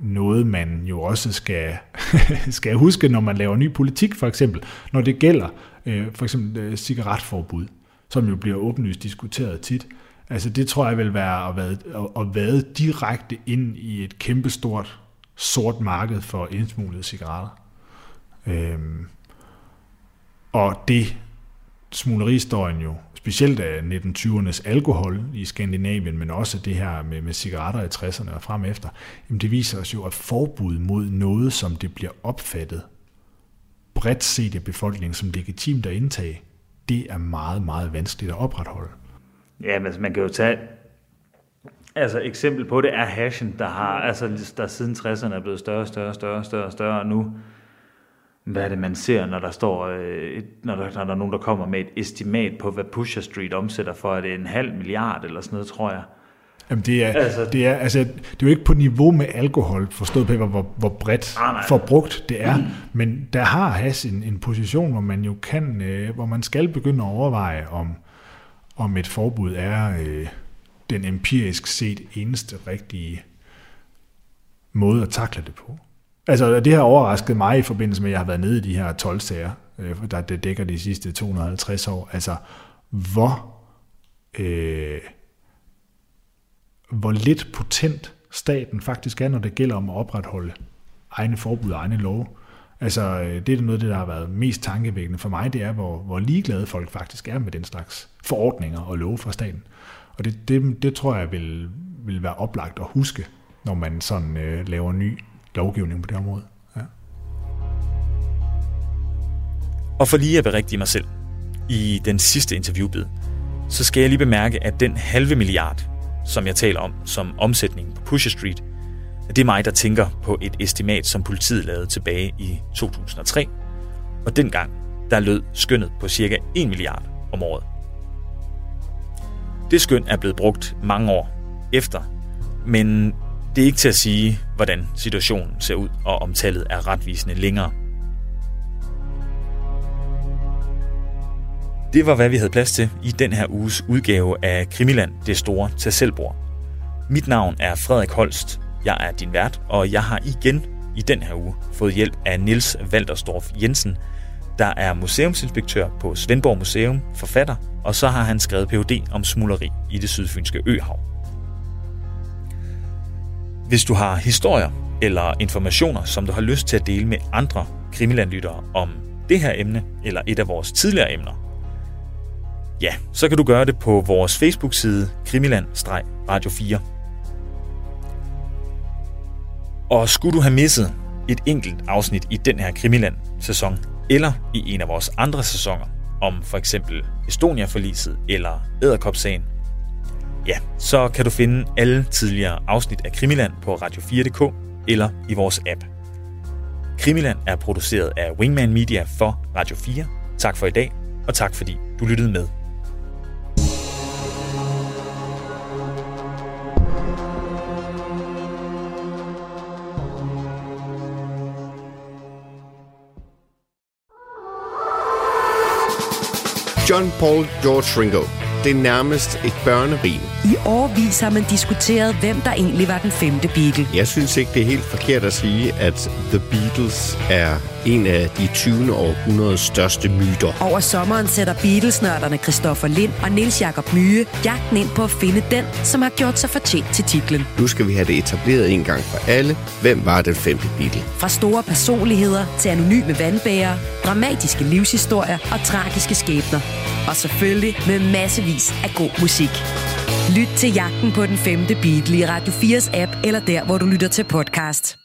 noget, 0.00 0.46
man 0.46 0.82
jo 0.84 1.02
også 1.02 1.32
skal, 1.32 1.76
skal 2.50 2.74
huske, 2.74 3.08
når 3.08 3.20
man 3.20 3.36
laver 3.36 3.56
ny 3.56 3.72
politik, 3.72 4.14
for 4.14 4.26
eksempel, 4.26 4.62
når 4.92 5.00
det 5.00 5.18
gælder 5.18 5.48
øh, 5.86 6.06
for 6.14 6.24
eksempel 6.24 6.56
øh, 6.62 6.76
cigaretforbud, 6.76 7.66
som 8.08 8.28
jo 8.28 8.36
bliver 8.36 8.56
åbenlyst 8.56 9.02
diskuteret 9.02 9.60
tit. 9.60 9.86
Altså 10.30 10.50
det 10.50 10.68
tror 10.68 10.88
jeg 10.88 10.98
vil 10.98 11.14
være 11.14 11.48
at 11.48 11.56
være, 11.56 11.76
at 12.20 12.34
være 12.34 12.60
direkte 12.60 13.38
ind 13.46 13.76
i 13.76 14.04
et 14.04 14.18
kæmpestort 14.18 15.00
sort 15.36 15.80
marked 15.80 16.20
for 16.20 16.48
indsmuglede 16.50 17.02
cigaretter. 17.02 17.60
Øhm, 18.46 19.06
og 20.52 20.84
det 20.88 21.16
smuglerhistorien 21.90 22.80
jo 22.80 22.94
specielt 23.24 23.60
af 23.60 23.80
1920'ernes 23.80 24.68
alkohol 24.68 25.20
i 25.34 25.44
Skandinavien, 25.44 26.18
men 26.18 26.30
også 26.30 26.58
det 26.58 26.74
her 26.74 27.02
med, 27.02 27.22
med 27.22 27.32
cigaretter 27.32 27.82
i 27.82 27.86
60'erne 27.86 28.34
og 28.34 28.42
frem 28.42 28.64
efter, 28.64 28.88
jamen 29.28 29.40
det 29.40 29.50
viser 29.50 29.80
os 29.80 29.94
jo, 29.94 30.04
at 30.04 30.14
forbud 30.14 30.78
mod 30.78 31.04
noget, 31.04 31.52
som 31.52 31.76
det 31.76 31.94
bliver 31.94 32.10
opfattet 32.22 32.82
bredt 33.94 34.24
set 34.24 34.54
af 34.54 34.64
befolkningen 34.64 35.14
som 35.14 35.30
legitimt 35.34 35.86
at 35.86 35.92
indtage, 35.92 36.42
det 36.88 37.06
er 37.10 37.18
meget, 37.18 37.62
meget 37.62 37.92
vanskeligt 37.92 38.32
at 38.32 38.38
opretholde. 38.38 38.90
Ja, 39.62 39.78
men 39.78 39.86
altså, 39.86 40.00
man 40.00 40.14
kan 40.14 40.22
jo 40.22 40.28
tage 40.28 40.58
Altså 41.96 42.20
eksempel 42.20 42.64
på 42.64 42.80
det 42.80 42.94
er 42.94 43.04
hashen, 43.04 43.54
der 43.58 43.68
har, 43.68 44.00
altså 44.00 44.54
der 44.56 44.66
siden 44.66 44.94
60'erne 44.94 45.34
er 45.34 45.40
blevet 45.40 45.58
større, 45.58 45.86
større, 45.86 46.14
større, 46.14 46.44
større, 46.44 46.70
større, 46.70 47.00
og 47.00 47.06
nu 47.06 47.32
hvad 48.44 48.62
er 48.62 48.68
det, 48.68 48.78
man 48.78 48.94
ser, 48.94 49.26
når 49.26 49.38
der 49.38 49.50
står, 49.50 49.86
øh, 49.86 50.42
når, 50.62 50.76
der, 50.76 50.90
når 50.94 51.04
der 51.04 51.12
er 51.12 51.18
nogen, 51.18 51.32
der 51.32 51.38
kommer 51.38 51.66
med 51.66 51.80
et 51.80 51.88
estimat 51.96 52.58
på, 52.58 52.70
hvad 52.70 52.84
Pusher 52.84 53.22
Street 53.22 53.54
omsætter 53.54 53.92
for, 53.92 54.16
er 54.16 54.20
det 54.20 54.34
en 54.34 54.46
halv 54.46 54.74
milliard 54.74 55.24
eller 55.24 55.40
sådan 55.40 55.56
noget, 55.56 55.66
tror 55.66 55.90
jeg. 55.90 56.02
Jamen 56.70 56.84
det 56.84 57.04
er, 57.04 57.12
altså, 57.12 57.48
det 57.52 57.66
er, 57.66 57.74
altså, 57.74 57.98
det 57.98 58.08
er 58.10 58.36
jo 58.42 58.48
ikke 58.48 58.64
på 58.64 58.74
niveau 58.74 59.10
med 59.10 59.26
alkohol, 59.34 59.88
forstået 59.90 60.26
på, 60.26 60.46
hvor, 60.46 60.74
hvor 60.76 60.88
bredt 60.88 61.36
ah, 61.40 61.64
forbrugt 61.68 62.24
det 62.28 62.42
er, 62.42 62.56
mm. 62.56 62.64
men 62.92 63.28
der 63.32 63.42
har 63.42 63.68
has 63.68 64.04
en, 64.04 64.22
en 64.22 64.38
position, 64.38 64.92
hvor 64.92 65.00
man 65.00 65.24
jo 65.24 65.34
kan, 65.42 65.80
øh, 65.80 66.14
hvor 66.14 66.26
man 66.26 66.42
skal 66.42 66.68
begynde 66.68 67.04
at 67.04 67.08
overveje, 67.08 67.66
om, 67.66 67.94
om 68.76 68.96
et 68.96 69.06
forbud 69.06 69.54
er 69.56 69.98
øh, 70.00 70.26
den 70.90 71.04
empirisk 71.04 71.66
set 71.66 72.00
eneste 72.14 72.56
rigtige 72.66 73.22
måde 74.72 75.02
at 75.02 75.08
takle 75.08 75.42
det 75.46 75.54
på. 75.54 75.78
Altså, 76.26 76.60
det 76.60 76.74
har 76.74 76.80
overrasket 76.80 77.36
mig 77.36 77.58
i 77.58 77.62
forbindelse 77.62 78.02
med, 78.02 78.10
at 78.10 78.12
jeg 78.12 78.20
har 78.20 78.26
været 78.26 78.40
nede 78.40 78.58
i 78.58 78.60
de 78.60 78.76
her 78.76 78.92
12 78.92 79.20
sager, 79.20 79.50
øh, 79.78 79.96
der 80.10 80.20
det 80.20 80.44
dækker 80.44 80.64
de 80.64 80.78
sidste 80.78 81.12
250 81.12 81.88
år. 81.88 82.08
Altså, 82.12 82.36
hvor, 82.90 83.54
øh, 84.38 85.00
hvor 86.90 87.12
lidt 87.12 87.48
potent 87.54 88.14
staten 88.30 88.80
faktisk 88.80 89.20
er, 89.20 89.28
når 89.28 89.38
det 89.38 89.54
gælder 89.54 89.76
om 89.76 89.90
at 89.90 89.96
opretholde 89.96 90.52
egne 91.10 91.36
forbud 91.36 91.70
og 91.70 91.78
egne 91.78 91.96
love. 91.96 92.26
Altså, 92.80 93.02
øh, 93.02 93.46
det 93.46 93.58
er 93.58 93.62
noget 93.62 93.78
af 93.78 93.80
det, 93.80 93.90
der 93.90 93.96
har 93.96 94.06
været 94.06 94.30
mest 94.30 94.62
tankevækkende 94.62 95.18
for 95.18 95.28
mig, 95.28 95.52
det 95.52 95.62
er, 95.62 95.72
hvor, 95.72 95.98
hvor 95.98 96.18
ligeglade 96.18 96.66
folk 96.66 96.90
faktisk 96.90 97.28
er 97.28 97.38
med 97.38 97.52
den 97.52 97.64
slags 97.64 98.08
forordninger 98.24 98.80
og 98.80 98.96
love 98.96 99.18
fra 99.18 99.32
staten. 99.32 99.62
Og 100.18 100.24
det, 100.24 100.48
det, 100.48 100.82
det 100.82 100.94
tror 100.94 101.16
jeg 101.16 101.32
vil, 101.32 101.70
vil 102.04 102.22
være 102.22 102.34
oplagt 102.34 102.78
at 102.78 102.86
huske, 102.90 103.26
når 103.64 103.74
man 103.74 104.00
sådan 104.00 104.36
øh, 104.36 104.68
laver 104.68 104.92
ny 104.92 105.18
lovgivning 105.54 106.02
på 106.02 106.06
det 106.06 106.16
område. 106.16 106.42
Ja. 106.76 106.80
Og 109.98 110.08
for 110.08 110.16
lige 110.16 110.38
at 110.38 110.44
berigtige 110.44 110.78
mig 110.78 110.88
selv, 110.88 111.04
i 111.68 112.00
den 112.04 112.18
sidste 112.18 112.56
interviewbid, 112.56 113.04
så 113.68 113.84
skal 113.84 114.00
jeg 114.00 114.08
lige 114.08 114.18
bemærke, 114.18 114.64
at 114.64 114.80
den 114.80 114.96
halve 114.96 115.36
milliard, 115.36 115.88
som 116.24 116.46
jeg 116.46 116.56
taler 116.56 116.80
om 116.80 116.94
som 117.04 117.38
omsætning 117.38 117.94
på 117.94 118.02
Pusher 118.02 118.30
Street, 118.30 118.62
det 119.28 119.38
er 119.38 119.44
mig, 119.44 119.64
der 119.64 119.70
tænker 119.70 120.20
på 120.22 120.38
et 120.42 120.56
estimat, 120.60 121.06
som 121.06 121.22
politiet 121.22 121.64
lavede 121.64 121.86
tilbage 121.86 122.34
i 122.38 122.60
2003. 122.74 123.46
Og 124.26 124.36
dengang, 124.36 124.70
der 125.10 125.20
lød 125.20 125.42
skønnet 125.52 125.92
på 126.00 126.08
cirka 126.08 126.36
1 126.54 126.68
milliard 126.68 127.02
om 127.32 127.42
året. 127.42 127.64
Det 129.70 129.80
skøn 129.80 130.04
er 130.06 130.16
blevet 130.16 130.36
brugt 130.36 130.76
mange 130.82 131.12
år 131.12 131.30
efter, 131.72 132.02
men 132.66 133.14
det 133.56 133.62
er 133.62 133.66
ikke 133.66 133.78
til 133.78 133.88
at 133.88 133.94
sige, 133.94 134.38
hvordan 134.56 134.88
situationen 134.96 135.60
ser 135.60 135.74
ud, 135.74 135.88
og 136.04 136.22
om 136.22 136.34
tallet 136.34 136.66
er 136.70 136.86
retvisende 136.86 137.34
længere. 137.34 137.70
Det 141.92 142.06
var, 142.06 142.14
hvad 142.14 142.28
vi 142.28 142.36
havde 142.36 142.50
plads 142.50 142.72
til 142.72 142.90
i 143.02 143.10
den 143.10 143.32
her 143.32 143.46
uges 143.50 143.84
udgave 143.88 144.44
af 144.44 144.70
Krimiland, 144.70 145.12
det 145.26 145.36
store 145.36 145.70
til 145.78 145.92
selvbord. 145.92 146.36
Mit 147.10 147.28
navn 147.28 147.56
er 147.60 147.74
Frederik 147.74 148.10
Holst. 148.10 148.60
Jeg 148.84 148.96
er 149.00 149.12
din 149.12 149.32
vært, 149.32 149.60
og 149.68 149.92
jeg 149.92 150.02
har 150.02 150.20
igen 150.24 150.66
i 150.96 151.00
den 151.00 151.22
her 151.22 151.34
uge 151.34 151.54
fået 151.72 151.94
hjælp 151.94 152.16
af 152.26 152.40
Nils 152.40 152.76
Walterstorff 152.92 153.50
Jensen, 153.62 153.96
der 154.58 154.72
er 154.76 154.94
museumsinspektør 154.94 155.88
på 156.00 156.14
Svendborg 156.14 156.58
Museum, 156.58 157.00
forfatter, 157.14 157.56
og 157.84 157.94
så 157.94 158.08
har 158.08 158.22
han 158.22 158.40
skrevet 158.40 158.68
Ph.D. 158.68 159.02
om 159.12 159.24
smuleri 159.24 159.68
i 159.90 159.98
det 159.98 160.08
sydfynske 160.08 160.62
øhav. 160.66 161.13
Hvis 163.68 163.84
du 163.84 163.94
har 163.94 164.16
historier 164.16 164.70
eller 165.02 165.34
informationer, 165.40 166.04
som 166.04 166.26
du 166.26 166.32
har 166.32 166.40
lyst 166.40 166.66
til 166.66 166.76
at 166.76 166.86
dele 166.86 167.06
med 167.06 167.18
andre 167.32 167.66
krimilandlyttere 167.92 168.64
om 168.74 168.90
det 169.28 169.40
her 169.40 169.52
emne 169.56 169.82
eller 170.04 170.22
et 170.26 170.38
af 170.38 170.48
vores 170.48 170.72
tidligere 170.72 171.12
emner, 171.12 171.44
Ja, 172.80 172.94
så 173.12 173.28
kan 173.28 173.38
du 173.38 173.44
gøre 173.44 173.64
det 173.64 173.78
på 173.78 174.04
vores 174.06 174.38
Facebook-side 174.38 175.10
Krimiland-Radio 175.26 176.50
4. 176.50 176.78
Og 179.90 180.08
skulle 180.08 180.36
du 180.36 180.40
have 180.40 180.54
misset 180.54 180.94
et 181.28 181.40
enkelt 181.46 181.76
afsnit 181.88 182.26
i 182.30 182.36
den 182.36 182.58
her 182.58 182.72
Krimiland-sæson, 182.72 183.78
eller 184.10 184.32
i 184.54 184.74
en 184.74 184.80
af 184.80 184.88
vores 184.88 185.10
andre 185.18 185.42
sæsoner, 185.42 185.84
om 186.22 186.42
for 186.42 186.58
eksempel 186.58 187.04
Estonia-forliset 187.28 188.18
eller 188.28 188.60
Æderkopsagen, 188.82 189.42
ja, 190.46 190.58
så 190.78 191.08
kan 191.08 191.24
du 191.24 191.30
finde 191.30 191.64
alle 191.76 192.04
tidligere 192.10 192.58
afsnit 192.68 193.00
af 193.04 193.12
Krimiland 193.12 193.52
på 193.62 193.74
radio4.dk 193.74 194.54
eller 194.88 195.08
i 195.28 195.34
vores 195.34 195.60
app. 195.66 195.84
Krimiland 196.98 197.38
er 197.46 197.56
produceret 197.56 198.12
af 198.16 198.30
Wingman 198.38 198.72
Media 198.72 199.06
for 199.18 199.46
Radio 199.56 199.76
4. 199.76 200.06
Tak 200.38 200.56
for 200.56 200.66
i 200.66 200.70
dag, 200.70 200.92
og 201.28 201.34
tak 201.34 201.54
fordi 201.54 201.76
du 202.00 202.06
lyttede 202.06 202.30
med. 202.30 202.46
John 216.90 217.10
Paul 217.18 217.46
George 217.62 218.00
Ringo. 218.00 218.43
Det 218.64 218.70
er 218.70 218.74
nærmest 218.74 219.40
et 219.44 219.54
børnerim. 219.64 220.20
I 220.44 220.56
årvis 220.66 221.20
har 221.20 221.30
man 221.30 221.44
diskuteret, 221.50 222.14
hvem 222.14 222.40
der 222.40 222.52
egentlig 222.52 222.88
var 222.88 222.98
den 222.98 223.10
femte 223.10 223.48
Beatle. 223.48 223.88
Jeg 223.94 224.08
synes 224.08 224.36
ikke, 224.36 224.50
det 224.54 224.62
er 224.62 224.66
helt 224.66 224.84
forkert 224.84 225.24
at 225.24 225.32
sige, 225.32 225.72
at 225.72 226.10
The 226.30 226.42
Beatles 226.50 227.18
er 227.30 227.56
en 227.86 228.06
af 228.06 228.30
de 228.30 228.48
20. 228.54 228.94
århundredes 228.94 229.60
største 229.60 230.08
myter. 230.08 230.52
Over 230.60 230.80
sommeren 230.80 231.26
sætter 231.26 231.54
Beatles-nørderne 231.54 232.36
Christoffer 232.36 232.88
Lind 232.88 233.12
og 233.22 233.30
Niels 233.30 233.60
Jakob 233.60 233.92
Myge 233.92 234.26
jagten 234.44 234.76
ind 234.76 234.88
på 234.88 235.04
at 235.04 235.10
finde 235.10 235.42
den, 235.50 235.64
som 235.82 236.02
har 236.02 236.10
gjort 236.10 236.38
sig 236.38 236.50
fortjent 236.50 236.86
til 236.92 237.04
titlen. 237.04 237.46
Nu 237.58 237.66
skal 237.66 237.88
vi 237.88 237.94
have 237.94 238.04
det 238.04 238.18
etableret 238.18 238.70
en 238.70 238.84
gang 238.84 239.02
for 239.02 239.30
alle. 239.30 239.56
Hvem 239.80 240.00
var 240.04 240.22
den 240.22 240.34
femte 240.34 240.66
Beatle? 240.78 241.02
Fra 241.18 241.28
store 241.28 241.62
personligheder 241.62 242.44
til 242.58 242.68
anonyme 242.68 243.18
vandbærere, 243.18 243.78
dramatiske 244.04 244.64
livshistorier 244.64 245.38
og 245.52 245.60
tragiske 245.64 246.14
skæbner. 246.14 246.60
Og 247.08 247.16
selvfølgelig 247.16 247.76
med 247.86 247.98
massevis 248.12 248.53
af 248.84 248.90
god 248.94 249.20
musik. 249.20 249.54
Lyt 250.36 250.48
til 250.56 250.74
jagten 250.74 251.12
på 251.12 251.26
den 251.26 251.36
femte 251.36 251.74
Beatle 251.74 252.16
i 252.18 252.26
Radio 252.26 252.52
4's 252.52 252.96
app 252.96 253.12
eller 253.24 253.40
der, 253.40 253.64
hvor 253.64 253.78
du 253.78 253.86
lytter 253.86 254.08
til 254.08 254.24
podcast. 254.24 255.03